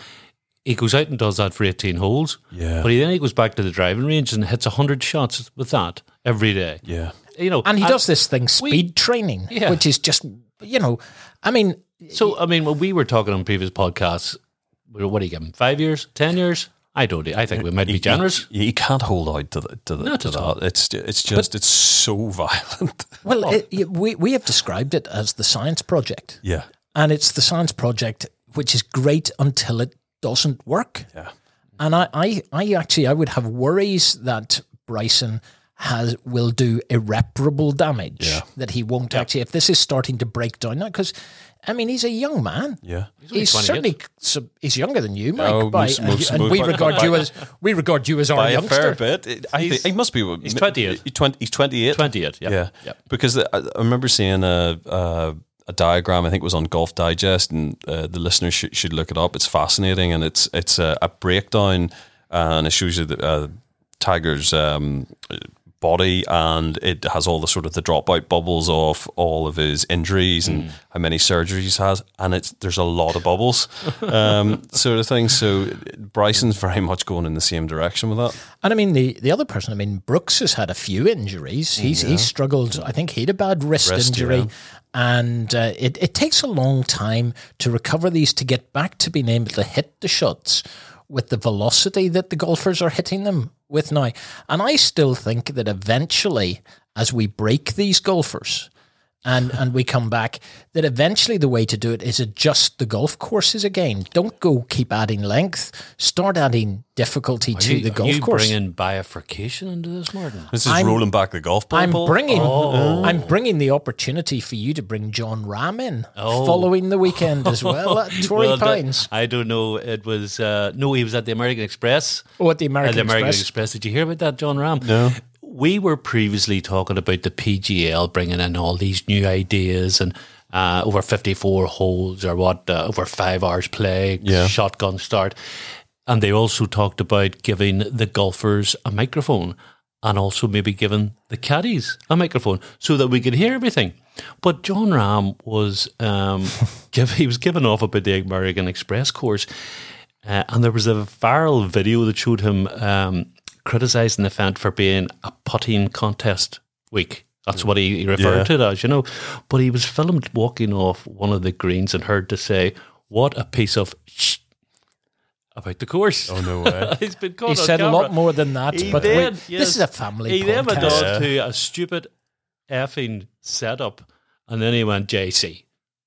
he 0.67 0.75
goes 0.75 0.93
out 0.93 1.07
and 1.07 1.17
does 1.17 1.37
that 1.37 1.53
for 1.53 1.63
18 1.63 1.95
holes. 1.97 2.37
Yeah. 2.51 2.81
But 2.81 2.91
he, 2.91 2.99
then 2.99 3.09
he 3.11 3.19
goes 3.19 3.33
back 3.33 3.55
to 3.55 3.63
the 3.63 3.71
driving 3.71 4.05
range 4.05 4.33
and 4.33 4.45
hits 4.45 4.65
100 4.65 5.01
shots 5.03 5.49
with 5.55 5.69
that 5.71 6.01
every 6.25 6.53
day. 6.53 6.79
Yeah. 6.83 7.11
You 7.39 7.49
know, 7.49 7.61
and 7.65 7.77
he 7.79 7.85
does 7.85 8.05
this 8.07 8.27
thing, 8.27 8.47
speed 8.47 8.95
training, 8.95 9.47
Yeah. 9.51 9.69
which 9.69 9.85
is 9.85 9.97
just 9.99 10.25
you 10.61 10.79
know, 10.79 10.97
I 11.43 11.51
mean, 11.51 11.75
So, 12.09 12.37
I 12.39 12.45
mean, 12.47 12.65
when 12.65 12.79
we 12.79 12.93
were 12.93 13.05
talking 13.05 13.33
on 13.33 13.43
previous 13.45 13.69
podcasts, 13.71 14.35
what 14.91 15.19
do 15.19 15.25
you 15.25 15.31
give 15.31 15.41
him? 15.41 15.51
Five 15.51 15.79
years? 15.79 16.07
Ten 16.15 16.35
years? 16.37 16.69
I 16.95 17.05
don't. 17.05 17.27
I 17.27 17.45
think 17.45 17.63
we 17.63 17.69
might 17.69 17.85
be 17.87 17.99
generous. 17.99 18.47
You, 18.49 18.63
you 18.63 18.73
can't 18.73 19.03
hold 19.03 19.29
out 19.29 19.51
to, 19.51 19.59
the, 19.61 19.77
to, 19.85 19.95
the, 19.95 20.03
Not 20.03 20.21
to 20.21 20.27
at 20.29 20.33
that. 20.33 20.41
all. 20.41 20.57
It's 20.63 20.91
it's 20.93 21.21
just 21.21 21.53
it's 21.53 21.67
so 21.67 22.29
violent. 22.43 23.05
well, 23.23 23.47
it, 23.53 23.67
it- 23.69 23.91
we 23.91 24.15
we 24.15 24.31
have 24.33 24.45
described 24.45 24.93
it 24.95 25.07
as 25.07 25.33
the 25.33 25.43
science 25.43 25.83
project. 25.83 26.39
yeah. 26.43 26.63
and 26.95 27.11
it's 27.11 27.31
the 27.33 27.41
science 27.41 27.71
project 27.71 28.25
which 28.55 28.73
is 28.73 28.81
great 28.81 29.29
until 29.37 29.79
it 29.81 29.93
doesn't 30.21 30.65
work 30.65 31.05
Yeah. 31.15 31.29
and 31.79 31.95
I, 31.95 32.07
I, 32.13 32.41
I 32.51 32.73
actually 32.73 33.07
i 33.07 33.13
would 33.13 33.29
have 33.29 33.45
worries 33.47 34.13
that 34.23 34.61
bryson 34.85 35.41
has 35.79 36.15
will 36.25 36.49
do 36.49 36.81
irreparable 36.89 37.71
damage 37.71 38.27
Yeah. 38.27 38.41
that 38.57 38.71
he 38.71 38.81
won't 38.83 39.13
actually 39.13 39.41
if 39.41 39.51
this 39.51 39.69
is 39.69 39.77
starting 39.79 40.17
to 40.19 40.25
break 40.25 40.57
down 40.59 40.79
now 40.79 40.85
because 40.87 41.13
i 41.67 41.73
mean 41.73 41.87
he's 41.89 42.03
a 42.03 42.09
young 42.09 42.41
man 42.41 42.77
Yeah. 42.81 43.05
only 43.29 43.39
He's 43.41 43.51
certainly 43.51 43.97
so 44.19 44.49
he's 44.61 44.75
younger 44.77 45.01
than 45.01 45.15
you, 45.15 45.33
Mike. 45.33 45.51
Oh, 45.53 45.69
by, 45.69 45.83
most- 45.85 46.01
most- 46.01 46.31
and 46.31 46.39
most- 46.39 46.51
we 46.51 46.61
regard 46.63 46.95
by- 46.95 47.03
you 47.03 47.15
as 47.15 47.31
we 47.61 47.73
regard 47.73 48.07
you 48.07 48.19
as 48.19 48.31
our 48.31 48.37
By 48.37 48.51
a 48.51 48.61
fair 48.61 48.95
bit. 48.95 49.45
I 49.53 49.69
think 49.69 49.81
he 49.83 49.91
must 49.91 50.13
be. 50.13 50.21
he's 50.41 50.53
28. 50.53 51.01
He's 51.03 51.13
20, 51.13 51.35
he's 51.39 51.51
28. 51.51 51.95
28, 51.95 52.37
yeah. 52.41 52.49
Yeah. 52.49 52.69
Yep. 52.85 52.97
Because 53.09 53.37
I, 53.37 53.43
I 53.53 53.59
remember 53.77 54.07
seeing 54.07 54.43
a, 54.45 54.79
a 54.85 55.35
a 55.67 55.73
diagram. 55.73 56.25
I 56.25 56.29
think 56.29 56.41
it 56.41 56.43
was 56.43 56.53
on 56.53 56.65
Golf 56.65 56.95
Digest, 56.95 57.51
and 57.51 57.77
uh, 57.87 58.07
the 58.07 58.19
listeners 58.19 58.53
should, 58.53 58.75
should 58.75 58.93
look 58.93 59.11
it 59.11 59.17
up. 59.17 59.35
It's 59.35 59.45
fascinating, 59.45 60.13
and 60.13 60.23
it's 60.23 60.49
it's 60.53 60.79
a, 60.79 60.97
a 61.01 61.09
breakdown, 61.09 61.89
and 62.29 62.67
it 62.67 62.71
shows 62.71 62.97
you 62.97 63.05
the 63.05 63.23
uh, 63.23 63.47
Tiger's 63.99 64.53
um, 64.53 65.07
body, 65.79 66.23
and 66.27 66.77
it 66.81 67.03
has 67.05 67.27
all 67.27 67.39
the 67.39 67.47
sort 67.47 67.65
of 67.65 67.73
the 67.73 67.81
dropout 67.81 68.27
bubbles 68.27 68.69
of 68.69 69.07
all 69.15 69.47
of 69.47 69.55
his 69.55 69.85
injuries 69.89 70.47
and 70.47 70.71
how 70.89 70.99
many 70.99 71.17
surgeries 71.17 71.77
he 71.77 71.83
has, 71.83 72.03
and 72.19 72.33
it's 72.33 72.51
there's 72.53 72.77
a 72.77 72.83
lot 72.83 73.15
of 73.15 73.23
bubbles, 73.23 73.67
um, 74.01 74.61
sort 74.71 74.99
of 74.99 75.07
thing. 75.07 75.29
So 75.29 75.65
Bryson's 75.97 76.57
very 76.57 76.81
much 76.81 77.05
going 77.05 77.25
in 77.25 77.33
the 77.33 77.41
same 77.41 77.67
direction 77.67 78.09
with 78.09 78.17
that. 78.17 78.39
And 78.63 78.73
I 78.73 78.75
mean 78.75 78.93
the, 78.93 79.13
the 79.21 79.31
other 79.31 79.45
person, 79.45 79.71
I 79.73 79.75
mean 79.75 79.97
Brooks 80.05 80.39
has 80.39 80.53
had 80.53 80.69
a 80.69 80.75
few 80.75 81.07
injuries. 81.07 81.77
He's 81.77 82.01
he's 82.01 82.21
struggled. 82.21 82.79
I 82.83 82.91
think 82.91 83.11
he 83.11 83.21
had 83.21 83.29
a 83.29 83.33
bad 83.33 83.63
wrist, 83.63 83.91
Wrist, 83.91 84.09
injury, 84.09 84.37
yeah. 84.37 84.45
and 84.93 85.53
uh, 85.53 85.73
it 85.77 85.97
it 86.01 86.13
takes 86.13 86.41
a 86.41 86.47
long 86.47 86.83
time 86.83 87.33
to 87.59 87.71
recover 87.71 88.09
these 88.09 88.33
to 88.33 88.45
get 88.45 88.73
back 88.73 88.97
to 88.99 89.09
being 89.09 89.29
able 89.29 89.47
to 89.47 89.63
hit 89.63 89.99
the 90.01 90.07
shots 90.07 90.63
with 91.09 91.29
the 91.29 91.37
velocity 91.37 92.07
that 92.09 92.29
the 92.29 92.35
golfers 92.35 92.81
are 92.81 92.89
hitting 92.89 93.23
them 93.23 93.51
with 93.69 93.91
now. 93.91 94.11
And 94.49 94.61
I 94.61 94.75
still 94.75 95.15
think 95.15 95.55
that 95.55 95.67
eventually, 95.67 96.61
as 96.95 97.13
we 97.13 97.27
break 97.27 97.75
these 97.75 97.99
golfers. 97.99 98.69
And 99.25 99.51
and 99.55 99.73
we 99.73 99.83
come 99.83 100.09
back 100.09 100.39
that 100.73 100.85
eventually 100.85 101.37
the 101.37 101.49
way 101.49 101.65
to 101.65 101.75
do 101.75 101.91
it 101.91 102.01
is 102.01 102.19
adjust 102.19 102.77
the 102.79 102.85
golf 102.85 103.17
courses 103.19 103.65
again. 103.65 104.05
Don't 104.13 104.39
go 104.39 104.61
keep 104.69 104.93
adding 104.93 105.21
length. 105.21 105.71
Start 105.97 106.37
adding 106.37 106.83
difficulty 106.95 107.53
to 107.55 107.75
you, 107.75 107.83
the 107.83 107.89
are 107.89 107.93
golf 107.93 108.09
you 108.13 108.21
course. 108.21 108.47
bringing 108.47 108.71
bifurcation 108.71 109.67
into 109.67 109.89
this, 109.89 110.13
Martin? 110.13 110.47
This 110.51 110.65
is 110.65 110.71
I'm- 110.71 110.85
rolling 110.85 111.11
back 111.11 111.31
the 111.31 111.41
golf 111.41 111.67
ball. 111.67 111.79
I'm 111.79 111.91
bringing 111.91 112.39
Oh. 112.41 113.03
I'm 113.03 113.19
bringing 113.21 113.57
the 113.57 113.71
opportunity 113.71 114.39
for 114.39 114.55
you 114.55 114.73
to 114.75 114.81
bring 114.83 115.11
Jon 115.11 115.43
Rahm 115.45 115.81
in 115.81 116.05
Oh. 116.15 116.45
following 116.45 116.89
the 116.89 116.97
weekend 116.97 117.47
as 117.47 117.63
well 117.71 117.99
at 117.99 118.11
Torrey 118.23 118.47
Well, 118.47 118.57
the- 118.57 118.65
Pines. 118.65 119.09
I 119.11 119.25
don't 119.25 119.47
know. 119.49 119.75
It 119.77 120.05
was 120.05 120.39
uh, 120.39 120.71
no. 120.75 120.93
He 120.93 121.03
was 121.03 121.15
at 121.15 121.25
the 121.25 121.31
American 121.33 121.63
Express. 121.63 122.23
Oh, 122.39 122.49
at 122.51 122.59
the 122.59 122.65
At 122.65 122.71
American, 122.71 122.95
the 122.95 123.01
American 123.01 123.27
Express. 123.29 123.41
Express. 123.41 123.71
Did 123.73 123.83
you 123.85 123.91
hear 123.91 124.03
about 124.03 124.19
that, 124.19 124.37
Jon 124.37 124.55
Rahm? 124.57 124.83
No. 124.85 125.11
We 125.57 125.79
were 125.79 125.97
previously 125.97 126.61
talking 126.61 126.99
about 126.99 127.23
the 127.23 127.31
PGL 127.31 128.13
bringing 128.13 128.39
in 128.39 128.55
all 128.55 128.75
these 128.77 129.07
new 129.07 129.25
ideas 129.25 129.99
and 129.99 130.15
uh, 130.53 130.83
over 130.85 131.01
54 131.01 131.65
holes 131.65 132.23
or 132.23 132.35
what, 132.35 132.69
uh, 132.69 132.85
over 132.87 133.07
five 133.07 133.43
hours 133.43 133.67
play, 133.67 134.19
Yeah. 134.21 134.45
shotgun 134.45 134.99
start. 134.99 135.33
And 136.05 136.21
they 136.21 136.31
also 136.31 136.67
talked 136.67 137.01
about 137.01 137.41
giving 137.41 137.79
the 137.79 138.05
golfers 138.05 138.75
a 138.85 138.91
microphone 138.91 139.55
and 140.03 140.19
also 140.19 140.47
maybe 140.47 140.73
giving 140.73 141.15
the 141.29 141.37
caddies 141.37 141.97
a 142.07 142.15
microphone 142.15 142.59
so 142.77 142.95
that 142.97 143.07
we 143.07 143.19
could 143.19 143.33
hear 143.33 143.55
everything. 143.55 143.93
But 144.41 144.61
Jon 144.61 144.89
Rahm 144.89 145.37
was 145.43 145.89
um, 145.99 146.45
give, 146.91 147.13
he 147.13 147.25
was 147.25 147.39
given 147.39 147.65
off 147.65 147.81
about 147.81 148.03
the 148.03 148.19
American 148.19 148.67
Express 148.67 149.09
course, 149.09 149.47
uh, 150.23 150.43
and 150.49 150.63
there 150.63 150.71
was 150.71 150.85
a 150.85 150.93
viral 151.21 151.65
video 151.67 152.05
that 152.05 152.15
showed 152.17 152.41
him 152.41 152.67
um, 152.67 153.25
criticizing 153.67 154.23
the 154.23 154.31
event 154.31 154.57
for 154.57 154.71
being 154.71 155.07
a 155.23 155.31
putting 155.43 155.89
contest 155.89 156.59
week. 156.91 157.25
That's 157.45 157.63
what 157.65 157.77
he, 157.77 157.97
he 157.99 158.07
referred 158.07 158.37
Yeah. 158.39 158.43
to 158.45 158.53
it 158.55 158.61
as, 158.61 158.83
you 158.83 158.89
know. 158.89 159.03
But 159.49 159.57
he 159.61 159.69
was 159.71 159.85
filmed 159.85 160.29
walking 160.33 160.73
off 160.73 161.05
one 161.05 161.33
of 161.33 161.41
the 161.43 161.51
greens 161.51 161.93
and 161.93 162.03
heard 162.05 162.29
to 162.29 162.37
say, 162.37 162.73
what 163.09 163.37
a 163.37 163.43
piece 163.45 163.75
of 163.77 163.93
sh- 164.05 164.37
about 165.55 165.79
the 165.79 165.85
course. 165.85 166.29
Oh 166.29 166.41
no 166.41 166.61
way. 166.61 166.93
He's 166.99 167.15
been 167.15 167.33
caught 167.33 167.55
He 167.55 167.61
on 167.61 167.65
said 167.65 167.81
a 167.81 167.89
lot 167.91 168.13
more 168.13 168.31
than 168.33 168.53
that, 168.53 168.73
He 168.79 168.91
but 168.91 169.03
we- 169.03 169.09
did, 169.09 169.33
this 169.35 169.75
is 169.75 169.79
a 169.81 169.87
family 169.87 170.29
He 170.31 170.43
then 170.43 170.65
went 170.65 170.83
on 170.83 171.21
to 171.21 171.37
a 171.47 171.53
stupid 171.53 172.07
effing 172.69 173.27
setup, 173.41 174.01
and 174.47 174.61
then 174.61 174.73
he 174.73 174.83
went 174.83 175.07
JC 175.09 175.63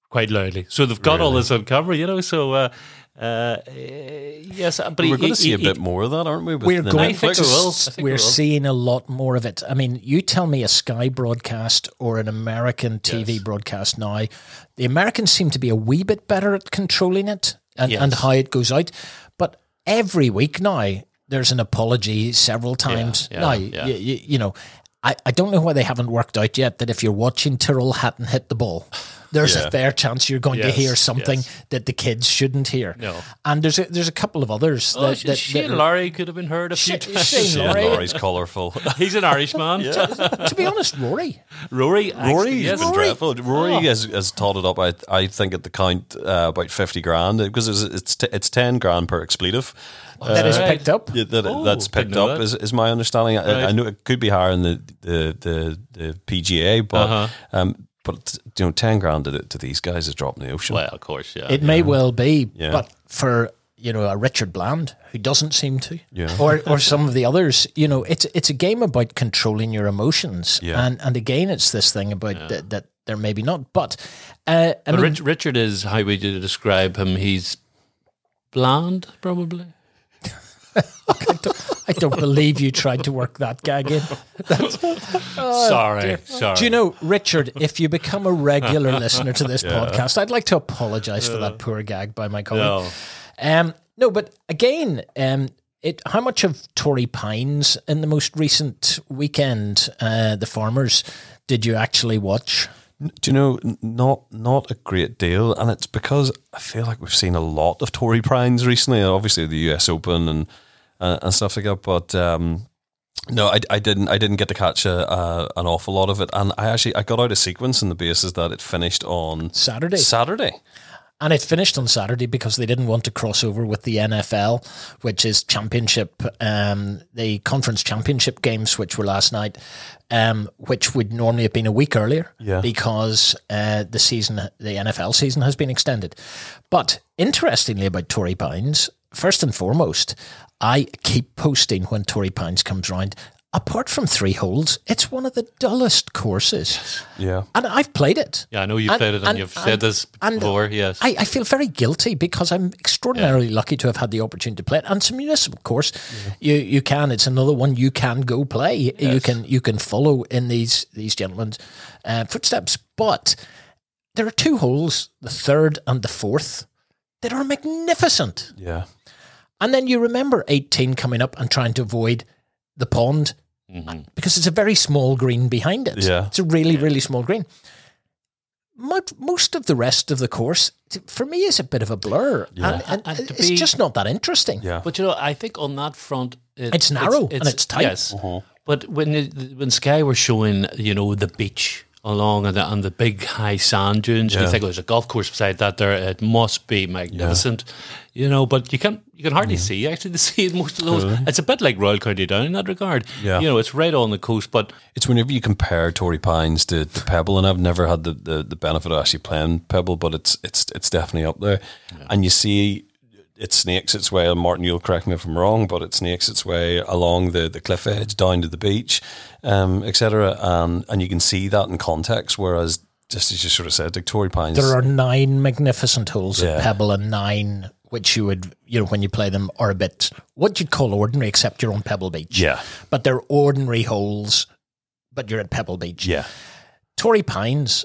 quite 0.09 0.31
loudly. 0.31 0.67
So 0.69 0.87
they've 0.87 1.01
got 1.01 1.21
all 1.21 1.33
this 1.33 1.51
on 1.51 1.65
camera, 1.65 1.97
you 1.97 2.07
know. 2.07 2.21
So 2.21 2.53
uh, 2.53 2.69
uh, 3.19 3.57
yes, 3.67 4.79
but 4.79 4.99
We're 4.99 5.17
going 5.17 5.31
to 5.33 5.37
see 5.37 5.53
a 5.53 5.59
he- 5.59 5.65
bit 5.65 5.79
more 5.79 6.03
of 6.03 6.11
that, 6.13 6.27
aren't 6.27 6.45
we? 6.47 6.57
We're 6.57 6.83
going 6.83 7.15
to 7.15 7.27
we 7.27 7.29
will. 7.43 7.67
I 7.67 7.69
s- 7.69 7.85
think 7.89 7.97
we 7.99 8.03
we're 8.05 8.11
will. 8.13 8.19
seeing 8.19 8.67
a 8.67 8.73
lot 8.73 9.09
more 9.09 9.37
of 9.37 9.45
it. 9.45 9.63
I 9.69 9.75
mean, 9.75 10.01
you 10.03 10.23
tell 10.23 10.47
me 10.47 10.63
a 10.63 10.69
Sky 10.69 11.09
broadcast 11.09 11.89
or 11.99 12.19
an 12.19 12.29
American 12.29 12.99
TV 13.01 13.35
Yes. 13.35 13.43
broadcast 13.43 13.99
now. 13.99 14.25
The 14.77 14.85
Americans 14.85 15.31
seem 15.33 15.51
to 15.51 15.59
be 15.59 15.69
a 15.69 15.77
wee 15.77 16.03
bit 16.03 16.29
better 16.29 16.55
at 16.55 16.71
controlling 16.71 17.29
it 17.29 17.57
and, 17.77 17.93
Yes. 17.93 18.03
and 18.03 18.15
how 18.15 18.31
it 18.31 18.51
goes 18.51 18.73
out. 18.73 18.91
But 19.39 19.61
every 19.87 20.31
week 20.31 20.61
now, 20.61 21.03
there's 21.29 21.53
an 21.53 21.61
apology 21.61 22.33
several 22.33 22.75
times. 22.75 23.29
yeah, 23.31 23.41
now, 23.41 23.53
yeah. 23.53 23.87
You, 23.87 23.95
you, 23.95 24.19
you 24.23 24.39
know, 24.39 24.55
I, 25.03 25.17
I 25.25 25.31
don't 25.31 25.51
know 25.51 25.61
why 25.63 25.73
they 25.73 25.83
haven't 25.83 26.11
worked 26.11 26.37
out 26.37 26.59
yet 26.59 26.79
that 26.79 26.91
if 26.91 27.03
you're 27.03 27.13
watching 27.13 27.57
Tyrrell 27.57 27.95
Hatton 27.95 28.27
hit 28.27 28.51
the 28.51 28.55
ball, 28.55 28.87
there's 29.33 29.55
Yeah. 29.57 29.69
a 29.69 29.71
fair 29.71 29.93
chance 29.93 30.29
you're 30.29 30.41
going 30.41 30.61
to 30.61 30.71
hear 30.71 30.95
something 30.95 31.39
yes. 31.39 31.63
that 31.71 31.87
the 31.87 31.95
kids 31.95 32.29
shouldn't 32.29 32.69
hear. 32.69 32.97
No. 32.99 33.17
And 33.45 33.63
there's 33.63 33.79
a, 33.79 33.85
there's 33.85 34.09
a 34.09 34.13
couple 34.13 34.43
of 34.43 34.51
others 34.51 34.95
Oh, 34.99 35.03
that, 35.09 35.19
Sh- 35.19 35.23
that, 35.25 35.39
Shane 35.39 35.69
that 35.69 35.71
are- 35.73 35.77
Lowry 35.77 36.11
could 36.11 36.27
have 36.29 36.35
been 36.35 36.49
heard 36.49 36.73
a 36.73 36.77
few 36.77 36.93
Shane- 37.01 37.15
times. 37.15 37.27
Shane 37.29 37.45
Shane 37.47 37.65
Lowry. 37.67 37.85
Lowry's 37.89 38.13
colourful. 38.13 38.73
He's 38.99 39.15
an 39.15 39.25
Irishman. 39.25 39.81
to 39.85 40.55
be 40.55 40.67
honest, 40.67 40.99
Rory. 40.99 41.41
Rory, 41.71 42.13
actually, 42.13 42.35
Rory's 42.35 42.65
yes. 42.65 42.81
been 42.81 42.93
dreadful. 42.93 43.35
Rory 43.37 43.73
Oh. 43.77 43.81
has, 43.81 44.05
has 44.05 44.31
totted 44.33 44.67
up. 44.67 44.79
I, 44.79 44.93
I 45.09 45.29
think 45.29 45.55
at 45.55 45.63
the 45.63 45.71
count 45.71 46.15
uh, 46.17 46.49
about 46.51 46.71
fifty 46.71 47.01
grand 47.01 47.39
because 47.39 47.69
it's 47.69 47.83
it's, 47.83 48.17
t- 48.17 48.29
it's 48.33 48.51
ten 48.51 48.79
grand 48.79 49.09
per 49.09 49.23
expletive. 49.23 49.73
That 50.27 50.47
is 50.47 50.59
picked 50.59 50.89
up. 50.89 51.11
Yeah, 51.15 51.25
that, 51.25 51.47
Oh, 51.47 51.65
that's 51.65 51.89
picked 51.89 52.17
up 52.17 52.39
that. 52.39 52.41
is, 52.43 52.55
is 52.55 52.73
my 52.73 52.91
understanding. 52.91 53.39
I, 53.39 53.43
I 53.43 53.65
Right. 53.65 53.75
know 53.75 53.87
it 53.87 54.05
could 54.05 54.21
be 54.21 54.29
higher 54.29 54.51
in 54.53 54.63
the 54.63 54.81
the 55.01 55.37
the, 55.41 55.79
the 55.93 56.15
PGA, 56.27 56.87
but 56.87 57.09
Uh-huh. 57.11 57.29
um, 57.53 57.87
but 58.05 58.39
you 58.59 58.65
know, 58.65 58.71
ten 58.73 58.99
grand 58.99 59.25
to, 59.25 59.39
to 59.41 59.59
these 59.59 59.81
guys 59.81 60.09
is 60.09 60.15
dropping 60.15 60.45
the 60.47 60.51
ocean. 60.53 60.75
Well, 60.75 60.89
of 60.93 61.01
course, 61.01 61.35
yeah. 61.37 61.51
It 61.53 61.63
may 61.63 61.83
well 61.83 62.13
be, 62.13 62.51
Yeah. 62.55 62.71
but 62.73 62.91
for 63.07 63.51
you 63.77 63.93
know 63.93 64.03
a 64.09 64.17
Richard 64.17 64.53
Bland 64.53 64.95
who 65.13 65.19
doesn't 65.19 65.53
seem 65.55 65.79
to, 65.81 65.99
Yeah. 66.13 66.35
or 66.39 66.61
or 66.67 66.79
some 66.79 67.07
of 67.09 67.15
the 67.15 67.25
others, 67.25 67.67
you 67.75 67.89
know, 67.89 68.03
it's 68.05 68.27
it's 68.35 68.51
a 68.51 68.55
game 68.55 68.83
about 68.83 69.15
controlling 69.15 69.73
your 69.75 69.87
emotions, 69.87 70.61
Yeah. 70.63 70.85
and 70.87 71.01
and 71.03 71.17
again, 71.17 71.51
it's 71.51 71.71
this 71.71 71.93
thing 71.93 72.13
about 72.13 72.49
that, 72.49 72.71
that 72.71 72.85
they're 73.07 73.17
maybe 73.17 73.43
not, 73.43 73.73
but 73.73 73.97
uh, 74.47 74.73
I 74.87 74.91
But 74.91 74.95
mean, 74.95 75.03
Rich, 75.03 75.21
Richard 75.21 75.57
is 75.57 75.83
how 75.85 76.03
would 76.03 76.23
you 76.23 76.41
describe 76.41 76.97
him? 76.97 77.17
He's 77.17 77.57
bland, 78.53 79.07
probably. 79.21 79.67
I 80.77 81.93
don't 81.93 82.17
believe 82.17 82.61
you 82.61 82.71
tried 82.71 83.05
to 83.05 83.13
work 83.13 83.39
that 83.39 83.63
gag 83.63 83.91
in. 83.91 84.01
sorry, 85.35 86.17
sorry. 86.25 86.57
Do 86.57 86.65
you 86.65 86.71
know, 86.71 86.95
Richard, 87.03 87.53
if 87.61 87.81
you 87.81 87.89
become 87.89 88.27
a 88.27 88.33
regular 88.33 88.93
listener 88.93 89.33
to 89.33 89.45
this 89.45 89.63
podcast, 89.65 90.17
I'd 90.19 90.31
like 90.31 90.45
to 90.45 90.57
apologize 90.57 91.29
for 91.29 91.39
that 91.39 91.59
poor 91.59 91.83
gag 91.83 92.15
by 92.15 92.29
my 92.29 92.43
colleague. 92.43 92.65
No. 92.65 92.89
Um, 93.41 93.75
no, 93.97 94.11
but 94.11 94.35
again, 94.49 95.03
um, 95.17 95.49
it 95.83 96.01
how 96.07 96.21
much 96.21 96.45
of 96.45 96.63
Torrey 96.75 97.07
Pines 97.07 97.77
in 97.89 98.01
the 98.03 98.07
most 98.07 98.37
recent 98.37 98.99
weekend, 99.09 99.89
uh, 100.01 100.37
the 100.37 100.47
farmers, 100.47 101.03
did 101.47 101.67
you 101.67 101.75
actually 101.75 102.19
watch? 102.19 102.69
Do 103.01 103.31
you 103.31 103.33
know 103.33 103.59
not 103.81 104.31
not 104.31 104.71
a 104.71 104.75
great 104.75 105.17
deal, 105.17 105.55
and 105.55 105.71
it's 105.71 105.87
because 105.87 106.31
I 106.53 106.59
feel 106.59 106.85
like 106.85 107.01
we've 107.01 107.15
seen 107.15 107.35
a 107.35 107.41
lot 107.41 107.81
of 107.81 107.93
Torrey 107.93 108.21
Pines 108.21 108.67
recently. 108.67 109.03
Obviously, 109.03 109.47
the 109.47 109.57
U.S. 109.57 109.89
Open 109.89 110.29
and 110.29 110.47
uh, 111.01 111.19
and 111.23 111.35
stuff 111.35 111.57
like 111.57 111.65
that, 111.65 111.83
but. 111.83 112.15
Um, 112.15 112.67
no, 113.29 113.49
I, 113.49 113.61
I 113.69 113.79
didn't. 113.79 114.09
I 114.09 114.19
didn't 114.19 114.37
get 114.37 114.49
to 114.49 114.55
catch 114.55 114.87
a, 114.87 115.13
a, 115.13 115.49
an 115.57 115.67
awful 115.67 115.95
lot 115.95 116.09
of 116.09 116.21
it, 116.21 116.31
and 116.33 116.53
I 116.57 116.69
actually 116.69 116.95
I 116.97 117.03
got 117.03 117.21
out 117.21 117.31
of 117.31 117.39
sequence 117.39 117.83
on 117.83 117.89
the 117.89 117.95
basis 117.95 118.33
that 118.33 118.51
it 118.51 118.63
finished 118.63 119.05
on 119.05 119.53
Saturday. 119.53 119.99
Saturday. 119.99 120.53
And 121.23 121.33
it 121.35 121.43
finished 121.43 121.77
on 121.77 121.87
Saturday 121.87 122.25
because 122.27 122.57
they 122.57 122.65
didn't 122.65 122.87
want 122.87 123.05
to 123.05 123.11
cross 123.11 123.45
over 123.45 123.67
with 123.67 123.83
the 123.83 123.97
NFL, 123.97 124.67
which 125.03 125.25
is 125.27 125.43
championship, 125.45 126.23
um, 126.41 127.03
the 127.13 127.41
conference 127.41 127.83
championship 127.83 128.41
games, 128.41 128.79
which 128.79 128.97
were 128.97 129.05
last 129.05 129.31
night, 129.33 129.59
um, 130.11 130.49
which 130.57 130.95
would 130.95 131.13
normally 131.13 131.43
have 131.43 131.53
been 131.53 131.67
a 131.67 131.73
week 131.73 131.95
earlier 131.95 132.33
Yeah. 132.41 132.63
because 132.63 133.37
uh, 133.51 133.85
the 133.85 133.99
season, 133.99 134.37
the 134.59 134.77
NFL 134.77 135.15
season 135.15 135.43
has 135.43 135.57
been 135.57 135.69
extended. 135.69 136.17
But 136.71 137.01
interestingly 137.19 137.85
about 137.87 138.09
Torrey 138.09 138.35
Pines, 138.35 138.89
first 139.13 139.43
and 139.43 139.55
foremost, 139.55 140.15
I 140.61 140.87
keep 141.03 141.37
posting 141.37 141.85
when 141.85 142.05
Torrey 142.05 142.31
Pines 142.31 142.63
comes 142.63 142.89
round. 142.89 143.15
Apart 143.53 143.89
from 143.89 144.07
three 144.07 144.33
holes, 144.33 144.79
it's 144.87 145.11
one 145.11 145.27
of 145.27 145.33
the 145.35 145.43
dullest 145.59 146.13
courses. 146.13 147.03
Yeah, 147.19 147.43
And 147.53 147.67
I've 147.67 147.93
played 147.93 148.17
it. 148.17 148.47
Yeah, 148.53 148.63
I 148.63 148.67
know 148.67 148.77
you've 148.77 148.93
And- 148.93 148.99
played 149.01 149.15
it 149.15 149.23
and, 149.23 149.29
and- 149.31 149.39
you've 149.41 149.53
said 149.53 149.73
and- 149.73 149.83
this 149.83 150.07
and 150.23 150.39
before. 150.39 150.67
Yes. 150.71 150.99
I, 151.03 151.17
I 151.19 151.25
feel 151.25 151.43
very 151.43 151.67
guilty 151.67 152.15
because 152.15 152.53
I'm 152.53 152.67
extraordinarily 152.79 153.49
lucky 153.49 153.77
to 153.79 153.89
have 153.89 153.97
had 153.97 154.13
the 154.13 154.21
opportunity 154.21 154.59
to 154.63 154.63
play 154.63 154.79
it. 154.79 154.85
And 154.87 154.99
it's 154.99 155.11
a 155.11 155.15
municipal 155.15 155.59
course. 155.65 155.91
You 156.39 156.55
you 156.55 156.81
can. 156.81 157.11
It's 157.11 157.27
another 157.27 157.53
one 157.53 157.75
you 157.75 157.91
can 157.91 158.21
go 158.21 158.45
play. 158.45 158.93
You 158.99 159.21
can 159.21 159.43
you 159.45 159.61
can 159.61 159.79
follow 159.79 160.23
in 160.31 160.47
these 160.47 160.87
these 160.95 161.17
gentlemen's 161.17 161.59
uh, 162.05 162.27
footsteps. 162.27 162.79
But 162.97 163.35
there 164.15 164.27
are 164.29 164.31
two 164.45 164.59
holes, 164.59 165.11
the 165.21 165.29
third 165.31 165.81
and 165.89 166.03
the 166.03 166.09
fourth, 166.09 166.67
that 167.23 167.33
are 167.33 167.43
magnificent. 167.45 168.53
yeah, 168.57 168.85
And 169.61 169.75
then 169.75 169.87
you 169.89 169.99
remember 169.99 170.45
18 170.49 170.95
coming 170.95 171.21
up 171.23 171.37
and 171.41 171.51
trying 171.51 171.75
to 171.75 171.83
avoid 171.83 172.25
the 172.77 172.87
pond 172.87 173.35
mm-hmm. 173.73 174.01
because 174.15 174.37
it's 174.37 174.47
a 174.47 174.51
very 174.51 174.75
small 174.75 175.17
green 175.17 175.49
behind 175.49 175.89
it. 175.89 176.05
Yeah. 176.05 176.27
It's 176.27 176.39
a 176.39 176.45
really, 176.45 176.77
really 176.77 177.01
small 177.01 177.23
green. 177.23 177.45
Mo- 178.77 179.01
Most 179.19 179.55
of 179.55 179.67
the 179.67 179.77
rest 179.77 180.11
of 180.11 180.19
the 180.19 180.29
course, 180.29 180.73
for 181.07 181.27
me, 181.27 181.39
is 181.39 181.61
a 181.61 181.65
bit 181.65 181.83
of 181.83 181.91
a 181.91 181.97
blur. 181.97 182.47
And, 182.57 182.83
and 182.87 183.03
And 183.05 183.19
it's 183.31 183.49
be- 183.49 183.57
just 183.57 183.79
not 183.79 183.95
that 183.95 184.07
interesting. 184.07 184.61
yeah. 184.63 184.81
But 184.83 184.99
you 184.99 185.05
know, 185.05 185.15
I 185.19 185.35
think 185.35 185.59
on 185.59 185.77
that 185.77 185.97
front, 185.97 186.37
it, 186.57 186.75
It's 186.75 186.91
narrow 186.91 187.29
and 187.31 187.47
it's 187.47 187.67
tight. 187.67 187.83
Yes, 187.83 188.13
uh-huh. 188.15 188.41
but 188.65 188.89
when 188.89 189.15
it, 189.15 189.35
when 189.57 189.71
Sky 189.71 190.03
were 190.03 190.15
showing, 190.15 190.67
you 190.77 190.95
know, 190.95 191.15
the 191.15 191.27
beach 191.27 191.87
along 192.05 192.47
and 192.47 192.57
the, 192.57 192.73
and 192.73 192.83
the 192.83 192.91
big 192.91 193.25
high 193.25 193.57
sand 193.59 194.03
dunes, 194.03 194.35
you 194.35 194.47
think 194.49 194.63
oh, 194.63 194.67
there's 194.67 194.79
a 194.79 194.83
golf 194.83 195.09
course 195.09 195.29
beside 195.31 195.59
that. 195.59 195.77
There, 195.77 195.93
it 195.93 196.23
must 196.23 196.67
be 196.67 196.87
magnificent, 196.87 197.65
you 198.15 198.29
know. 198.29 198.47
But 198.47 198.73
you 198.73 198.79
can 198.79 199.03
you 199.21 199.25
can 199.29 199.35
hardly 199.35 199.59
see 199.59 199.87
actually 199.87 200.13
the 200.13 200.19
sea 200.19 200.47
in 200.47 200.57
most 200.57 200.79
of 200.79 200.87
those. 200.87 201.05
It's 201.29 201.39
a 201.39 201.43
bit 201.43 201.61
like 201.61 201.79
Royal 201.79 201.99
County 201.99 202.25
Down 202.25 202.47
in 202.47 202.53
that 202.53 202.69
regard. 202.69 203.05
Yeah. 203.23 203.39
you 203.41 203.47
know, 203.49 203.59
it's 203.59 203.75
right 203.75 203.93
on 203.93 204.11
the 204.11 204.19
coast, 204.19 204.51
but 204.51 204.73
It's 204.97 205.07
whenever 205.07 205.31
you 205.31 205.43
compare 205.43 205.93
Torrey 205.93 206.19
Pines 206.19 206.65
to, 206.67 206.87
to 206.87 207.05
Pebble, 207.05 207.37
and 207.37 207.47
I've 207.47 207.61
never 207.61 207.87
had 207.87 208.05
the, 208.05 208.15
the, 208.15 208.43
the 208.43 208.57
benefit 208.57 208.91
of 208.91 208.99
actually 208.99 209.19
playing 209.21 209.61
Pebble, 209.69 209.97
but 209.97 210.15
it's 210.15 210.39
it's 210.43 210.65
it's 210.75 210.89
definitely 210.89 211.27
up 211.27 211.39
there. 211.41 211.61
And 212.09 212.25
you 212.25 212.31
see 212.31 212.87
it 213.37 213.53
snakes 213.53 213.95
its 213.95 214.11
way, 214.11 214.27
and 214.31 214.41
Martin, 214.41 214.65
you'll 214.65 214.81
correct 214.81 215.07
me 215.07 215.15
if 215.15 215.27
I'm 215.27 215.37
wrong, 215.39 215.67
but 215.67 215.83
it 215.83 215.93
snakes 215.95 216.29
its 216.31 216.45
way 216.47 216.79
along 216.79 217.33
the, 217.33 217.49
the 217.49 217.61
cliff 217.61 217.87
edge 217.87 218.15
down 218.17 218.41
to 218.43 218.49
the 218.49 218.57
beach, 218.59 219.03
um, 219.43 219.83
etc. 219.83 220.37
And 220.41 220.85
and 220.89 221.03
you 221.03 221.09
can 221.09 221.21
see 221.21 221.49
that 221.49 221.69
in 221.69 221.77
context, 221.79 222.39
whereas 222.39 222.81
just 223.09 223.33
as 223.33 223.43
you 223.43 223.51
sort 223.51 223.67
of 223.67 223.73
said, 223.73 223.97
like 223.97 224.05
Torrey 224.07 224.31
Pines, 224.31 224.57
There 224.57 224.77
are 224.79 224.83
nine 224.83 225.43
magnificent 225.43 226.09
holes 226.11 226.41
Yeah. 226.43 226.57
at 226.57 226.63
Pebble 226.63 226.93
and 226.93 227.11
nine 227.11 227.69
which 227.91 228.17
you 228.17 228.25
would, 228.27 228.55
you 228.67 228.81
know, 228.81 228.87
when 228.87 229.03
you 229.03 229.09
play 229.09 229.29
them 229.31 229.51
are 229.59 229.71
a 229.71 229.75
bit 229.75 230.11
what 230.35 230.59
you'd 230.59 230.71
call 230.71 230.95
ordinary, 230.95 231.29
except 231.29 231.63
you're 231.63 231.73
on 231.73 231.83
Pebble 231.83 232.11
Beach. 232.11 232.39
yeah, 232.39 232.61
But 232.89 233.05
they're 233.05 233.21
ordinary 233.29 233.83
holes, 233.83 234.47
but 235.13 235.31
you're 235.31 235.41
at 235.41 235.51
Pebble 235.51 235.77
Beach. 235.77 236.07
yeah, 236.07 236.25
Torrey 236.97 237.23
Pines, 237.23 237.85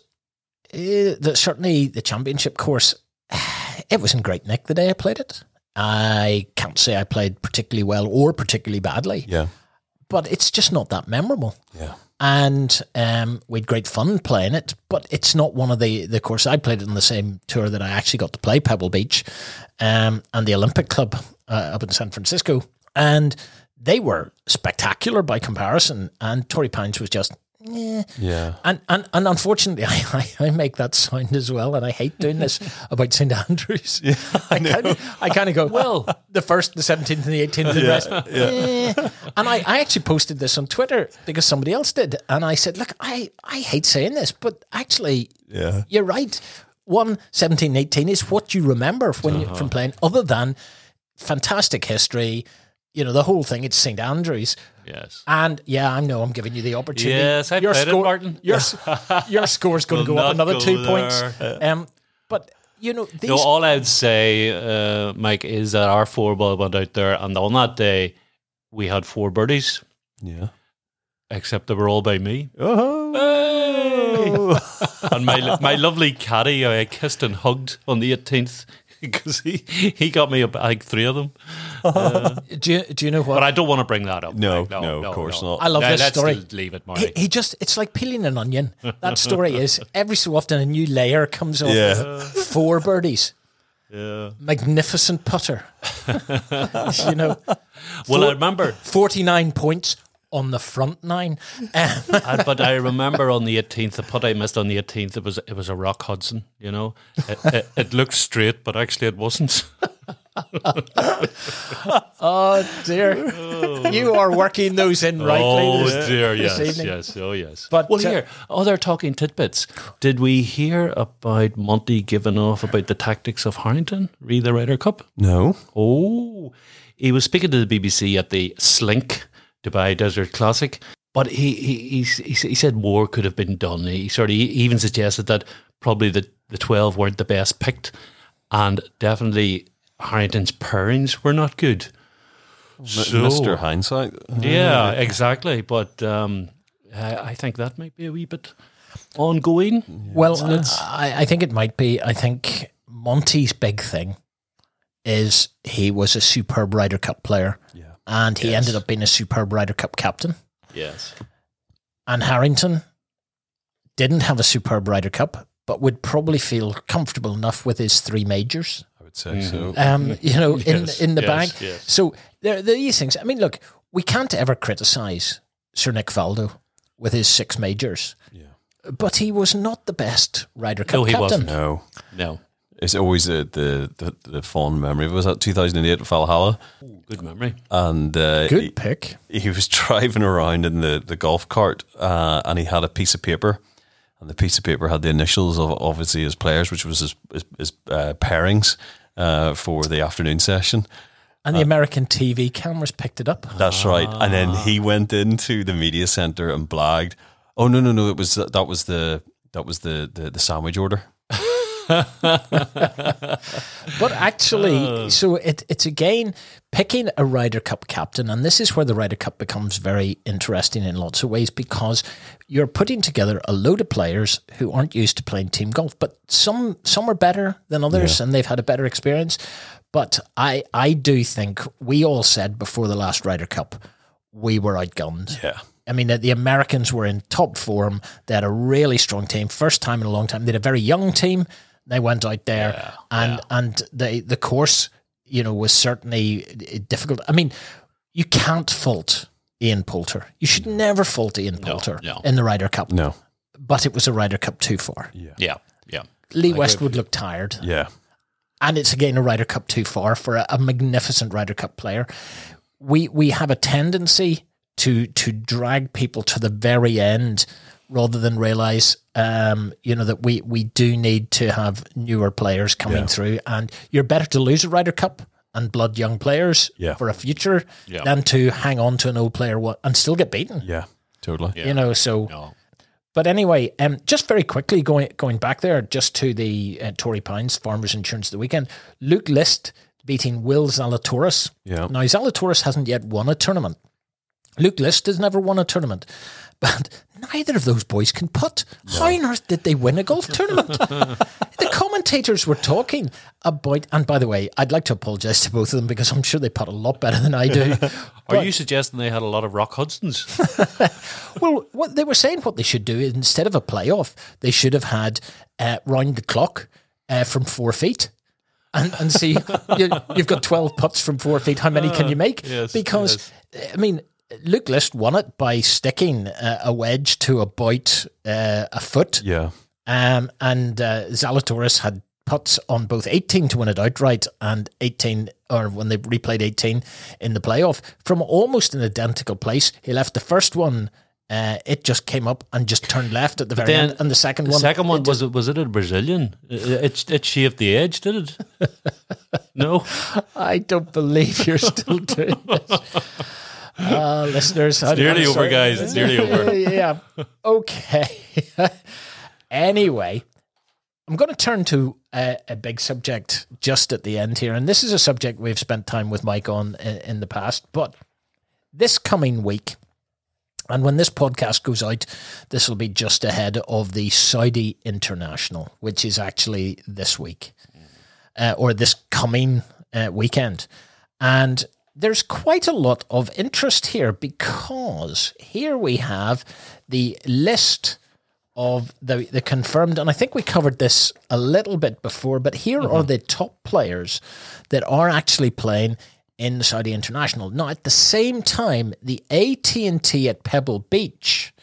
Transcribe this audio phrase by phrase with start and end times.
[0.73, 2.95] eh, the, certainly the championship course,
[3.89, 5.43] it was in great nick the day I played it.
[5.75, 9.47] I can't say I played particularly well or particularly badly, yeah,
[10.09, 11.55] but it's just not that memorable.
[11.77, 16.05] yeah, And um, we had great fun playing it, but it's not one of the
[16.05, 16.47] the courses.
[16.47, 19.25] I played it on the same tour that I actually got to play Pebble Beach
[19.79, 21.15] um, and the Olympic Club
[21.49, 22.63] uh, up in San Francisco,
[22.95, 23.35] and
[23.77, 26.09] they were spectacular by comparison.
[26.21, 27.33] And Torrey Pines was just.
[27.73, 28.03] Eh.
[28.19, 28.55] yeah.
[28.63, 30.03] And, and and unfortunately, I,
[30.39, 32.59] I, I make that sound as well, and I hate doing this
[32.91, 34.01] about St Andrews.
[34.51, 37.69] I kind of I kind of go well the first, the seventeenth, and the eighteenth,
[37.69, 38.09] and the rest.
[38.11, 38.93] eh.
[39.37, 42.77] And I, I actually posted this on Twitter because somebody else did, and I said,
[42.77, 45.83] look, I I hate saying this, but actually, Yeah.
[45.89, 46.39] you're right.
[46.87, 50.55] 1, 17, 18 is what you remember when you, from playing, other than
[51.15, 52.45] fantastic history.
[52.95, 53.99] You know, the whole thing, it's St.
[53.99, 54.55] Andrews.
[54.87, 55.21] Yes.
[55.27, 57.19] And yeah, I know I'm giving you the opportunity.
[57.19, 58.39] Yes, I played it, Martin.
[58.41, 58.59] Your,
[59.27, 60.87] your score's going to go up another go two there.
[60.87, 61.21] points.
[61.61, 61.87] Um,
[62.29, 63.29] but, you know, these.
[63.29, 67.37] No, all I'd say, uh, Mike, is that our four ball went out there, and
[67.37, 68.15] on that day,
[68.71, 69.83] we had four birdies,
[70.21, 70.47] Yeah.
[71.29, 72.49] except they were all by me.
[72.57, 74.57] Oh.
[75.11, 78.65] and my my lovely caddy, I kissed and hugged on the 18th
[79.01, 79.57] because he,
[79.95, 81.31] he got me, a, like three of them.
[81.85, 83.35] Uh, do, you, do you know what?
[83.35, 84.33] But I don't want to bring that up.
[84.33, 84.69] No, Mike.
[84.71, 85.61] no, of course not.
[85.61, 86.33] I love Yeah, this let's story.
[86.51, 87.11] Leave it, He, Marty.
[87.15, 88.73] he just, it's like peeling an onion.
[89.01, 91.69] That story is every so often a new layer comes off.
[91.75, 92.19] Yeah.
[92.21, 93.33] Four birdies.
[93.93, 94.31] yeah.
[94.39, 95.63] Magnificent putter.
[97.07, 97.37] you know,
[98.09, 99.95] Well, I remember, 49 points
[100.35, 101.39] on the front nine.
[101.73, 105.23] I, but I remember on the 18th, the putt I missed on the 18th, it
[105.23, 106.43] was it was a Rock Hudson.
[106.59, 109.63] You know, it, it, it looked straight, but actually it wasn't.
[112.19, 113.15] oh, dear.
[113.91, 115.45] You are working those in rightly.
[115.47, 116.87] Oh this- dear, this yes, evening.
[116.87, 117.67] yes, oh yes.
[117.71, 119.67] But, well, uh, here, other talking tidbits.
[120.01, 124.09] Did we hear about Monty giving off about the tactics of Harrington?
[124.19, 125.03] Read the Ryder Cup.
[125.15, 125.55] No.
[125.75, 126.51] Oh,
[126.97, 129.23] he was speaking to the BBC at the Slync
[129.65, 130.81] Dubai Desert Classic,
[131.13, 133.85] but he he he, he, he said more could have been done.
[133.87, 135.43] He sort of even suggested that
[135.79, 137.91] probably the the twelve weren't the best picked,
[138.51, 139.67] and definitely
[139.99, 141.87] Harrington's pairings were not good.
[142.83, 143.57] So- Mr.
[143.57, 144.13] Hindsight.
[144.39, 145.61] Yeah, exactly.
[145.61, 146.49] But um,
[146.93, 148.53] I, I think that might be a wee bit
[149.17, 149.83] ongoing.
[150.13, 150.37] Well,
[150.81, 152.01] I, I think it might be.
[152.01, 154.17] I think Monty's big thing
[155.05, 157.57] is he was a superb Ryder Cup player.
[157.73, 157.94] Yeah.
[158.07, 160.35] And he ended up being a superb Ryder Cup captain.
[160.73, 161.15] Yes.
[162.05, 162.81] And Harrington
[163.97, 168.23] didn't have a superb Ryder Cup, but would probably feel comfortable enough with his three
[168.25, 168.85] majors.
[168.99, 169.73] I would say so.
[169.77, 171.61] Um, you know, Yes, in in the yes, bag.
[171.61, 171.91] yes.
[171.91, 173.17] So there, there are these things.
[173.19, 173.59] I mean, look,
[173.91, 175.39] we can't ever criticize
[175.73, 176.51] Sir Nick Faldo
[176.97, 178.15] with his six majors.
[178.31, 178.43] Yeah.
[178.95, 181.21] But he was not the best Ryder Cup No, he captain.
[181.21, 181.45] wasn't.
[181.47, 181.81] No.
[182.15, 182.39] No.
[182.85, 185.07] It's always the, the, the, the fond memory.
[185.07, 186.57] Was that 2008 at Valhalla?
[187.07, 187.55] Good memory.
[187.69, 189.15] And uh, Good he, pick.
[189.29, 193.13] he was driving around in the, the golf cart uh, and he had a piece
[193.13, 193.59] of paper.
[194.19, 197.15] And the piece of paper had the initials of obviously his players, which was his,
[197.33, 198.77] his, his uh, pairings
[199.17, 200.85] uh, for the afternoon session.
[201.43, 203.45] And the American TV cameras picked it up.
[203.57, 204.07] That's right.
[204.09, 207.13] And then he went into the media center and blagged.
[207.55, 208.09] Oh no no no!
[208.09, 209.21] It was that was the
[209.51, 211.03] that was the the, the sandwich order.
[213.99, 215.09] But actually, oh.
[215.09, 216.33] so it, it's again
[216.71, 220.83] picking a Ryder Cup captain, and this is where the Ryder Cup becomes very interesting
[220.83, 222.03] in lots of ways because
[222.47, 226.17] you're putting together a load of players who aren't used to playing team golf, but
[226.27, 229.37] some some are better than others, and they've had a better experience.
[229.91, 233.75] But I I do think we all said before the last Ryder Cup
[234.31, 235.41] we were outgunned.
[235.41, 235.59] Yeah.
[235.87, 238.01] I mean, the Americans were in top form.
[238.25, 240.45] They had a really strong team, first time in a long time.
[240.45, 241.45] They had a very young team.
[241.87, 244.89] They went out there, and and the the course,
[245.25, 246.41] you know, was certainly
[246.89, 247.21] difficult.
[247.27, 247.51] I mean,
[248.13, 249.29] you can't fault
[249.61, 250.25] Ian Poulter.
[250.39, 252.21] You should never fault Ian Poulter no.
[252.23, 252.91] in the Ryder Cup.
[252.91, 253.13] No.
[253.57, 255.11] But it was a Ryder Cup too far.
[255.13, 255.33] Yeah.
[255.37, 255.57] Yeah.
[256.33, 257.87] Lee Westwood looked tired, Yeah.
[258.59, 262.07] and it's again a Ryder Cup too far for a, a magnificent Ryder Cup player.
[262.79, 264.43] We we have a tendency
[264.77, 267.45] to to drag people to the very end
[267.89, 272.75] rather than realize um, you know that we we do need to have newer players
[272.75, 273.07] coming Yeah.
[273.07, 275.21] through and you're better to lose a Ryder Cup
[275.53, 276.95] and blood young players Yeah.
[276.95, 278.03] for a future Yeah.
[278.03, 280.85] than to hang on to an old player wa- and still get beaten Yeah.
[281.21, 281.53] Totally.
[281.55, 281.67] Yeah.
[281.67, 282.53] you know so No.
[283.13, 287.21] but anyway, um, just very quickly going going back there, just to the uh, Torrey
[287.21, 288.67] Pines Farmers Insurance of the weekend.
[288.99, 289.71] Luke List
[290.03, 291.49] beating Will Zalatoris.
[291.63, 291.87] Yeah.
[291.89, 293.77] Now Zalatoris hasn't yet won a tournament.
[294.59, 296.05] Luke List has never won a tournament,
[296.59, 297.03] but
[297.33, 298.65] neither of those boys can putt.
[298.87, 300.67] How on earth did they win a golf tournament?
[300.77, 303.09] the commentators were talking
[303.43, 306.23] about, and by the way, I'd like to apologise to both of them because I'm
[306.23, 307.75] sure they putt a lot better than I do.
[308.29, 310.25] Are you suggesting they had a lot of Rock Hudsons?
[311.41, 314.73] Well, what they were saying, what they should do instead of a playoff, they should
[314.73, 315.19] have had
[315.59, 316.69] uh, round the clock
[317.09, 318.09] uh, from four feet.
[318.73, 319.37] And, and see,
[319.77, 321.59] you, you've got 12 putts from four feet.
[321.59, 322.47] How many can you make?
[322.47, 323.31] yes, because,
[323.73, 324.01] I mean,
[324.43, 329.21] Luke List won it by sticking uh, a wedge to about uh, a foot.
[329.23, 329.51] Yeah.
[329.87, 335.29] Um, and uh, Zalatoris had putts on both 18 to win it outright and 18,
[335.51, 336.81] or when they replayed 18
[337.21, 339.71] in the playoff from almost an identical place.
[339.83, 340.89] He left the first one
[341.27, 343.99] Uh, it just came up and just turned left at the very then end.
[343.99, 346.35] And the second The one, second one it was it was it a Brazilian?
[346.47, 348.37] It, it it shaved the edge, did it?
[349.55, 349.83] no.
[350.35, 352.69] I don't believe you're still doing this.
[353.77, 355.81] Uh, listeners, it's nearly over, guys.
[355.81, 356.53] It's nearly over.
[356.55, 356.99] yeah.
[357.43, 358.09] Okay.
[359.51, 360.23] anyway,
[361.07, 364.53] I'm going to turn to a, a, big subject just at the end here.
[364.53, 367.65] And this is a subject we've spent time with Mike on in, in the past.
[367.73, 367.95] But
[368.73, 369.75] this coming week,
[370.69, 372.05] and when this podcast goes out,
[372.49, 377.53] this will be just ahead of the Saudi International, which is actually this week
[378.37, 379.61] uh, or this coming
[379.93, 380.67] uh, weekend.
[381.19, 381.63] And
[381.95, 386.43] there's quite a lot of interest here because here we have
[386.89, 387.97] the list
[388.55, 392.55] of the, the confirmed, and I think we covered this a little bit before, but
[392.55, 392.95] here mm-hmm.
[392.95, 394.21] are the top players
[394.69, 395.97] that are actually playing
[396.37, 397.49] in the Saudi International.
[397.49, 401.53] Now, at the same time, the AT&T at Pebble Beach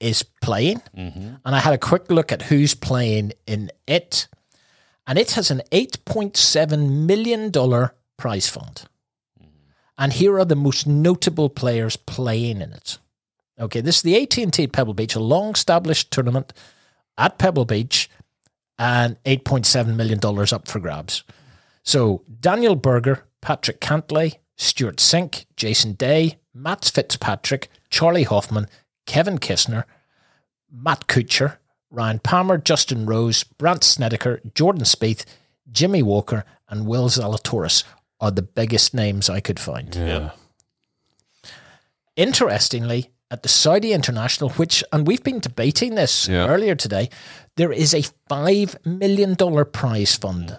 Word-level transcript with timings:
is 0.00 0.22
playing, 0.22 0.82
mm-hmm. 0.96 1.34
and 1.44 1.54
I 1.54 1.60
had 1.60 1.74
a 1.74 1.78
quick 1.78 2.10
look 2.10 2.32
at 2.32 2.42
who's 2.42 2.74
playing 2.74 3.32
in 3.46 3.70
it, 3.86 4.28
and 5.06 5.18
it 5.18 5.32
has 5.32 5.50
an 5.50 5.62
$8.7 5.70 7.06
million 7.06 7.90
prize 8.16 8.48
fund. 8.48 8.84
And 9.98 10.12
here 10.12 10.38
are 10.38 10.44
the 10.44 10.56
most 10.56 10.86
notable 10.86 11.48
players 11.48 11.96
playing 11.96 12.60
in 12.60 12.72
it. 12.72 12.98
Okay, 13.58 13.80
this 13.80 13.96
is 13.96 14.02
the 14.02 14.22
AT&T 14.22 14.66
Pebble 14.68 14.94
Beach, 14.94 15.14
a 15.14 15.20
long-established 15.20 16.10
tournament 16.10 16.52
at 17.16 17.38
Pebble 17.38 17.64
Beach, 17.64 18.10
and 18.78 19.16
$8.7 19.24 19.96
million 19.96 20.20
up 20.52 20.68
for 20.68 20.78
grabs. 20.78 21.24
So 21.82 22.22
Daniel 22.40 22.76
Berger, 22.76 23.24
Patrick 23.40 23.80
Cantlay, 23.80 24.34
Stewart 24.56 24.96
Cink, 24.96 25.46
Jason 25.56 25.92
Day, 25.94 26.38
Matt 26.52 26.84
Fitzpatrick, 26.84 27.68
Charley 27.88 28.24
Hoffman, 28.24 28.66
Kevin 29.06 29.38
Kisner, 29.38 29.84
Matt 30.70 31.06
Kuchar, 31.06 31.56
Ryan 31.90 32.18
Palmer, 32.18 32.58
Justin 32.58 33.06
Rose, 33.06 33.44
Brandt 33.44 33.84
Snedeker, 33.84 34.40
Jordan 34.54 34.82
Spieth, 34.82 35.24
Jimmy 35.70 36.02
Walker, 36.02 36.44
and 36.68 36.86
Will 36.86 37.08
Zalatoris 37.08 37.84
are 38.20 38.30
the 38.30 38.42
biggest 38.42 38.94
names 38.94 39.28
I 39.28 39.40
could 39.40 39.60
find. 39.60 39.94
Yeah. 39.94 40.30
Interestingly, 42.16 43.10
at 43.30 43.42
the 43.42 43.48
Saudi 43.48 43.92
International, 43.92 44.50
which, 44.50 44.82
and 44.92 45.06
we've 45.06 45.22
been 45.22 45.40
debating 45.40 45.94
this 45.94 46.28
yeah. 46.28 46.46
earlier 46.46 46.74
today, 46.74 47.10
there 47.56 47.72
is 47.72 47.92
a 47.92 48.02
$5 48.30 48.86
million 48.86 49.36
prize 49.66 50.14
fund 50.14 50.58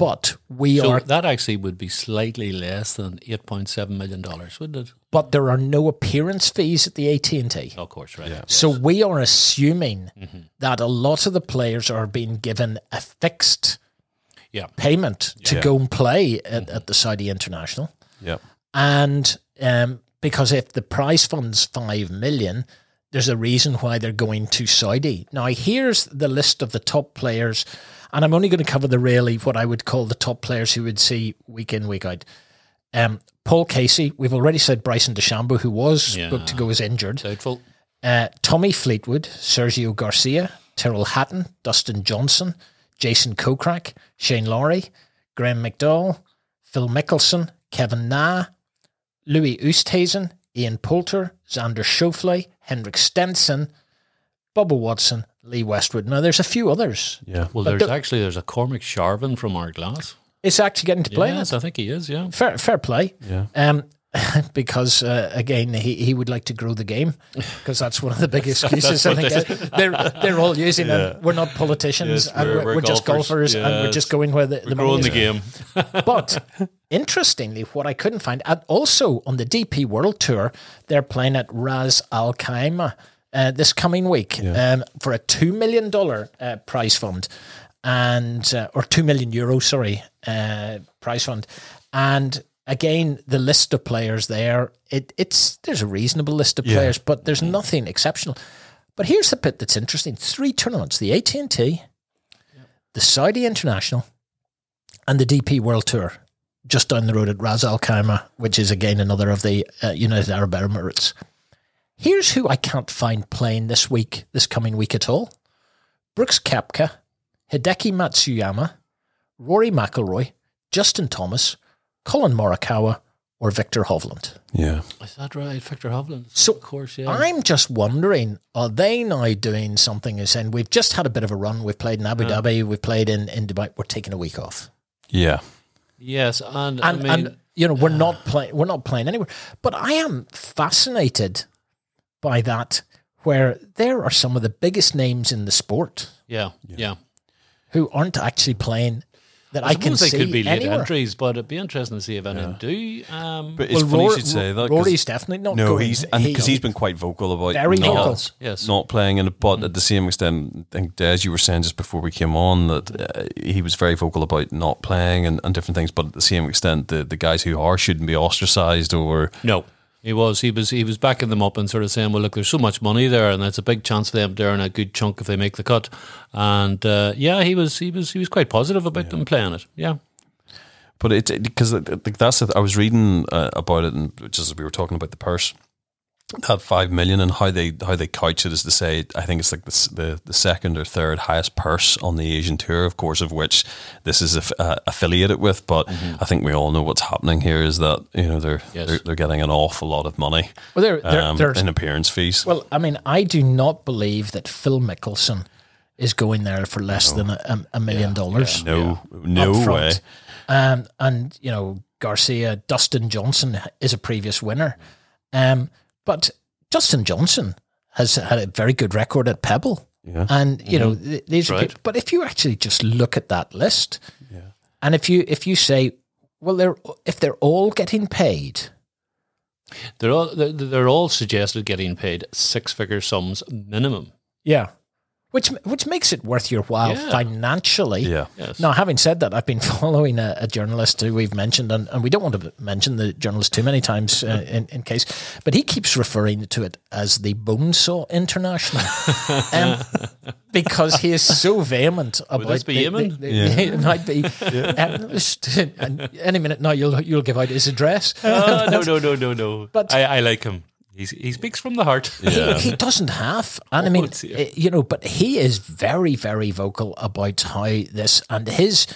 but 0.00 0.38
we 0.48 0.78
so 0.78 0.92
are 0.92 1.00
that 1.00 1.26
actually 1.26 1.58
would 1.58 1.76
be 1.76 1.88
slightly 1.88 2.52
less 2.52 2.94
than 2.94 3.18
eight 3.26 3.44
point 3.44 3.68
seven 3.68 3.98
million 3.98 4.22
dollars, 4.22 4.58
wouldn't 4.58 4.88
it? 4.88 4.94
But 5.10 5.30
there 5.30 5.50
are 5.50 5.58
no 5.58 5.88
appearance 5.88 6.48
fees 6.48 6.86
at 6.86 6.94
the 6.94 7.12
AT 7.14 7.30
and 7.34 7.50
T. 7.50 7.74
Of 7.76 7.90
course, 7.90 8.16
right. 8.16 8.30
Yeah. 8.30 8.44
So 8.46 8.70
we 8.70 9.02
are 9.02 9.18
assuming 9.18 10.10
mm-hmm. 10.18 10.38
that 10.60 10.80
a 10.80 10.86
lot 10.86 11.26
of 11.26 11.34
the 11.34 11.42
players 11.42 11.90
are 11.90 12.06
being 12.06 12.36
given 12.36 12.78
a 12.90 12.98
fixed 12.98 13.76
yeah. 14.52 14.66
payment 14.76 15.34
to 15.44 15.56
yeah. 15.56 15.62
go 15.62 15.76
and 15.76 15.90
play 15.90 16.40
at, 16.44 16.66
mm-hmm. 16.66 16.76
at, 16.76 16.86
the 16.86 16.94
Saudi 16.94 17.28
International. 17.28 17.92
Yeah, 18.20 18.38
and 18.74 19.36
um, 19.60 20.00
because 20.20 20.52
if 20.52 20.72
the 20.72 20.82
prize 20.82 21.26
fund's 21.26 21.64
five 21.66 22.10
million, 22.10 22.64
there's 23.12 23.28
a 23.28 23.36
reason 23.36 23.74
why 23.74 23.98
they're 23.98 24.12
going 24.12 24.46
to 24.48 24.66
Saudi. 24.66 25.26
Now 25.32 25.46
here's 25.46 26.04
the 26.06 26.28
list 26.28 26.62
of 26.62 26.72
the 26.72 26.80
top 26.80 27.14
players 27.14 27.64
and 28.12 28.24
I'm 28.24 28.34
only 28.34 28.48
going 28.48 28.64
to 28.64 28.70
cover 28.70 28.88
the 28.88 28.98
really 28.98 29.36
what 29.36 29.56
I 29.56 29.64
would 29.64 29.84
call 29.84 30.06
the 30.06 30.14
top 30.14 30.42
players 30.42 30.74
who 30.74 30.84
would 30.84 30.98
see 30.98 31.34
week 31.46 31.72
in, 31.72 31.88
week 31.88 32.04
out. 32.04 32.24
Um, 32.92 33.20
Paul 33.44 33.64
Casey, 33.64 34.12
we've 34.16 34.34
already 34.34 34.58
said 34.58 34.82
Bryson 34.82 35.14
DeChambeau, 35.14 35.60
who 35.60 35.70
was 35.70 36.16
yeah. 36.16 36.30
booked 36.30 36.48
to 36.48 36.56
go, 36.56 36.68
is 36.70 36.80
injured. 36.80 37.16
Doubtful. 37.18 37.60
Uh, 38.02 38.28
Tommy 38.42 38.72
Fleetwood, 38.72 39.24
Sergio 39.24 39.94
Garcia, 39.94 40.52
Tyrrell 40.76 41.04
Hatton, 41.04 41.46
Dustin 41.62 42.02
Johnson, 42.02 42.54
Jason 43.00 43.34
Kokrak, 43.34 43.94
Shane 44.16 44.46
Lowry, 44.46 44.84
Graham 45.34 45.62
McDowell, 45.62 46.20
Phil 46.62 46.88
Mickelson, 46.88 47.50
Kevin 47.70 48.08
Na, 48.08 48.44
Louis 49.26 49.56
Oosthuizen, 49.58 50.30
Ian 50.56 50.78
Poulter, 50.78 51.32
Xander 51.48 51.84
Schauffele, 51.84 52.46
Henrik 52.60 52.96
Stenson, 52.96 53.72
Bubba 54.54 54.78
Watson, 54.78 55.24
Lee 55.42 55.62
Westwood. 55.62 56.06
Now, 56.06 56.20
there's 56.20 56.40
a 56.40 56.44
few 56.44 56.70
others. 56.70 57.20
Yeah. 57.24 57.48
Well, 57.52 57.64
there's 57.64 57.82
actually 57.82 58.20
there's 58.20 58.36
a 58.36 58.42
Cormac 58.42 58.82
Sharvin 58.82 59.38
from 59.38 59.52
Ardglass. 59.56 60.14
It's 60.42 60.60
actually 60.60 60.86
getting 60.86 61.02
to 61.04 61.10
play. 61.10 61.28
Yes, 61.28 61.52
I 61.52 61.58
think 61.58 61.76
he 61.76 61.88
is. 61.88 62.08
Yeah. 62.08 62.30
Fair, 62.30 62.56
fair 62.58 62.78
play. 62.78 63.14
Yeah. 63.28 63.46
Um, 63.54 63.84
because 64.54 65.02
uh, 65.04 65.30
again, 65.32 65.72
he, 65.72 65.94
he 65.94 66.14
would 66.14 66.28
like 66.28 66.44
to 66.46 66.52
grow 66.52 66.74
the 66.74 66.84
game 66.84 67.14
because 67.32 67.78
that's 67.78 68.02
one 68.02 68.12
of 68.12 68.18
the 68.18 68.26
big 68.26 68.46
excuses. 68.48 69.06
I 69.06 69.14
think 69.14 69.70
they're 69.70 69.92
they're 70.22 70.38
all 70.38 70.58
using. 70.58 70.88
Yeah. 70.88 71.16
We're 71.22 71.32
not 71.32 71.50
politicians, 71.50 72.26
yes, 72.26 72.34
and 72.34 72.48
we're, 72.48 72.64
we're, 72.64 72.74
we're 72.76 72.80
just 72.80 73.04
golfers, 73.04 73.54
yes. 73.54 73.64
and 73.64 73.86
we're 73.86 73.92
just 73.92 74.10
going 74.10 74.32
where 74.32 74.48
the, 74.48 74.60
the 74.60 74.74
growing 74.74 75.02
the 75.02 75.10
game. 75.10 75.42
but 76.04 76.44
interestingly, 76.90 77.62
what 77.62 77.86
I 77.86 77.94
couldn't 77.94 78.18
find, 78.18 78.42
and 78.46 78.60
also 78.66 79.22
on 79.26 79.36
the 79.36 79.46
DP 79.46 79.86
World 79.86 80.18
Tour, 80.18 80.52
they're 80.88 81.02
playing 81.02 81.36
at 81.36 81.46
Ras 81.52 82.02
Al 82.10 82.34
Khaimah 82.34 82.94
uh, 83.32 83.52
this 83.52 83.72
coming 83.72 84.08
week 84.08 84.38
yeah. 84.38 84.72
um, 84.72 84.84
for 85.00 85.12
a 85.12 85.18
two 85.18 85.52
million 85.52 85.88
dollar 85.88 86.30
uh, 86.40 86.56
prize 86.66 86.96
fund, 86.96 87.28
and 87.84 88.52
uh, 88.54 88.68
or 88.74 88.82
two 88.82 89.04
million 89.04 89.32
euro, 89.32 89.60
sorry, 89.60 90.02
uh, 90.26 90.78
prize 91.00 91.24
fund, 91.24 91.46
and 91.92 92.42
again 92.70 93.18
the 93.26 93.38
list 93.38 93.74
of 93.74 93.84
players 93.84 94.28
there. 94.28 94.72
It, 94.90 95.12
it's 95.18 95.58
there's 95.58 95.82
a 95.82 95.86
reasonable 95.86 96.34
list 96.34 96.58
of 96.58 96.66
yeah. 96.66 96.76
players, 96.76 96.96
but 96.96 97.26
there's 97.26 97.42
nothing 97.42 97.86
exceptional. 97.86 98.38
But 98.96 99.06
here's 99.06 99.30
the 99.30 99.36
bit 99.36 99.58
that's 99.58 99.76
interesting: 99.76 100.16
three 100.16 100.52
tournaments: 100.52 100.98
the 100.98 101.12
AT 101.12 101.34
and 101.34 101.50
T, 101.50 101.82
the 102.94 103.00
Saudi 103.00 103.44
International, 103.44 104.06
and 105.06 105.18
the 105.18 105.26
DP 105.26 105.60
World 105.60 105.84
Tour. 105.84 106.14
Just 106.66 106.90
down 106.90 107.06
the 107.06 107.14
road 107.14 107.28
at 107.28 107.40
Ras 107.40 107.64
Al 107.64 107.78
Khaimah, 107.78 108.28
which 108.36 108.58
is 108.58 108.70
again 108.70 109.00
another 109.00 109.30
of 109.30 109.42
the 109.42 109.66
uh, 109.82 109.90
United 109.90 110.30
Arab 110.30 110.52
Emirates. 110.52 111.14
Here's 111.96 112.32
who 112.32 112.48
I 112.48 112.56
can't 112.56 112.90
find 112.90 113.28
playing 113.28 113.66
this 113.66 113.90
week, 113.90 114.24
this 114.32 114.46
coming 114.46 114.76
week 114.76 114.94
at 114.94 115.08
all. 115.08 115.30
Brooks 116.14 116.38
Koepka, 116.38 116.92
Hideki 117.52 117.92
Matsuyama, 117.92 118.74
Rory 119.38 119.70
McIlroy, 119.70 120.32
Justin 120.70 121.08
Thomas, 121.08 121.56
Collin 122.04 122.32
Morikawa, 122.32 123.00
or 123.40 123.50
Viktor 123.50 123.84
Hovland. 123.84 124.36
Yeah. 124.52 124.82
Is 125.02 125.16
that 125.16 125.34
right? 125.34 125.62
Viktor 125.62 125.88
Hovland. 125.88 126.26
So, 126.28 126.52
of 126.52 126.60
course, 126.60 126.98
yeah. 126.98 127.10
I'm 127.10 127.42
just 127.42 127.70
wondering, 127.70 128.38
are 128.54 128.68
they 128.68 129.02
now 129.02 129.32
doing 129.32 129.78
something 129.78 130.20
as 130.20 130.30
saying, 130.30 130.50
we've 130.50 130.68
just 130.68 130.92
had 130.92 131.06
a 131.06 131.10
bit 131.10 131.24
of 131.24 131.30
a 131.30 131.36
run. 131.36 131.64
We've 131.64 131.78
played 131.78 132.00
in 132.00 132.06
Abu 132.06 132.24
yeah. 132.24 132.40
Dhabi, 132.40 132.62
we've 132.62 132.82
played 132.82 133.08
in, 133.08 133.28
in 133.30 133.46
Dubai, 133.46 133.70
we're 133.76 133.84
taking 133.84 134.12
a 134.12 134.18
week 134.18 134.38
off. 134.38 134.70
Yeah. 135.08 135.40
Yes, 135.98 136.40
and, 136.40 136.80
and, 136.80 136.82
I 136.82 136.92
mean, 136.92 137.26
and 137.26 137.36
you 137.54 137.68
know, 137.68 137.74
we're 137.74 137.90
uh, 137.90 137.96
not 137.96 138.24
playing 138.24 138.56
we're 138.56 138.64
not 138.64 138.86
playing 138.86 139.06
anywhere. 139.06 139.28
But 139.60 139.74
I 139.74 139.92
am 139.92 140.26
fascinated 140.32 141.44
by 142.22 142.40
that, 142.40 142.80
where 143.18 143.60
there 143.74 144.02
are 144.02 144.10
some 144.10 144.34
of 144.34 144.40
the 144.40 144.48
biggest 144.48 144.94
names 144.94 145.30
in 145.30 145.44
the 145.44 145.50
sport. 145.50 146.10
Yeah, 146.26 146.52
yeah. 146.66 146.94
Who 147.72 147.90
aren't 147.90 148.16
actually 148.16 148.54
playing 148.54 149.04
that 149.52 149.64
I, 149.64 149.70
I 149.70 149.74
can 149.74 149.92
they 149.92 149.96
see 149.96 150.18
could 150.18 150.30
be 150.30 150.44
late 150.44 150.62
anywhere. 150.62 150.80
entries, 150.80 151.14
but 151.14 151.30
it'd 151.30 151.48
be 151.48 151.56
interesting 151.56 151.98
to 151.98 152.00
see 152.00 152.16
if 152.16 152.26
any 152.26 152.40
yeah. 152.40 152.56
do. 152.58 153.04
Um, 153.10 153.56
but 153.56 153.70
it's 153.70 153.82
well, 153.82 153.90
funny 153.90 154.02
Rory, 154.04 154.14
you 154.14 154.20
should 154.20 154.28
say 154.28 154.52
that. 154.52 154.70
Rory's 154.70 155.04
definitely 155.04 155.38
not. 155.38 155.56
No, 155.56 155.66
going. 155.68 155.86
he's 155.86 156.04
because 156.04 156.46
he, 156.46 156.52
has 156.52 156.60
been 156.60 156.72
quite 156.72 156.96
vocal 156.96 157.32
about 157.32 157.54
very 157.54 157.76
not, 157.76 157.94
vocal. 157.94 158.18
Yes, 158.38 158.68
not 158.68 158.88
playing, 158.88 159.18
and 159.18 159.38
but 159.40 159.56
mm. 159.56 159.64
at 159.64 159.74
the 159.74 159.80
same 159.80 160.06
extent, 160.06 160.52
I 160.56 160.64
think 160.70 160.96
Des, 160.96 161.18
you 161.22 161.32
were 161.32 161.38
saying 161.38 161.62
just 161.62 161.76
before 161.76 162.00
we 162.00 162.12
came 162.12 162.36
on 162.36 162.68
that 162.68 163.16
uh, 163.16 163.24
he 163.36 163.60
was 163.60 163.74
very 163.74 163.94
vocal 163.94 164.22
about 164.22 164.52
not 164.52 164.82
playing 164.82 165.26
and, 165.26 165.40
and 165.42 165.52
different 165.54 165.74
things. 165.74 165.90
But 165.90 166.06
at 166.06 166.12
the 166.12 166.20
same 166.20 166.48
extent, 166.48 166.88
the 166.88 167.02
the 167.02 167.16
guys 167.16 167.42
who 167.42 167.60
are 167.60 167.76
shouldn't 167.76 168.06
be 168.06 168.16
ostracized 168.16 168.94
or 168.94 169.32
no. 169.42 169.64
He 170.02 170.14
was. 170.14 170.40
He 170.40 170.50
was. 170.50 170.70
He 170.70 170.82
was 170.82 170.96
backing 170.96 171.28
them 171.28 171.42
up 171.42 171.58
and 171.58 171.68
sort 171.68 171.82
of 171.82 171.90
saying, 171.90 172.12
"Well, 172.12 172.22
look, 172.22 172.34
there's 172.34 172.48
so 172.48 172.58
much 172.58 172.80
money 172.80 173.06
there, 173.06 173.30
and 173.30 173.42
it's 173.42 173.58
a 173.58 173.62
big 173.62 173.82
chance 173.84 174.10
for 174.10 174.16
them 174.16 174.34
to 174.34 174.44
earn 174.44 174.60
a 174.60 174.70
good 174.70 174.94
chunk 174.94 175.20
if 175.20 175.26
they 175.26 175.36
make 175.36 175.56
the 175.56 175.62
cut." 175.62 175.90
And 176.32 176.84
uh, 176.86 177.12
yeah, 177.16 177.42
he 177.42 177.54
was. 177.54 177.78
He 177.78 177.90
was. 177.90 178.12
He 178.12 178.18
was 178.18 178.28
quite 178.28 178.48
positive 178.48 178.86
about 178.86 179.04
yeah. 179.04 179.10
them 179.10 179.24
playing 179.26 179.52
it. 179.52 179.66
Yeah. 179.76 179.96
But 180.98 181.12
it's 181.12 181.30
because 181.30 181.72
that's. 181.72 182.42
I 182.42 182.58
was 182.60 182.78
reading 182.78 183.26
uh, 183.30 183.50
about 183.52 183.84
it, 183.84 183.92
and 183.92 184.16
just 184.32 184.50
as 184.50 184.56
we 184.56 184.64
were 184.64 184.70
talking 184.70 184.94
about 184.94 185.10
the 185.10 185.18
purse, 185.18 185.52
that 186.46 186.62
five 186.62 186.90
million 186.90 187.20
and 187.20 187.30
how 187.32 187.50
they 187.50 187.72
how 187.84 187.96
they 187.96 188.06
couch 188.06 188.46
it 188.46 188.52
is 188.52 188.62
to 188.62 188.70
say 188.70 189.04
I 189.14 189.22
think 189.22 189.40
it's 189.40 189.52
like 189.52 189.64
the 189.64 189.88
the, 189.92 190.20
the 190.24 190.32
second 190.32 190.78
or 190.78 190.84
third 190.84 191.18
highest 191.20 191.56
purse 191.56 191.96
on 191.98 192.16
the 192.16 192.36
Asian 192.36 192.56
tour, 192.56 192.84
of 192.84 192.96
course, 192.96 193.20
of 193.20 193.32
which 193.32 193.64
this 194.04 194.22
is 194.22 194.36
aff- 194.36 194.52
uh, 194.58 194.76
affiliated 194.86 195.38
with. 195.40 195.66
But 195.66 195.88
I 195.88 196.24
think 196.24 196.44
we 196.44 196.52
all 196.52 196.70
know 196.70 196.82
what's 196.82 197.02
happening 197.02 197.40
here 197.40 197.62
is 197.62 197.78
that 197.78 198.04
you 198.14 198.28
know 198.28 198.40
they're 198.40 198.62
Yes. 198.74 198.88
they're, 198.88 198.98
they're 199.00 199.14
getting 199.14 199.42
an 199.42 199.50
awful 199.50 199.88
lot 199.88 200.06
of 200.06 200.18
money 200.18 200.50
Well, 200.74 200.82
there, 200.82 201.00
there, 201.00 201.22
um, 201.22 201.36
there's 201.36 201.60
in 201.60 201.68
appearance 201.68 202.08
fees. 202.08 202.46
Well, 202.46 202.66
I 202.70 202.78
mean, 202.78 202.98
I 203.04 203.22
do 203.24 203.42
not 203.42 203.84
believe 203.84 204.32
that 204.32 204.46
Phil 204.48 204.80
Mickelson 204.80 205.46
is 205.98 206.14
going 206.14 206.44
there 206.44 206.64
for 206.66 206.80
less 206.80 207.12
than 207.12 207.28
a, 207.30 207.66
a, 207.74 207.80
million 207.80 208.14
dollars. 208.14 208.64
no, 208.64 209.00
no 209.10 209.50
up 209.50 209.56
way. 209.56 209.64
front. 209.64 210.00
Um, 210.48 210.86
and 210.98 211.38
you 211.42 211.50
know, 211.50 211.82
Garcia, 211.98 212.56
Dustin 212.56 213.10
Johnson 213.10 213.60
is 213.80 213.92
a 213.92 213.98
previous 213.98 214.42
winner, 214.42 214.78
um, 215.32 215.68
but 216.10 216.30
Justin 216.72 217.04
Johnson 217.04 217.54
has 217.98 218.16
had 218.16 218.38
a 218.38 218.46
very 218.46 218.72
good 218.72 218.94
record 218.94 219.28
at 219.28 219.42
Pebble. 219.42 219.88
Yeah. 220.02 220.26
And 220.28 220.60
you 220.72 220.78
know, 220.78 220.92
mm-hmm. 220.92 221.10
th- 221.10 221.26
these 221.26 221.50
Right. 221.50 221.60
people, 221.68 221.80
but 221.82 221.96
if 221.96 222.12
you 222.12 222.24
actually 222.24 222.56
just 222.56 222.82
look 222.82 223.16
at 223.16 223.28
that 223.28 223.54
list, 223.54 224.00
and 224.82 224.94
if 224.94 225.08
you 225.10 225.24
if 225.28 225.46
you 225.46 225.56
say, 225.56 225.92
well, 226.40 226.56
they're 226.56 226.76
if 227.04 227.20
they're 227.20 227.38
all 227.40 227.70
getting 227.70 228.06
paid, 228.08 228.70
They're 229.98 230.10
all 230.10 230.34
they're, 230.34 230.52
they're 230.52 230.88
all 230.88 231.08
suggested 231.08 231.64
getting 231.66 231.96
paid 231.96 232.24
six 232.32 232.72
figure 232.72 233.00
sums 233.00 233.42
minimum. 233.50 234.12
yeah, 234.44 234.66
which 235.30 235.48
which 235.64 235.86
makes 235.86 236.12
it 236.12 236.24
worth 236.24 236.50
your 236.50 236.62
while 236.64 236.90
Yeah. 236.92 237.10
financially. 237.10 238.02
Yeah, 238.02 238.26
Yes. 238.36 238.58
Now, 238.60 238.72
having 238.72 238.96
said 238.96 239.20
that, 239.20 239.32
I've 239.34 239.46
been 239.46 239.60
following 239.80 240.18
a, 240.18 240.34
a 240.38 240.46
journalist 240.46 241.00
who 241.00 241.14
we've 241.14 241.34
mentioned, 241.34 241.70
and, 241.72 241.88
and 241.88 242.02
we 242.02 242.10
don't 242.10 242.22
want 242.22 242.40
to 242.40 242.52
mention 242.58 242.96
the 242.96 243.12
journalist 243.12 243.52
too 243.52 243.62
many 243.62 243.80
times 243.80 244.24
uh, 244.24 244.44
in, 244.48 244.66
in 244.72 244.82
case, 244.82 245.04
but 245.44 245.54
he 245.54 245.62
keeps 245.62 245.96
referring 245.96 246.46
to 246.46 246.62
it 246.62 246.78
as 246.92 247.18
the 247.18 247.34
Bonesaw 247.34 248.08
International 248.10 248.82
um, 249.52 249.78
because 250.52 250.96
he 250.96 251.12
is 251.12 251.22
so 251.22 251.60
vehement 251.60 252.20
about 252.28 252.48
this 252.48 252.64
be 252.64 252.74
the- 252.74 252.82
Yemen? 252.82 253.08
the- 253.10 253.16
the- 253.16 253.62
It 253.62 253.80
might 253.80 254.04
be. 254.06 254.24
Um, 254.24 255.10
and 255.78 256.10
any 256.20 256.38
minute 256.38 256.60
now, 256.60 256.72
you'll 256.72 257.00
you'll 257.00 257.22
give 257.22 257.38
out 257.38 257.48
his 257.48 257.66
address. 257.68 258.14
Oh, 258.24 258.66
no, 258.70 258.80
no, 258.82 258.98
no, 258.98 259.14
no, 259.14 259.32
no. 259.32 259.68
But- 259.72 259.94
I, 259.94 260.16
I 260.16 260.20
like 260.20 260.42
him. 260.44 260.64
He's, 260.96 261.10
he 261.10 261.32
speaks 261.32 261.58
from 261.60 261.74
the 261.74 261.84
heart. 261.84 262.08
He, 262.22 262.52
he 262.54 262.76
doesn't 262.76 263.10
have, 263.10 263.60
and 263.72 263.86
I 263.86 263.90
mean, 263.90 264.08
dear. 264.08 264.36
eh, 264.36 264.50
you 264.54 264.70
know, 264.70 264.82
but 264.82 265.04
he 265.04 265.38
is 265.38 265.58
very, 265.58 266.16
very 266.16 266.50
vocal 266.50 266.94
about 266.98 267.40
how 267.42 267.64
this 267.64 268.22
and 268.28 268.48
his. 268.48 268.86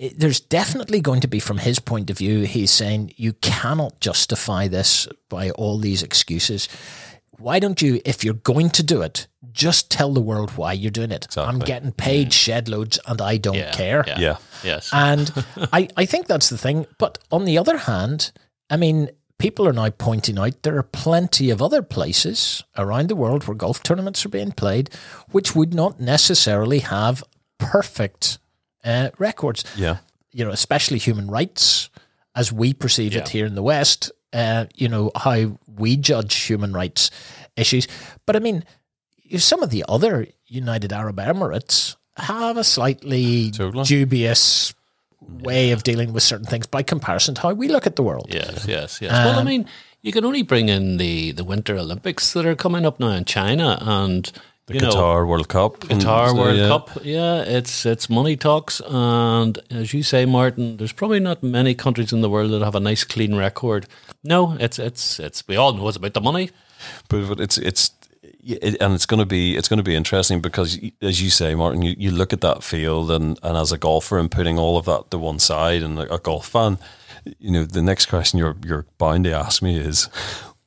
eh, 0.00 0.10
There's 0.16 0.40
definitely 0.40 1.00
going 1.00 1.20
to 1.20 1.28
be, 1.28 1.38
from 1.38 1.58
his 1.58 1.78
point 1.80 2.08
of 2.10 2.18
view, 2.18 2.40
he's 2.40 2.70
saying 2.70 3.12
you 3.16 3.34
cannot 3.34 4.00
justify 4.00 4.68
this 4.68 5.06
by 5.28 5.50
all 5.50 5.78
these 5.78 6.02
excuses. 6.02 6.68
Why 7.38 7.60
don't 7.60 7.80
you, 7.80 8.00
if 8.04 8.24
you're 8.24 8.34
going 8.34 8.70
to 8.70 8.82
do 8.82 9.02
it, 9.02 9.28
just 9.52 9.90
tell 9.92 10.12
the 10.12 10.20
world 10.20 10.50
why 10.56 10.72
you're 10.72 10.90
doing 10.90 11.12
it? 11.12 11.28
I'm 11.36 11.60
getting 11.60 11.92
paid 11.92 12.32
shed 12.32 12.68
loads 12.68 12.98
and 13.06 13.20
I 13.20 13.36
don't 13.36 13.54
Yeah, 13.54 13.70
care. 13.72 14.02
yeah. 14.08 14.18
yeah. 14.18 14.36
Yes. 14.64 14.90
And 14.92 15.30
I, 15.72 15.88
I 15.96 16.04
think 16.06 16.26
that's 16.26 16.48
the 16.48 16.58
thing. 16.58 16.86
But 16.98 17.18
on 17.30 17.44
the 17.44 17.56
other 17.58 17.76
hand, 17.76 18.32
I 18.70 18.76
mean, 18.76 19.10
people 19.38 19.66
are 19.66 19.72
now 19.72 19.90
pointing 19.90 20.38
out 20.38 20.62
there 20.62 20.76
are 20.76 20.82
plenty 20.82 21.50
of 21.50 21.62
other 21.62 21.82
places 21.82 22.62
around 22.76 23.08
the 23.08 23.16
world 23.16 23.46
where 23.46 23.54
golf 23.54 23.82
tournaments 23.82 24.24
are 24.26 24.30
being 24.30 24.52
played, 24.52 24.90
which 25.30 25.54
would 25.54 25.72
not 25.72 26.00
necessarily 26.00 26.80
have 26.80 27.22
perfect 27.58 28.38
uh, 28.84 29.10
records. 29.18 29.64
Yeah. 29.76 29.98
You 30.32 30.44
know, 30.44 30.50
especially 30.50 30.98
human 30.98 31.28
rights, 31.28 31.88
as 32.34 32.52
we 32.52 32.74
perceive 32.74 33.16
it 33.16 33.28
here 33.28 33.46
in 33.46 33.54
the 33.54 33.62
West. 33.62 34.12
Uh, 34.32 34.66
you 34.74 34.88
know 34.88 35.10
how 35.16 35.58
we 35.66 35.96
judge 35.96 36.34
human 36.34 36.72
rights 36.72 37.10
issues. 37.56 37.88
But 38.26 38.36
I 38.36 38.40
mean, 38.40 38.64
some 39.38 39.62
of 39.62 39.70
the 39.70 39.84
other 39.88 40.26
United 40.46 40.92
Arab 40.92 41.16
Emirates 41.16 41.96
have 42.16 42.56
a 42.56 42.64
slightly 42.64 43.50
Totally. 43.50 43.84
dubious 43.84 44.74
way 45.28 45.70
of 45.72 45.82
dealing 45.82 46.12
with 46.12 46.22
certain 46.22 46.46
things 46.46 46.66
by 46.66 46.82
comparison 46.82 47.34
to 47.36 47.40
how 47.42 47.52
we 47.52 47.68
look 47.68 47.86
at 47.86 47.96
the 47.96 48.02
world. 48.02 48.26
Yes, 48.30 48.66
yes, 48.66 49.00
yes. 49.00 49.12
well, 49.12 49.36
I 49.36 49.40
Um, 49.40 49.46
mean, 49.46 49.66
you 50.02 50.12
can 50.12 50.24
only 50.24 50.42
bring 50.42 50.68
in 50.68 50.96
the, 50.96 51.32
the 51.32 51.44
Winter 51.44 51.76
Olympics 51.76 52.32
that 52.32 52.46
are 52.46 52.54
coming 52.56 52.86
up 52.86 52.98
now 53.00 53.10
in 53.10 53.24
China 53.24 53.78
and 53.80 54.30
The 54.66 54.74
you 54.74 54.80
know, 54.80 54.90
Qatar 54.90 55.26
World 55.26 55.48
Cup. 55.48 55.90
and 55.90 56.00
Qatar 56.02 56.28
so, 56.28 56.34
World 56.36 56.56
yeah. 56.58 56.68
Cup. 56.68 56.90
Yeah, 57.02 57.42
it's 57.42 57.86
it's 57.86 58.08
money 58.10 58.36
talks, 58.36 58.80
and 58.86 59.58
as 59.70 59.94
you 59.94 60.02
say, 60.02 60.26
Martin, 60.26 60.76
there's 60.76 60.92
probably 60.92 61.20
not 61.20 61.42
many 61.42 61.74
countries 61.74 62.12
in 62.12 62.20
the 62.20 62.28
world 62.28 62.50
that 62.52 62.62
have 62.62 62.74
a 62.76 62.80
nice 62.80 63.02
clean 63.04 63.34
record. 63.34 63.86
No, 64.22 64.56
it's 64.60 64.78
it's 64.78 65.18
it's 65.20 65.42
we 65.48 65.56
all 65.56 65.72
know 65.72 65.88
it's 65.88 65.96
about 65.96 66.12
the 66.12 66.20
money. 66.20 66.50
but, 67.08 67.26
but 67.28 67.40
it's 67.40 67.56
it's 67.58 67.92
it, 68.44 68.80
and 68.80 68.94
it's 68.94 69.06
going 69.06 69.20
to 69.20 69.26
be 69.26 69.56
it's 69.56 69.68
going 69.68 69.78
to 69.78 69.82
be 69.82 69.94
interesting 69.94 70.40
because 70.40 70.78
as 71.02 71.22
you 71.22 71.30
say 71.30 71.54
martin 71.54 71.82
you, 71.82 71.94
you 71.98 72.10
look 72.10 72.32
at 72.32 72.40
that 72.40 72.62
field 72.62 73.10
and 73.10 73.38
and 73.42 73.56
as 73.56 73.72
a 73.72 73.78
golfer 73.78 74.18
and 74.18 74.30
putting 74.30 74.58
all 74.58 74.76
of 74.76 74.84
that 74.86 75.10
to 75.10 75.18
one 75.18 75.38
side 75.38 75.82
and 75.82 75.98
a, 75.98 76.14
a 76.14 76.18
golf 76.18 76.48
fan 76.48 76.78
you 77.38 77.50
know 77.50 77.64
the 77.64 77.82
next 77.82 78.06
question 78.06 78.38
you're 78.38 78.56
you're 78.64 78.86
bound 78.98 79.24
to 79.24 79.32
ask 79.32 79.62
me 79.62 79.76
is 79.76 80.08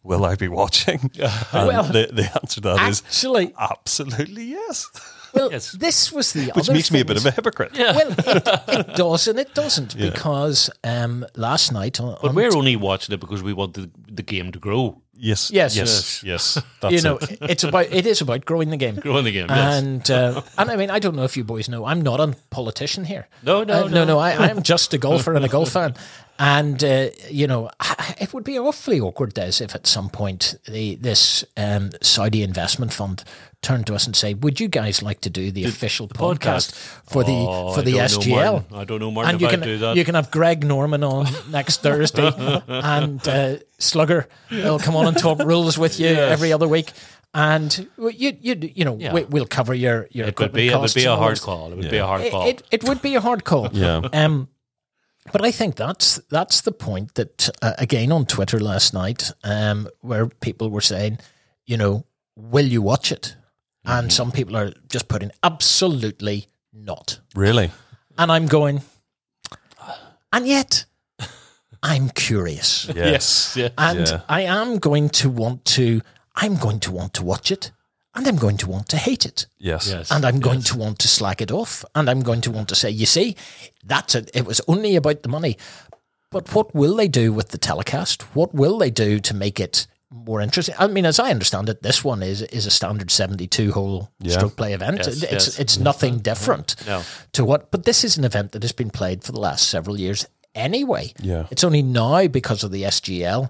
will 0.03 0.25
i 0.25 0.35
be 0.35 0.47
watching? 0.47 0.99
And 1.53 1.67
Well, 1.67 1.83
the, 1.83 2.09
the 2.11 2.23
answer 2.41 2.55
to 2.55 2.61
that 2.61 2.89
is 2.89 3.03
Actually, 3.05 3.53
absolutely 3.59 4.45
yes. 4.45 4.89
Well, 5.33 5.51
Yes. 5.51 5.71
this 5.73 6.11
was 6.11 6.33
the 6.33 6.51
which 6.55 6.65
other 6.69 6.73
makes 6.73 6.91
me 6.91 6.99
a 7.01 7.05
bit 7.05 7.17
of 7.17 7.25
a 7.25 7.31
hypocrite. 7.31 7.71
Yeah, 7.77 7.95
Well, 7.95 8.11
it, 8.17 8.67
it 8.67 8.95
does 8.95 9.27
and 9.27 9.39
it 9.39 9.53
doesn't 9.53 9.95
because 9.97 10.69
um, 10.83 11.25
last 11.35 11.71
night 11.71 12.01
on, 12.01 12.17
but 12.21 12.29
on 12.29 12.35
we're 12.35 12.53
only 12.55 12.75
watching 12.75 13.13
it 13.13 13.19
because 13.19 13.43
we 13.43 13.53
want 13.53 13.75
the, 13.75 13.89
the 14.11 14.23
game 14.23 14.51
to 14.51 14.59
grow, 14.59 15.01
yes 15.21 15.51
Yes. 15.51 15.75
yes 15.75 16.23
yes 16.23 16.57
that's 16.81 16.93
you 16.95 17.01
know 17.01 17.17
it 17.17 17.37
it's 17.53 17.63
about 17.63 17.85
it 17.93 18.05
is 18.05 18.21
about 18.21 18.43
growing 18.45 18.69
the 18.71 18.77
game. 18.77 18.95
growing 18.95 19.23
the 19.25 19.31
game. 19.31 19.45
Yes. 19.49 19.77
And 19.81 20.09
uh, 20.11 20.41
and 20.57 20.71
I 20.71 20.75
mean 20.75 20.89
I 20.89 20.99
don't 20.99 21.15
know 21.15 21.23
if 21.23 21.37
you 21.37 21.43
boys 21.43 21.69
know 21.69 21.85
I'm 21.85 22.01
not 22.01 22.19
a 22.19 22.35
politician 22.49 23.05
here. 23.05 23.27
No, 23.43 23.63
no, 23.63 23.73
Uh, 23.73 23.87
no, 23.87 23.87
no. 23.87 24.05
no. 24.05 24.19
I, 24.19 24.31
I 24.31 24.47
am 24.49 24.61
just 24.63 24.93
a 24.93 24.97
golfer 24.97 25.35
and 25.35 25.45
a 25.45 25.49
golf 25.49 25.69
fan. 25.71 25.93
And 26.43 26.83
uh, 26.83 27.09
you 27.29 27.45
know, 27.45 27.69
it 28.19 28.33
would 28.33 28.43
be 28.43 28.57
awfully 28.57 28.99
awkward, 28.99 29.35
Des, 29.35 29.61
if 29.63 29.75
at 29.75 29.85
some 29.85 30.09
point 30.09 30.55
the 30.67 30.95
this 30.95 31.45
um, 31.55 31.91
Saudi 32.01 32.41
investment 32.41 32.91
fund 32.91 33.23
turned 33.61 33.85
to 33.85 33.93
us 33.93 34.07
and 34.07 34.15
say, 34.15 34.33
"Would 34.33 34.59
you 34.59 34.67
guys 34.67 35.03
like 35.03 35.21
to 35.21 35.29
do 35.29 35.51
the, 35.51 35.65
official 35.65 36.07
podcast, 36.07 36.71
podcast? 36.71 36.75
for 37.11 37.23
the 37.23 37.31
Oh, 37.47 37.73
for 37.73 37.81
I 37.81 37.83
the 37.83 37.91
don't 37.91 38.11
know, 38.11 38.17
SGL?" 38.17 38.73
I 38.73 38.83
don't 38.85 38.99
know, 38.99 39.11
Martin, 39.11 39.29
and 39.29 39.35
if 39.35 39.41
you 39.41 39.47
I 39.49 39.51
can 39.51 39.59
do 39.61 39.77
that. 39.77 39.95
you 39.97 40.03
can 40.03 40.15
have 40.15 40.31
Greg 40.31 40.63
Norman 40.65 41.03
on 41.03 41.27
next 41.51 41.83
Thursday, 41.83 42.31
and 42.67 43.27
uh, 43.27 43.57
Slugger 43.77 44.27
will 44.49 44.79
come 44.79 44.95
on 44.95 45.05
and 45.05 45.17
talk 45.17 45.37
rules 45.45 45.77
with 45.77 45.99
you 45.99 46.07
Yes. 46.07 46.31
every 46.31 46.51
other 46.51 46.67
week. 46.67 46.91
And 47.35 47.87
you 47.97 48.35
you 48.41 48.71
you 48.75 48.83
know 48.83 48.97
Yeah. 48.97 49.13
we, 49.13 49.23
we'll 49.25 49.45
cover 49.45 49.75
your 49.75 50.07
your 50.11 50.25
it 50.27 50.39
would 50.39 50.49
equipment 50.49 50.55
be 50.55 50.67
it 50.69 50.79
would 50.79 50.93
be 50.95 51.05
a 51.05 51.15
hard 51.15 51.39
call. 51.39 51.71
It 51.71 51.77
would 51.77 51.89
be 51.91 51.97
a 51.97 52.05
hard 52.07 52.21
It, 52.23 52.31
call. 52.31 52.47
it, 52.47 52.63
it 52.71 52.83
would 52.83 53.01
be 53.03 53.13
a 53.15 53.21
hard 53.21 53.43
call. 53.45 53.69
Yeah. 53.71 54.01
Um, 54.11 54.47
but 55.31 55.45
I 55.45 55.51
think 55.51 55.75
that's 55.75 56.17
that's 56.29 56.61
the 56.61 56.71
point 56.71 57.15
that 57.15 57.49
uh, 57.61 57.73
again 57.77 58.11
on 58.11 58.25
Twitter 58.25 58.59
last 58.59 58.93
night, 58.93 59.31
um, 59.43 59.87
where 60.01 60.27
people 60.27 60.69
were 60.69 60.81
saying, 60.81 61.19
you 61.65 61.77
know, 61.77 62.05
will 62.35 62.65
you 62.65 62.81
watch 62.81 63.11
it? 63.11 63.35
Mm-hmm. 63.85 63.99
And 63.99 64.13
some 64.13 64.31
people 64.31 64.57
are 64.57 64.73
just 64.89 65.07
putting 65.07 65.31
absolutely 65.43 66.47
not. 66.73 67.19
really 67.35 67.71
And 68.17 68.31
I'm 68.31 68.47
going, 68.47 68.81
and 70.33 70.47
yet 70.47 70.85
I'm 71.83 72.09
curious. 72.09 72.89
yes 72.95 73.55
yeah. 73.57 73.69
And 73.77 74.07
Yeah. 74.07 74.21
I 74.29 74.41
am 74.41 74.79
going 74.79 75.09
to 75.09 75.29
want 75.29 75.65
to, 75.65 76.01
I'm 76.35 76.57
going 76.57 76.79
to 76.81 76.91
want 76.91 77.13
to 77.15 77.23
watch 77.23 77.51
it 77.51 77.71
and 78.15 78.27
I'm 78.27 78.35
going 78.37 78.57
to 78.57 78.67
want 78.69 78.89
to 78.89 78.97
hate 78.97 79.25
it. 79.25 79.45
yes 79.57 79.87
Yes. 79.87 80.11
And 80.11 80.25
I'm 80.25 80.39
going 80.39 80.59
yes. 80.59 80.69
to 80.71 80.77
want 80.77 80.99
to 80.99 81.07
slack 81.07 81.41
it 81.41 81.51
off. 81.51 81.85
And 81.95 82.09
I'm 82.09 82.21
going 82.21 82.41
to 82.41 82.51
want 82.51 82.67
to 82.69 82.75
say, 82.75 82.89
you 82.89 83.05
see, 83.05 83.35
that's 83.85 84.15
it. 84.15 84.29
It 84.33 84.45
was 84.45 84.59
only 84.67 84.95
about 84.95 85.23
the 85.23 85.29
money. 85.29 85.57
But 86.29 86.53
what 86.55 86.73
will 86.75 86.95
they 86.95 87.07
do 87.07 87.33
with 87.33 87.49
the 87.49 87.57
telecast? 87.57 88.23
What 88.35 88.53
will 88.53 88.77
they 88.77 88.89
do 88.89 89.19
to 89.19 89.33
make 89.33 89.59
it 89.59 89.87
more 90.09 90.41
interesting? 90.41 90.75
I 90.79 90.87
mean, 90.87 91.05
as 91.05 91.19
I 91.19 91.29
understand 91.29 91.69
it, 91.69 91.81
this 91.83 92.03
one 92.03 92.21
is 92.23 92.41
is 92.41 92.65
a 92.65 92.71
standard 92.71 93.11
seventy-two 93.11 93.71
hole 93.71 94.09
Yeah. 94.19 94.33
stroke 94.37 94.55
play 94.55 94.73
event. 94.73 94.97
Yes, 94.97 95.07
it's 95.07 95.31
yes. 95.31 95.59
it's 95.59 95.77
nothing 95.77 96.19
different 96.19 96.75
No. 96.87 97.03
to 97.33 97.43
what. 97.45 97.71
But 97.71 97.83
this 97.85 98.03
is 98.03 98.17
an 98.17 98.23
event 98.25 98.51
that 98.51 98.63
has 98.63 98.71
been 98.73 98.89
played 98.91 99.23
for 99.23 99.31
the 99.33 99.39
last 99.39 99.67
several 99.69 99.99
years 99.99 100.25
anyway. 100.55 101.13
Yeah. 101.21 101.47
it's 101.51 101.63
only 101.63 101.81
now 101.81 102.27
because 102.27 102.63
of 102.65 102.71
the 102.71 102.83
SGL 102.83 103.49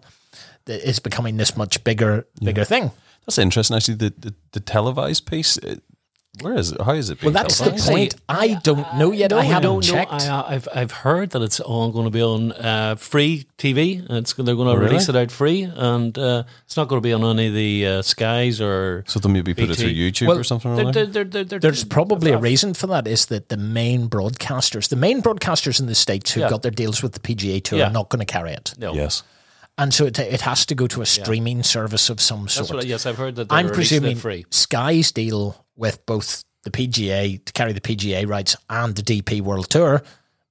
that 0.66 0.88
it's 0.90 1.00
becoming 1.00 1.38
this 1.38 1.56
much 1.58 1.84
bigger 1.84 2.26
bigger 2.44 2.64
thing. 2.66 2.92
That's 3.26 3.38
interesting 3.38 3.76
actually 3.78 3.96
the 3.96 4.14
the, 4.18 4.34
the 4.52 4.60
televised 4.60 5.26
piece 5.26 5.58
it, 5.58 5.82
where 6.40 6.56
is 6.56 6.72
it 6.72 6.80
how 6.82 6.94
is 6.94 7.10
it 7.10 7.20
being 7.20 7.34
Well, 7.34 7.44
that's 7.44 7.60
the 7.60 7.72
point. 7.92 8.16
I 8.30 8.54
don't 8.64 8.96
know 8.96 9.12
yet. 9.12 9.34
I 9.34 9.44
haven't 9.44 9.64
no, 9.64 9.76
no, 9.76 9.82
checked. 9.82 10.14
I, 10.14 10.28
uh, 10.30 10.44
I've 10.48 10.68
I've 10.74 10.92
heard 10.92 11.32
that 11.32 11.42
it's 11.42 11.60
all 11.60 11.92
going 11.92 12.06
to 12.06 12.10
be 12.10 12.22
on 12.22 12.54
uh, 12.54 12.96
free 12.96 13.46
TV. 13.58 14.10
It's 14.10 14.32
they're 14.34 14.56
going 14.56 14.68
to 14.68 14.72
Oh, 14.72 14.76
really? 14.76 14.92
release 14.94 15.10
it 15.10 15.16
out 15.18 15.30
free, 15.30 15.64
and 15.64 16.18
uh, 16.18 16.44
it's 16.66 16.78
not 16.78 16.88
going 16.88 17.02
to 17.02 17.06
be 17.06 17.12
on 17.12 17.26
any 17.26 17.48
of 17.48 17.54
the 17.54 17.86
uh, 17.86 18.02
skies 18.02 18.62
or. 18.62 19.04
so 19.08 19.20
they'll 19.20 19.30
maybe 19.32 19.54
put 19.54 19.66
it 19.66 19.68
BT. 19.78 19.82
through 19.82 19.92
YouTube 19.94 20.28
Well, 20.30 20.38
or 20.38 20.44
something 20.46 20.74
They're, 20.74 20.86
like 20.86 20.94
that? 20.94 21.12
they're, 21.12 21.26
they're, 21.26 21.44
they're, 21.44 21.60
There's 21.60 21.84
probably 21.84 22.32
a 22.32 22.38
reason 22.38 22.74
for 22.76 22.88
that 22.88 23.08
is 23.08 23.26
that 23.26 23.50
the 23.50 23.58
main 23.58 24.08
broadcasters, 24.10 24.88
the 24.88 24.96
main 24.96 25.22
broadcasters 25.22 25.82
in 25.82 25.88
the 25.88 25.96
States 25.96 26.32
who 26.32 26.40
Yeah. 26.40 26.50
got 26.50 26.62
their 26.62 26.72
deals 26.72 27.04
with 27.04 27.12
the 27.12 27.20
PGA 27.20 27.62
Tour 27.62 27.80
Yeah. 27.80 27.88
are 27.88 27.92
not 27.92 28.08
going 28.08 28.26
to 28.26 28.32
carry 28.34 28.54
it. 28.54 28.74
no. 28.78 28.94
yes 28.94 29.24
and 29.78 29.94
so 29.94 30.06
it, 30.06 30.20
it 30.20 30.42
has 30.42 30.66
to 30.68 30.76
go 30.76 30.88
to 30.88 31.02
a 31.02 31.06
streaming 31.06 31.64
service 31.64 32.10
of 32.10 32.20
some 32.22 32.48
sort. 32.48 32.68
That's 32.68 32.74
what, 32.76 32.86
yes, 32.86 33.06
I've 33.06 33.18
heard 33.18 33.36
that 33.36 33.50
they're 33.50 33.58
I'm 33.58 33.70
presuming 33.70 34.18
it 34.18 34.20
free. 34.20 34.46
Sky's 34.52 35.12
deal 35.12 35.66
with 35.76 36.06
both 36.06 36.44
the 36.64 36.72
PGA 36.72 37.44
to 37.44 37.54
carry 37.54 37.74
the 37.74 37.82
PGA 37.82 38.28
rights 38.28 38.56
and 38.70 38.96
the 38.96 39.02
DP 39.02 39.42
World 39.42 39.70
Tour 39.70 40.04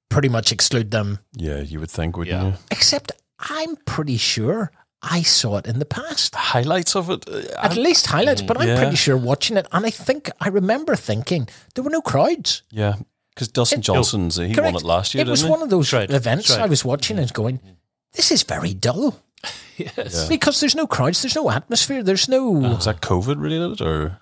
pretty 0.08 0.28
much 0.28 0.50
exclude 0.50 0.90
them. 0.90 1.20
Yeah, 1.36 1.60
you 1.60 1.78
would 1.80 1.90
think, 1.90 2.16
wouldn't 2.16 2.36
Yeah. 2.36 2.48
you? 2.48 2.54
Except 2.70 3.12
I'm 3.38 3.76
pretty 3.86 4.16
sure 4.16 4.72
I 5.02 5.22
saw 5.22 5.58
it 5.58 5.66
in 5.66 5.78
the 5.78 5.84
past. 5.86 6.34
Highlights 6.34 6.96
of 6.96 7.08
it. 7.10 7.28
uh, 7.28 7.42
At 7.62 7.76
least 7.76 8.06
highlights, 8.06 8.42
but 8.42 8.60
I'm 8.60 8.68
yeah. 8.68 8.78
pretty 8.78 8.96
sure 8.96 9.16
watching 9.16 9.56
it, 9.56 9.66
and 9.72 9.86
I 9.86 9.90
think 9.90 10.30
I 10.40 10.48
remember 10.48 10.96
thinking 10.96 11.48
there 11.74 11.84
were 11.84 11.90
no 11.90 12.02
crowds. 12.02 12.62
Yeah, 12.70 12.94
because 13.34 13.48
Dustin 13.48 13.78
It- 13.78 13.82
Johnson's 13.84 14.36
he 14.36 14.52
Correct. 14.52 14.74
won 14.74 14.82
it 14.82 14.86
last 14.86 15.14
year. 15.14 15.24
It 15.24 15.28
was 15.30 15.40
didn't 15.42 15.52
one 15.52 15.62
of 15.62 15.70
those 15.70 15.92
right. 15.92 16.10
events 16.10 16.50
right. 16.50 16.60
I 16.60 16.66
was 16.66 16.84
watching 16.84 17.18
and 17.18 17.32
going, 17.32 17.60
"This 18.12 18.30
is 18.30 18.42
very 18.42 18.74
dull." 18.74 19.20
Yes. 19.78 20.28
Because 20.28 20.60
there's 20.60 20.74
no 20.74 20.86
crowds, 20.86 21.22
there's 21.22 21.34
no 21.36 21.50
atmosphere, 21.50 22.02
there's 22.02 22.28
no. 22.28 22.60
he? 22.60 22.68
Was 22.68 22.84
that 22.84 23.00
COVID 23.00 23.40
related 23.40 23.80
or? 23.80 24.18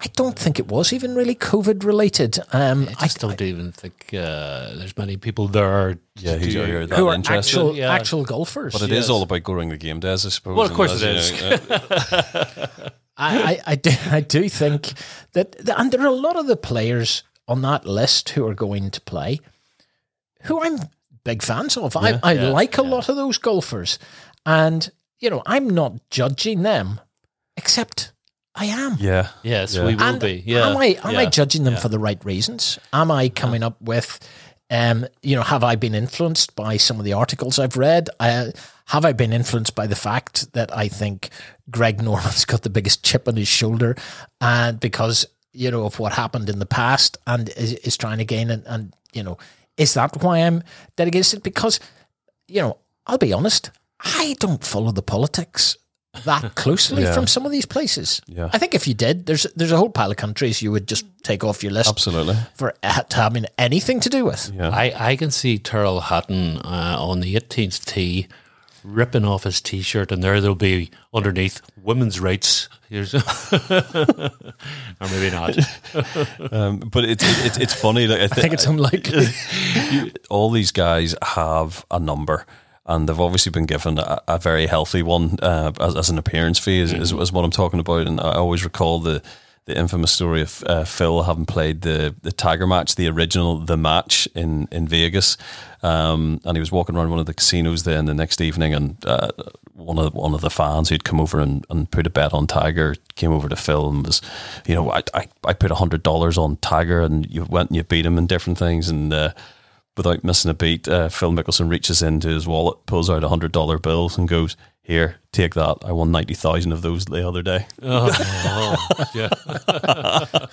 I 0.00 0.06
don't 0.14 0.38
think 0.38 0.58
it 0.58 0.68
was 0.68 0.92
even 0.94 1.14
really 1.14 1.34
COVID 1.34 1.84
related. 1.84 2.38
Um, 2.54 2.88
I 2.98 3.04
just 3.06 3.20
don't 3.20 3.42
even 3.42 3.72
think 3.72 4.06
uh, 4.14 4.72
there's 4.76 4.96
many 4.96 5.18
people 5.18 5.46
there. 5.48 5.98
Yeah, 6.16 6.34
to 6.34 6.38
who's 6.38 6.54
do- 6.54 6.62
are 6.62 6.86
that 6.86 6.96
who 6.98 7.08
are 7.08 7.14
interested? 7.14 7.58
actual 7.58 7.76
Yeah. 7.76 7.92
actual 7.92 8.24
golfers. 8.24 8.72
But 8.72 8.82
it 8.82 8.92
is 8.92 9.06
Yes. 9.06 9.10
all 9.10 9.22
about 9.22 9.42
going 9.42 9.68
to 9.70 9.76
game 9.76 10.00
days, 10.00 10.24
I 10.24 10.30
suppose. 10.30 10.56
Well, 10.56 10.66
of 10.66 10.72
course 10.72 10.92
as 10.92 11.02
it 11.02 11.42
you 11.42 11.68
know, 11.68 11.76
uh, 11.76 12.66
I, 13.18 13.42
I, 13.42 13.60
I 13.66 13.74
do 13.74 13.90
I 14.10 14.20
do 14.20 14.48
think 14.48 14.92
that, 15.32 15.56
and 15.76 15.90
there 15.92 16.00
are 16.00 16.06
a 16.06 16.12
lot 16.12 16.36
of 16.36 16.46
the 16.46 16.56
players 16.56 17.24
on 17.46 17.60
that 17.62 17.84
list 17.84 18.30
who 18.30 18.46
are 18.48 18.54
going 18.54 18.90
to 18.92 19.00
play, 19.02 19.40
who 20.44 20.62
I'm 20.62 20.78
big 21.28 21.42
fans 21.42 21.76
of. 21.76 21.96
I, 21.96 22.18
I 22.22 22.32
Yeah, 22.32 22.48
like 22.48 22.78
a 22.78 22.82
lot 22.82 23.08
of 23.08 23.16
those 23.16 23.38
golfers, 23.38 23.98
and 24.46 24.90
you 25.20 25.30
know 25.30 25.42
I'm 25.46 25.68
not 25.70 25.92
judging 26.10 26.62
them, 26.62 27.00
except 27.56 28.12
I 28.54 28.66
am. 28.66 28.96
yeah, 28.98 29.28
Yes, 29.42 29.74
Yeah. 29.74 29.84
we 29.86 29.94
will 29.94 30.02
And 30.02 30.20
be. 30.20 30.42
Yeah. 30.46 30.68
Am 30.70 30.76
I 30.76 30.98
am 31.04 31.16
I 31.16 31.26
judging 31.26 31.64
them 31.64 31.76
for 31.76 31.88
the 31.88 31.98
right 31.98 32.22
reasons? 32.24 32.78
Am 32.92 33.10
I 33.10 33.28
coming 33.28 33.62
up 33.62 33.76
with, 33.80 34.18
um, 34.70 35.06
you 35.22 35.36
know, 35.36 35.42
have 35.42 35.62
I 35.62 35.76
been 35.76 35.94
influenced 35.94 36.56
by 36.56 36.76
some 36.78 36.98
of 36.98 37.04
the 37.04 37.12
articles 37.12 37.58
I've 37.58 37.76
read? 37.76 38.08
Uh, 38.18 38.50
have 38.86 39.04
I 39.04 39.12
been 39.12 39.32
influenced 39.32 39.74
by 39.74 39.86
the 39.86 39.94
fact 39.96 40.52
that 40.54 40.76
I 40.76 40.88
think 40.88 41.28
Greg 41.70 42.02
Norman's 42.02 42.44
got 42.52 42.62
the 42.62 42.70
biggest 42.70 43.04
chip 43.04 43.28
on 43.28 43.36
his 43.36 43.48
shoulder, 43.48 43.94
and 44.40 44.80
because 44.80 45.26
you 45.52 45.70
know 45.70 45.84
of 45.84 45.98
what 46.00 46.12
happened 46.12 46.48
in 46.48 46.58
the 46.58 46.66
past, 46.66 47.16
and 47.26 47.48
is, 47.50 47.72
is 47.74 47.96
trying 47.96 48.20
again, 48.20 48.50
and, 48.50 48.62
and 48.66 48.94
you 49.12 49.22
know, 49.22 49.36
is 49.78 49.94
that 49.94 50.22
why 50.22 50.38
I'm 50.38 50.62
dedicated? 50.96 51.42
Because 51.42 51.80
you 52.48 52.60
know, 52.62 52.78
I'll 53.06 53.18
be 53.18 53.32
honest, 53.32 53.70
I 54.00 54.36
don't 54.40 54.64
follow 54.64 54.92
the 54.92 55.02
politics 55.02 55.76
that 56.24 56.54
closely 56.62 57.02
Yeah. 57.02 57.12
from 57.14 57.26
some 57.26 57.46
of 57.46 57.52
these 57.52 57.66
places. 57.66 58.20
Yeah. 58.26 58.48
I 58.52 58.58
think 58.58 58.74
if 58.74 58.88
you 58.88 58.94
did, 58.94 59.26
there's 59.26 59.46
there's 59.56 59.72
a 59.72 59.76
whole 59.76 59.90
pile 59.90 60.10
of 60.10 60.16
countries 60.16 60.62
you 60.62 60.72
would 60.72 60.88
just 60.88 61.04
take 61.22 61.44
off 61.44 61.62
your 61.62 61.72
list 61.72 61.88
absolutely. 61.90 62.36
for 62.54 62.74
uh, 62.82 63.02
to 63.02 63.16
having 63.16 63.46
anything 63.56 64.00
to 64.00 64.08
do 64.08 64.24
with. 64.24 64.50
Yeah, 64.54 64.70
I, 64.70 65.10
I 65.12 65.16
can 65.16 65.30
see 65.30 65.58
Tyrrell 65.58 66.00
Hatton 66.00 66.58
uh, 66.58 66.96
on 66.98 67.20
the 67.20 67.34
18th 67.34 67.84
tee 67.84 68.26
ripping 68.88 69.24
off 69.24 69.44
his 69.44 69.60
t 69.60 69.82
shirt, 69.82 70.10
and 70.12 70.22
there 70.22 70.40
there'll 70.40 70.56
be 70.56 70.90
underneath 71.12 71.60
women's 71.82 72.20
rights. 72.20 72.68
Here's 72.88 73.14
or 73.70 74.30
maybe 75.00 75.30
not. 75.30 75.58
um, 76.52 76.78
but 76.78 77.04
it's 77.04 77.24
it's 77.44 77.58
it's 77.58 77.74
funny. 77.74 78.06
Like, 78.06 78.20
I, 78.20 78.24
I 78.24 78.28
think 78.28 78.54
it's 78.54 78.66
unlikely. 78.66 79.26
all 80.30 80.50
these 80.50 80.72
guys 80.72 81.14
have 81.22 81.84
a 81.90 81.98
number. 81.98 82.46
And 82.86 83.06
they've 83.06 83.20
obviously 83.20 83.50
been 83.52 83.66
given 83.66 83.98
a, 83.98 84.22
a 84.26 84.38
very 84.38 84.66
healthy 84.66 85.02
one 85.02 85.36
uh, 85.42 85.72
as, 85.78 85.94
as 85.94 86.08
an 86.08 86.16
appearance 86.16 86.58
fee, 86.58 86.80
is, 86.80 86.90
is, 86.90 87.12
is 87.12 87.30
what 87.30 87.44
I'm 87.44 87.50
talking 87.50 87.80
about. 87.80 88.06
And 88.06 88.18
I 88.18 88.36
always 88.36 88.64
recall 88.64 88.98
the, 89.00 89.22
the 89.68 89.78
infamous 89.78 90.10
story 90.10 90.40
of 90.40 90.64
uh, 90.66 90.84
Phil 90.84 91.22
having 91.22 91.44
played 91.44 91.82
the, 91.82 92.14
the 92.22 92.32
Tiger 92.32 92.66
match, 92.66 92.94
the 92.94 93.06
original 93.08 93.58
The 93.58 93.76
Match 93.76 94.26
in, 94.34 94.66
in 94.72 94.88
Vegas. 94.88 95.36
Um, 95.82 96.40
and 96.44 96.56
he 96.56 96.60
was 96.60 96.72
walking 96.72 96.96
around 96.96 97.10
one 97.10 97.18
of 97.18 97.26
the 97.26 97.34
casinos 97.34 97.84
then 97.84 98.06
the 98.06 98.14
next 98.14 98.40
evening, 98.40 98.74
and 98.74 98.96
uh, 99.06 99.30
one 99.74 99.98
of 99.98 100.12
one 100.14 100.34
of 100.34 100.40
the 100.40 100.50
fans 100.50 100.88
who'd 100.88 101.04
come 101.04 101.20
over 101.20 101.38
and, 101.38 101.64
and 101.70 101.88
put 101.90 102.06
a 102.06 102.10
bet 102.10 102.32
on 102.32 102.46
Tiger 102.48 102.96
came 103.14 103.30
over 103.30 103.48
to 103.48 103.54
Phil 103.54 103.88
and 103.88 104.04
was, 104.04 104.20
you 104.66 104.74
know, 104.74 104.90
I, 104.90 105.02
I, 105.14 105.28
I 105.44 105.52
put 105.52 105.70
$100 105.70 106.38
on 106.38 106.56
Tiger, 106.56 107.02
and 107.02 107.30
you 107.30 107.44
went 107.44 107.70
and 107.70 107.76
you 107.76 107.84
beat 107.84 108.06
him 108.06 108.18
in 108.18 108.26
different 108.26 108.58
things. 108.58 108.88
And 108.88 109.12
uh, 109.12 109.34
without 109.96 110.24
missing 110.24 110.50
a 110.50 110.54
beat, 110.54 110.88
uh, 110.88 111.10
Phil 111.10 111.30
Mickelson 111.30 111.70
reaches 111.70 112.02
into 112.02 112.28
his 112.28 112.48
wallet, 112.48 112.86
pulls 112.86 113.10
out 113.10 113.22
a 113.22 113.28
hundred 113.28 113.52
dollar 113.52 113.78
bills, 113.78 114.16
and 114.16 114.26
goes, 114.26 114.56
"Here, 114.88 115.16
take 115.30 115.54
that. 115.54 115.76
I 115.84 115.92
won 115.92 116.10
ninety 116.10 116.34
thousand 116.34 116.72
of 116.72 116.82
those 116.82 117.04
the 117.04 117.28
other 117.28 117.42
day." 117.42 117.66
Oh, 117.82 118.76
yeah. 119.14 119.28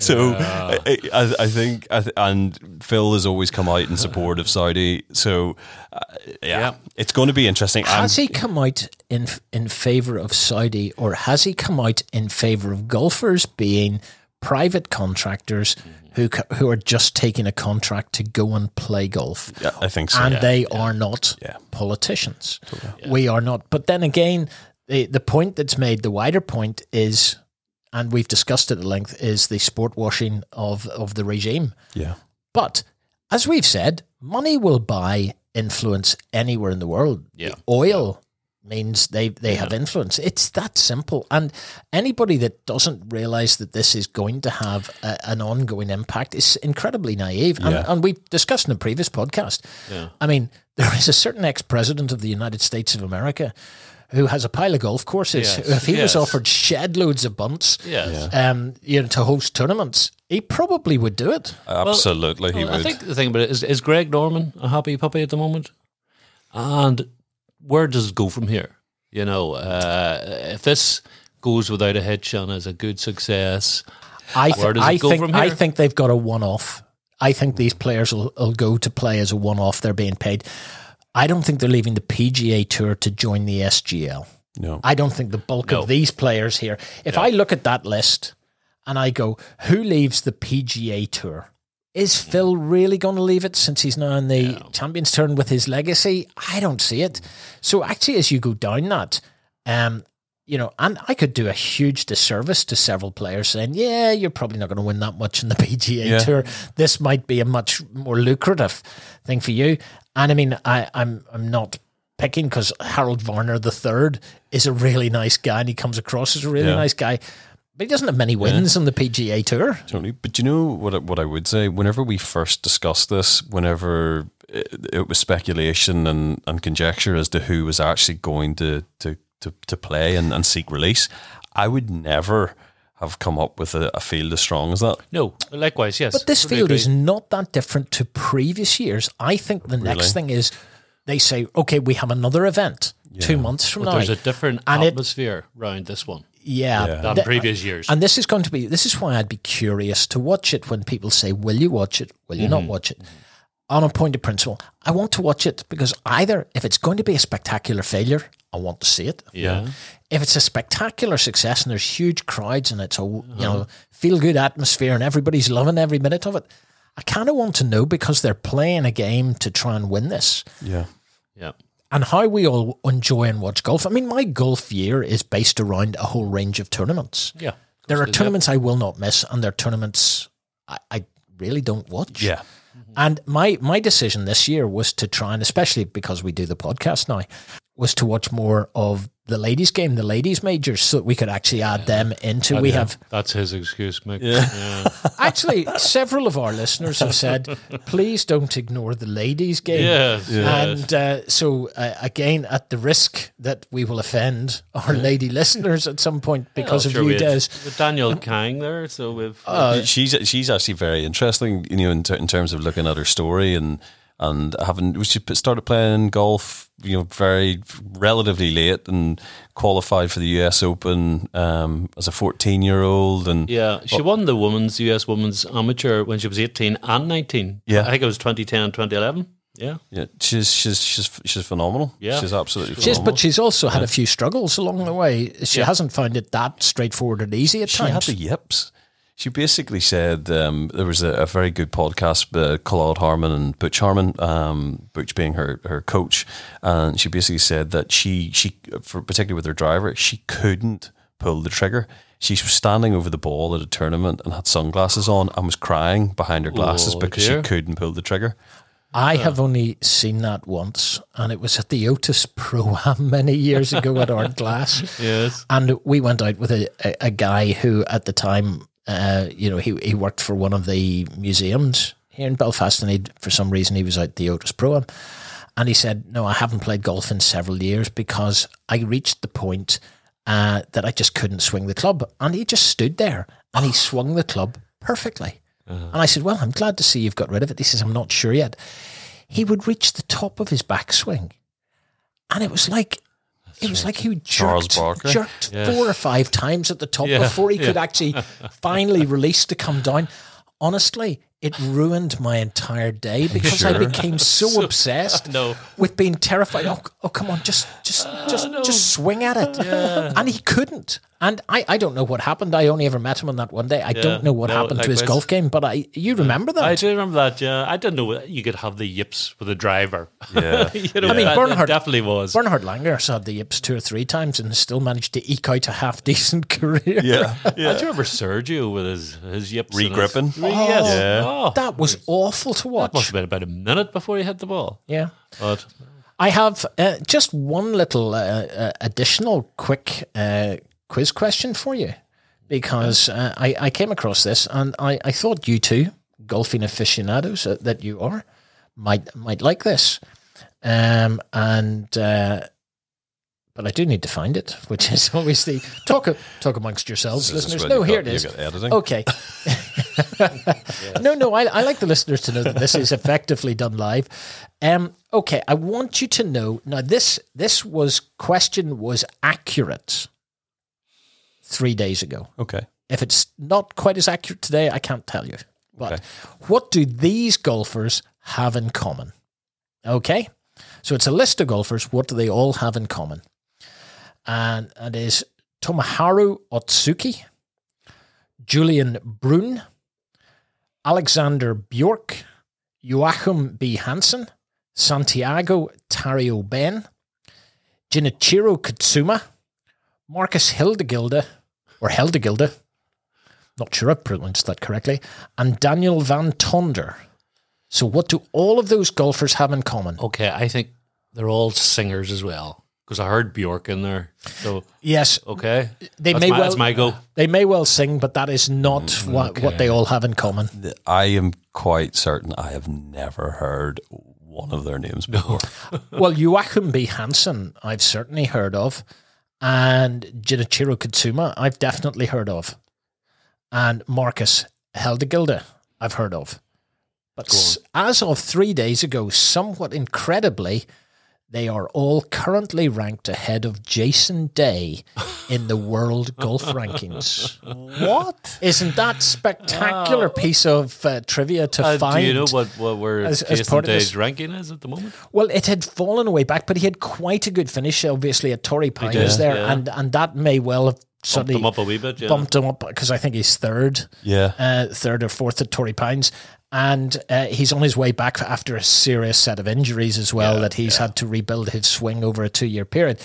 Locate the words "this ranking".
453.88-454.30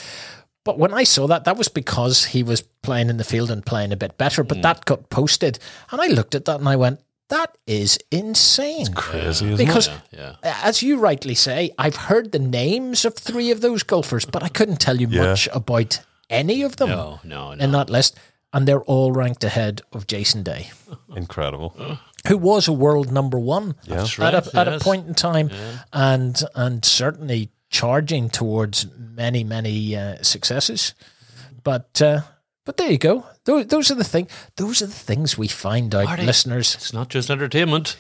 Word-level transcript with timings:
But 0.66 0.78
when 0.78 0.94
I 0.94 1.06
saw 1.06 1.28
that, 1.28 1.46
that 1.46 1.58
was 1.58 1.70
because 1.70 2.26
he 2.26 2.44
was 2.44 2.62
playing 2.62 3.10
in 3.10 3.16
the 3.16 3.24
field 3.24 3.50
and 3.50 3.66
playing 3.66 3.94
a 3.94 3.98
bit 3.98 4.18
better. 4.18 4.44
Mm. 4.44 4.50
But 4.50 4.62
that 4.64 4.84
got 4.84 5.10
posted. 5.10 5.60
And 5.92 6.02
I 6.02 6.08
looked 6.08 6.36
at 6.36 6.44
that 6.44 6.60
and 6.60 6.68
I 6.68 6.76
went, 6.76 7.00
that 7.30 7.58
is 7.66 7.98
insane. 8.12 8.94
Crazy, 8.94 9.46
isn't 9.54 9.58
Because, 9.58 9.90
Yeah. 10.12 10.36
as 10.44 10.84
you 10.84 10.98
rightly 11.00 11.36
say, 11.36 11.72
I've 11.78 11.96
heard 11.96 12.34
the 12.34 12.40
names 12.40 13.06
of 13.06 13.16
three 13.16 13.50
of 13.52 13.62
those 13.62 13.84
golfers, 13.84 14.26
but 14.26 14.44
I 14.44 14.50
couldn't 14.50 14.82
tell 14.82 15.00
you 15.00 15.08
Yeah. 15.10 15.24
much 15.24 15.48
about 15.54 16.00
any 16.30 16.64
of 16.64 16.76
them 16.78 16.90
No, 16.90 17.20
no, 17.24 17.54
no. 17.54 17.64
in 17.64 17.72
that 17.72 17.90
list. 17.90 18.18
And 18.54 18.66
they're 18.68 18.82
all 18.84 19.12
ranked 19.12 19.44
ahead 19.44 19.82
of 19.94 20.08
Jason 20.08 20.42
Day? 20.44 20.72
Incredible. 21.16 21.74
who 22.28 22.38
was 22.38 22.68
a 22.68 22.74
world 22.74 23.12
number 23.12 23.40
one 23.40 23.76
That's 23.88 24.20
at, 24.20 24.34
right, 24.34 24.34
a, 24.34 24.60
at 24.60 24.68
a 24.68 24.80
point 24.80 25.08
in 25.08 25.14
time, 25.14 25.50
and 25.94 26.42
and 26.56 26.84
certainly 26.86 27.50
charging 27.70 28.30
towards 28.30 28.88
many 28.98 29.44
many 29.44 29.96
uh, 29.96 30.22
successes. 30.22 30.94
But 31.64 32.02
uh, 32.02 32.22
but 32.68 32.76
there 32.76 32.92
you 32.92 32.98
go. 32.98 33.26
Those, 33.46 33.68
those 33.68 33.92
are 33.92 33.96
the 33.96 34.04
thing. 34.04 34.28
Those 34.58 34.82
are 34.82 34.88
the 34.88 34.92
things 34.94 35.38
we 35.38 35.48
find 35.48 35.96
out, 35.96 36.04
Marty. 36.04 36.26
listeners. 36.26 36.76
It's 36.76 36.92
not 36.92 37.08
just 37.08 37.30
entertainment. 37.30 37.96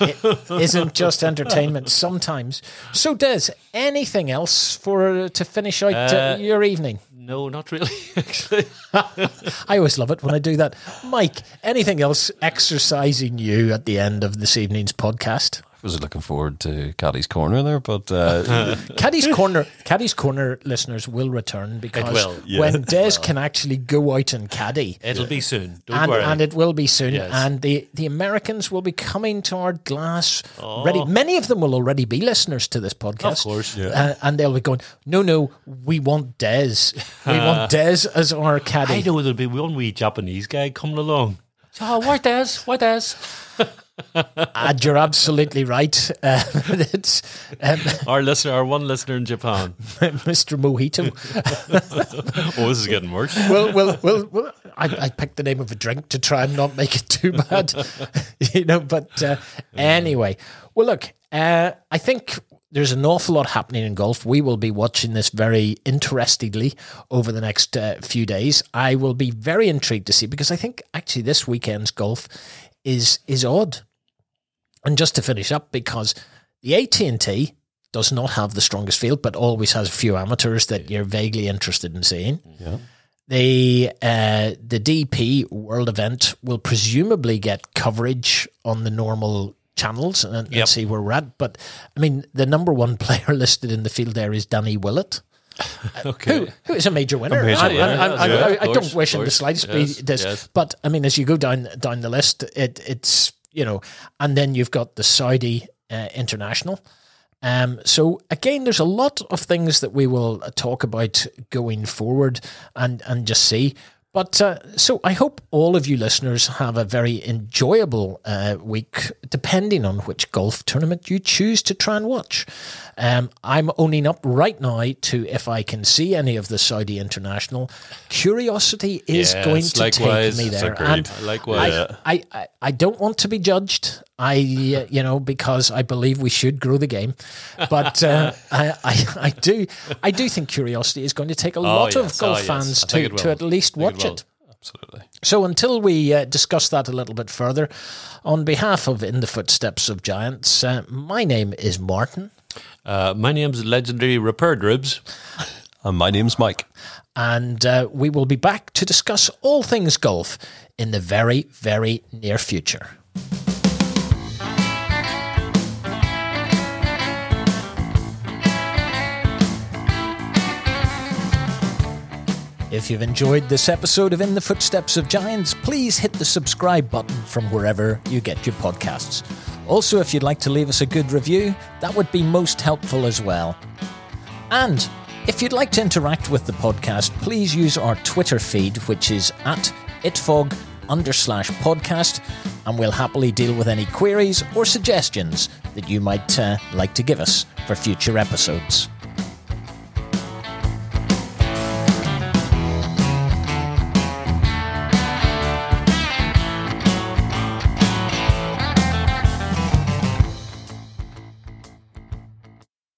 it 0.00 0.50
isn't 0.50 0.92
just 0.94 1.22
entertainment 1.22 1.88
sometimes. 1.88 2.60
So, 2.92 3.14
Des, 3.14 3.50
anything 3.72 4.28
else 4.28 4.74
for 4.76 5.28
to 5.28 5.44
finish 5.44 5.84
out 5.84 5.94
uh, 5.94 6.16
Uh, 6.16 6.36
your 6.40 6.64
evening? 6.64 6.98
No, 7.28 7.50
not 7.50 7.70
really. 7.70 7.90
Actually, 8.16 8.64
I 9.68 9.76
always 9.76 9.98
love 9.98 10.10
it 10.10 10.22
when 10.22 10.34
I 10.34 10.38
do 10.38 10.56
that. 10.56 10.74
Mike, 11.04 11.42
anything 11.62 12.00
else 12.00 12.30
exercising 12.40 13.36
you 13.36 13.70
at 13.74 13.84
the 13.84 13.98
end 13.98 14.24
of 14.24 14.40
this 14.40 14.56
evening's 14.56 14.94
podcast? 14.94 15.60
I 15.88 15.92
was 15.92 16.02
looking 16.02 16.20
forward 16.20 16.60
to 16.60 16.92
Caddy's 16.98 17.26
Corner 17.26 17.62
there, 17.62 17.80
but 17.80 18.12
uh, 18.12 18.42
Caddy's 18.98 19.26
Corner, 19.34 19.64
Caddy's 19.86 20.12
Corner 20.12 20.58
listeners 20.64 21.08
will 21.08 21.30
return 21.30 21.78
because 21.78 22.12
will, 22.12 22.36
yeah. 22.44 22.60
when 22.60 22.82
Des 22.94 23.12
can 23.22 23.38
actually 23.38 23.78
go 23.78 24.14
out 24.14 24.34
and 24.34 24.50
caddy, 24.50 24.98
it'll 25.02 25.24
be 25.26 25.40
soon. 25.40 25.80
Don't 25.86 25.96
and, 25.96 26.10
worry. 26.10 26.22
and 26.24 26.42
it 26.42 26.52
will 26.52 26.74
be 26.74 26.86
soon, 26.86 27.14
Yes. 27.14 27.30
and 27.32 27.62
the, 27.62 27.88
the 27.94 28.04
Americans 28.04 28.70
will 28.70 28.82
be 28.82 28.92
coming 28.92 29.40
to 29.42 29.54
Ardglass 29.54 30.42
Oh. 30.60 30.84
ready. 30.84 31.02
Many 31.06 31.38
of 31.38 31.46
them 31.48 31.60
will 31.60 31.74
already 31.74 32.04
be 32.04 32.20
listeners 32.20 32.68
to 32.68 32.80
this 32.80 32.92
podcast. 32.92 33.38
of 33.46 33.52
course. 33.52 33.78
Uh, 33.78 34.14
and 34.20 34.36
they'll 34.36 34.52
be 34.52 34.60
going, 34.60 34.82
no, 35.06 35.22
no, 35.22 35.50
we 35.64 36.00
want 36.00 36.36
Des. 36.36 36.74
We 37.26 37.32
want 37.38 37.70
Des 37.70 38.06
as 38.14 38.30
our 38.34 38.60
caddy. 38.60 38.94
I 38.96 39.00
know 39.00 39.22
there'll 39.22 39.32
be 39.32 39.46
one 39.46 39.74
wee 39.74 39.92
Japanese 39.92 40.46
guy 40.46 40.68
coming 40.68 40.98
along. 40.98 41.38
So, 41.70 41.86
oh, 41.86 41.98
what 42.00 42.22
does? 42.22 42.66
What 42.66 42.80
does? 42.80 43.16
And 44.14 44.84
you're 44.84 44.96
absolutely 44.96 45.64
right. 45.64 46.10
Uh, 46.22 46.42
it's 46.68 47.22
um, 47.60 47.78
Our 48.06 48.22
listener, 48.22 48.52
our 48.52 48.64
one 48.64 48.86
listener 48.86 49.16
in 49.16 49.24
Japan. 49.24 49.74
Mr. 49.78 50.58
Mojito. 50.58 51.08
Oh, 52.58 52.68
this 52.68 52.78
is 52.78 52.86
getting 52.86 53.10
worse. 53.12 53.36
well, 53.48 53.72
well, 53.72 53.98
well, 54.02 54.26
well 54.30 54.52
I, 54.76 54.84
I 55.00 55.08
picked 55.10 55.36
the 55.36 55.42
name 55.42 55.60
of 55.60 55.70
a 55.70 55.74
drink 55.74 56.08
to 56.10 56.18
try 56.18 56.44
and 56.44 56.56
not 56.56 56.76
make 56.76 56.94
it 56.96 57.08
too 57.08 57.32
bad, 57.32 57.72
you 58.52 58.64
know. 58.64 58.80
But 58.80 59.22
uh, 59.22 59.36
anyway, 59.76 60.36
well, 60.74 60.86
look, 60.86 61.12
uh, 61.30 61.72
I 61.90 61.98
think 61.98 62.38
there's 62.70 62.92
an 62.92 63.04
awful 63.06 63.34
lot 63.34 63.50
happening 63.50 63.84
in 63.84 63.94
golf. 63.94 64.26
We 64.26 64.40
will 64.40 64.56
be 64.56 64.70
watching 64.70 65.12
this 65.14 65.30
very 65.30 65.76
interestingly 65.84 66.74
over 67.10 67.32
the 67.32 67.40
next 67.40 67.76
uh, 67.76 67.96
few 68.02 68.26
days. 68.26 68.62
I 68.74 68.94
will 68.94 69.14
be 69.14 69.30
very 69.30 69.68
intrigued 69.68 70.06
to 70.08 70.12
see 70.12 70.26
because 70.26 70.50
I 70.50 70.56
think 70.56 70.82
actually 70.94 71.22
this 71.22 71.46
weekend's 71.46 71.90
golf 71.90 72.28
is 72.84 73.20
is 73.26 73.44
odd. 73.44 73.80
And 74.88 74.96
just 74.98 75.14
to 75.16 75.22
finish 75.22 75.52
up, 75.52 75.70
because 75.70 76.14
the 76.62 76.74
AT 76.74 76.98
and 77.02 77.20
T 77.20 77.52
does 77.92 78.10
not 78.10 78.30
have 78.30 78.54
the 78.54 78.60
strongest 78.62 78.98
field, 78.98 79.20
but 79.20 79.36
always 79.36 79.72
has 79.72 79.88
a 79.88 79.92
few 79.92 80.16
amateurs 80.16 80.66
that 80.66 80.90
you're 80.90 81.04
vaguely 81.04 81.46
interested 81.46 81.94
in 81.94 82.02
seeing. 82.02 82.40
yeah. 82.58 82.78
The 83.28 83.92
uh, 84.00 84.52
the 84.66 84.80
DP 84.80 85.50
World 85.50 85.88
Event 85.90 86.34
will 86.42 86.58
presumably 86.58 87.38
get 87.38 87.74
coverage 87.74 88.48
on 88.64 88.84
the 88.84 88.90
normal 88.90 89.54
channels 89.76 90.24
and, 90.24 90.34
and 90.34 90.54
Yep. 90.54 90.68
see 90.68 90.86
where 90.86 91.02
we're 91.02 91.12
at. 91.12 91.36
But 91.36 91.58
I 91.94 92.00
mean, 92.00 92.24
the 92.32 92.46
number 92.46 92.72
one 92.72 92.96
player 93.04 93.34
listed 93.34 93.70
in 93.70 93.82
the 93.82 93.90
field 93.90 94.14
there 94.14 94.32
is 94.32 94.46
Danny 94.46 94.78
Willett, 94.78 95.20
Okay. 96.06 96.38
who 96.38 96.48
who 96.64 96.72
is 96.74 96.86
a 96.86 96.90
major 96.90 97.18
winner. 97.18 97.42
major 97.44 97.60
I, 97.60 97.68
winner, 97.68 97.82
I- 97.84 98.06
I- 98.06 98.26
yeah, 98.26 98.46
I- 98.46 98.58
I 98.70 98.72
don't 98.72 98.94
wish 98.94 99.14
in 99.14 99.24
the 99.24 99.30
slightest 99.30 99.68
Yes, 99.68 100.00
this, 100.00 100.24
yes. 100.24 100.48
but 100.54 100.74
I 100.82 100.88
mean, 100.88 101.04
as 101.04 101.18
you 101.18 101.26
go 101.26 101.36
down 101.36 101.68
down 101.78 102.00
the 102.00 102.08
list, 102.08 102.44
it 102.56 102.80
it's 102.88 103.32
you 103.58 103.64
know, 103.64 103.80
and 104.20 104.36
then 104.36 104.54
you've 104.54 104.70
got 104.70 104.94
the 104.94 105.02
Saudi 105.02 105.66
uh, 105.90 106.08
international. 106.14 106.80
Um, 107.42 107.80
so 107.84 108.20
again, 108.30 108.64
there's 108.64 108.80
a 108.80 108.84
lot 108.84 109.20
of 109.30 109.40
things 109.40 109.80
that 109.80 109.92
we 109.92 110.06
will 110.06 110.42
uh, 110.42 110.50
talk 110.54 110.84
about 110.84 111.26
going 111.50 111.84
forward 111.86 112.40
and 112.74 113.02
and 113.06 113.26
just 113.26 113.44
see. 113.44 113.74
But 114.12 114.40
uh, 114.40 114.76
so 114.76 115.00
I 115.04 115.12
hope 115.12 115.40
all 115.50 115.76
of 115.76 115.86
you 115.86 115.96
listeners 115.96 116.46
have 116.46 116.76
a 116.76 116.84
very 116.84 117.24
enjoyable 117.24 118.20
uh, 118.24 118.56
week, 118.60 119.12
depending 119.28 119.84
on 119.84 119.98
which 120.00 120.32
golf 120.32 120.64
tournament 120.64 121.10
you 121.10 121.18
choose 121.18 121.62
to 121.64 121.74
try 121.74 121.96
and 121.96 122.06
watch. 122.06 122.46
Um, 122.98 123.30
I'm 123.44 123.70
owning 123.78 124.06
up 124.06 124.18
right 124.24 124.60
now 124.60 124.82
to 125.02 125.26
if 125.28 125.46
I 125.46 125.62
can 125.62 125.84
see 125.84 126.14
any 126.16 126.36
of 126.36 126.48
the 126.48 126.58
Saudi 126.58 126.98
international. 126.98 127.70
Curiosity 128.08 129.02
is 129.06 129.32
Yes, 129.32 129.44
going 129.44 129.62
to 129.62 129.80
likewise. 129.80 130.36
take 130.36 130.44
me 130.46 130.50
there, 130.50 130.82
and 130.82 131.08
Likewise. 131.22 131.72
I, 131.72 131.96
I, 132.04 132.22
I, 132.32 132.46
I 132.60 132.70
don't 132.72 132.98
want 132.98 133.18
to 133.18 133.28
be 133.28 133.38
judged. 133.38 134.02
I, 134.18 134.34
you 134.34 135.02
know, 135.04 135.20
because 135.20 135.70
I 135.70 135.82
believe 135.82 136.20
we 136.20 136.28
should 136.28 136.58
grow 136.58 136.76
the 136.76 136.88
game, 136.88 137.14
but 137.70 138.02
uh, 138.02 138.32
I, 138.50 138.72
I, 138.82 139.06
I 139.20 139.30
do, 139.30 139.66
I 140.02 140.10
do 140.10 140.28
think 140.28 140.48
curiosity 140.48 141.04
is 141.04 141.12
going 141.12 141.28
to 141.28 141.36
take 141.36 141.54
a 141.54 141.60
lot 141.60 141.94
of 141.94 142.06
yes. 142.06 142.20
Oh, 142.20 142.26
golf 142.26 142.38
yes. 142.38 142.46
fans 142.48 142.84
to, 142.86 143.08
to 143.10 143.30
at 143.30 143.40
least 143.40 143.78
I 143.78 143.80
it 143.80 143.84
watch 143.84 144.04
it. 144.04 144.24
Absolutely. 144.50 145.02
So 145.22 145.44
until 145.44 145.80
we 145.80 146.12
uh, 146.12 146.24
discuss 146.24 146.68
that 146.70 146.88
a 146.88 146.92
little 146.92 147.14
bit 147.14 147.30
further, 147.30 147.68
on 148.24 148.44
behalf 148.44 148.88
of 148.88 149.04
In 149.04 149.20
the 149.20 149.28
Footsteps 149.28 149.88
of 149.88 150.02
Giants, 150.02 150.64
uh, 150.64 150.82
my 150.88 151.22
name 151.22 151.54
is 151.58 151.78
Martin, 151.78 152.32
Uh, 152.84 153.14
my 153.16 153.32
name's 153.32 153.64
legendary 153.64 154.18
Repair 154.18 154.56
Ribs. 154.56 155.00
And 155.84 155.96
my 155.96 156.10
name's 156.10 156.38
Mike. 156.38 156.66
and 157.14 157.64
uh, 157.64 157.88
we 157.92 158.10
will 158.10 158.26
be 158.26 158.36
back 158.36 158.72
to 158.72 158.84
discuss 158.84 159.30
all 159.42 159.62
things 159.62 159.96
golf 159.96 160.38
in 160.76 160.90
the 160.90 161.00
very, 161.00 161.46
very 161.50 162.02
near 162.12 162.36
future. 162.38 162.88
If 172.70 172.90
you've 172.90 173.02
enjoyed 173.02 173.48
this 173.48 173.68
episode 173.70 174.12
of 174.12 174.20
In 174.20 174.34
the 174.34 174.42
Footsteps 174.42 174.98
of 174.98 175.08
Giants, 175.08 175.54
please 175.54 175.96
hit 175.98 176.12
the 176.12 176.24
subscribe 176.24 176.90
button 176.90 177.16
from 177.24 177.50
wherever 177.50 177.98
you 178.10 178.20
get 178.20 178.44
your 178.44 178.54
podcasts. 178.56 179.22
Also, 179.68 180.00
if 180.00 180.14
you'd 180.14 180.22
like 180.22 180.40
to 180.40 180.50
leave 180.50 180.68
us 180.68 180.80
a 180.80 180.86
good 180.86 181.12
review, 181.12 181.54
that 181.80 181.94
would 181.94 182.10
be 182.10 182.22
most 182.22 182.60
helpful 182.60 183.04
as 183.04 183.20
well. 183.20 183.56
And 184.50 184.88
if 185.26 185.42
you'd 185.42 185.52
like 185.52 185.70
to 185.72 185.82
interact 185.82 186.30
with 186.30 186.46
the 186.46 186.54
podcast, 186.54 187.10
please 187.20 187.54
use 187.54 187.76
our 187.76 187.94
Twitter 187.96 188.38
feed, 188.38 188.78
which 188.88 189.10
is 189.10 189.30
at 189.44 189.72
itfog 190.02 190.56
under 190.88 191.12
slash 191.12 191.50
podcast, 191.50 192.20
and 192.66 192.78
we'll 192.78 192.90
happily 192.90 193.30
deal 193.30 193.54
with 193.54 193.68
any 193.68 193.84
queries 193.86 194.42
or 194.56 194.64
suggestions 194.64 195.50
that 195.74 195.88
you 195.88 196.00
might 196.00 196.38
uh, 196.38 196.56
like 196.72 196.94
to 196.94 197.02
give 197.02 197.20
us 197.20 197.44
for 197.66 197.74
future 197.74 198.16
episodes. 198.16 198.88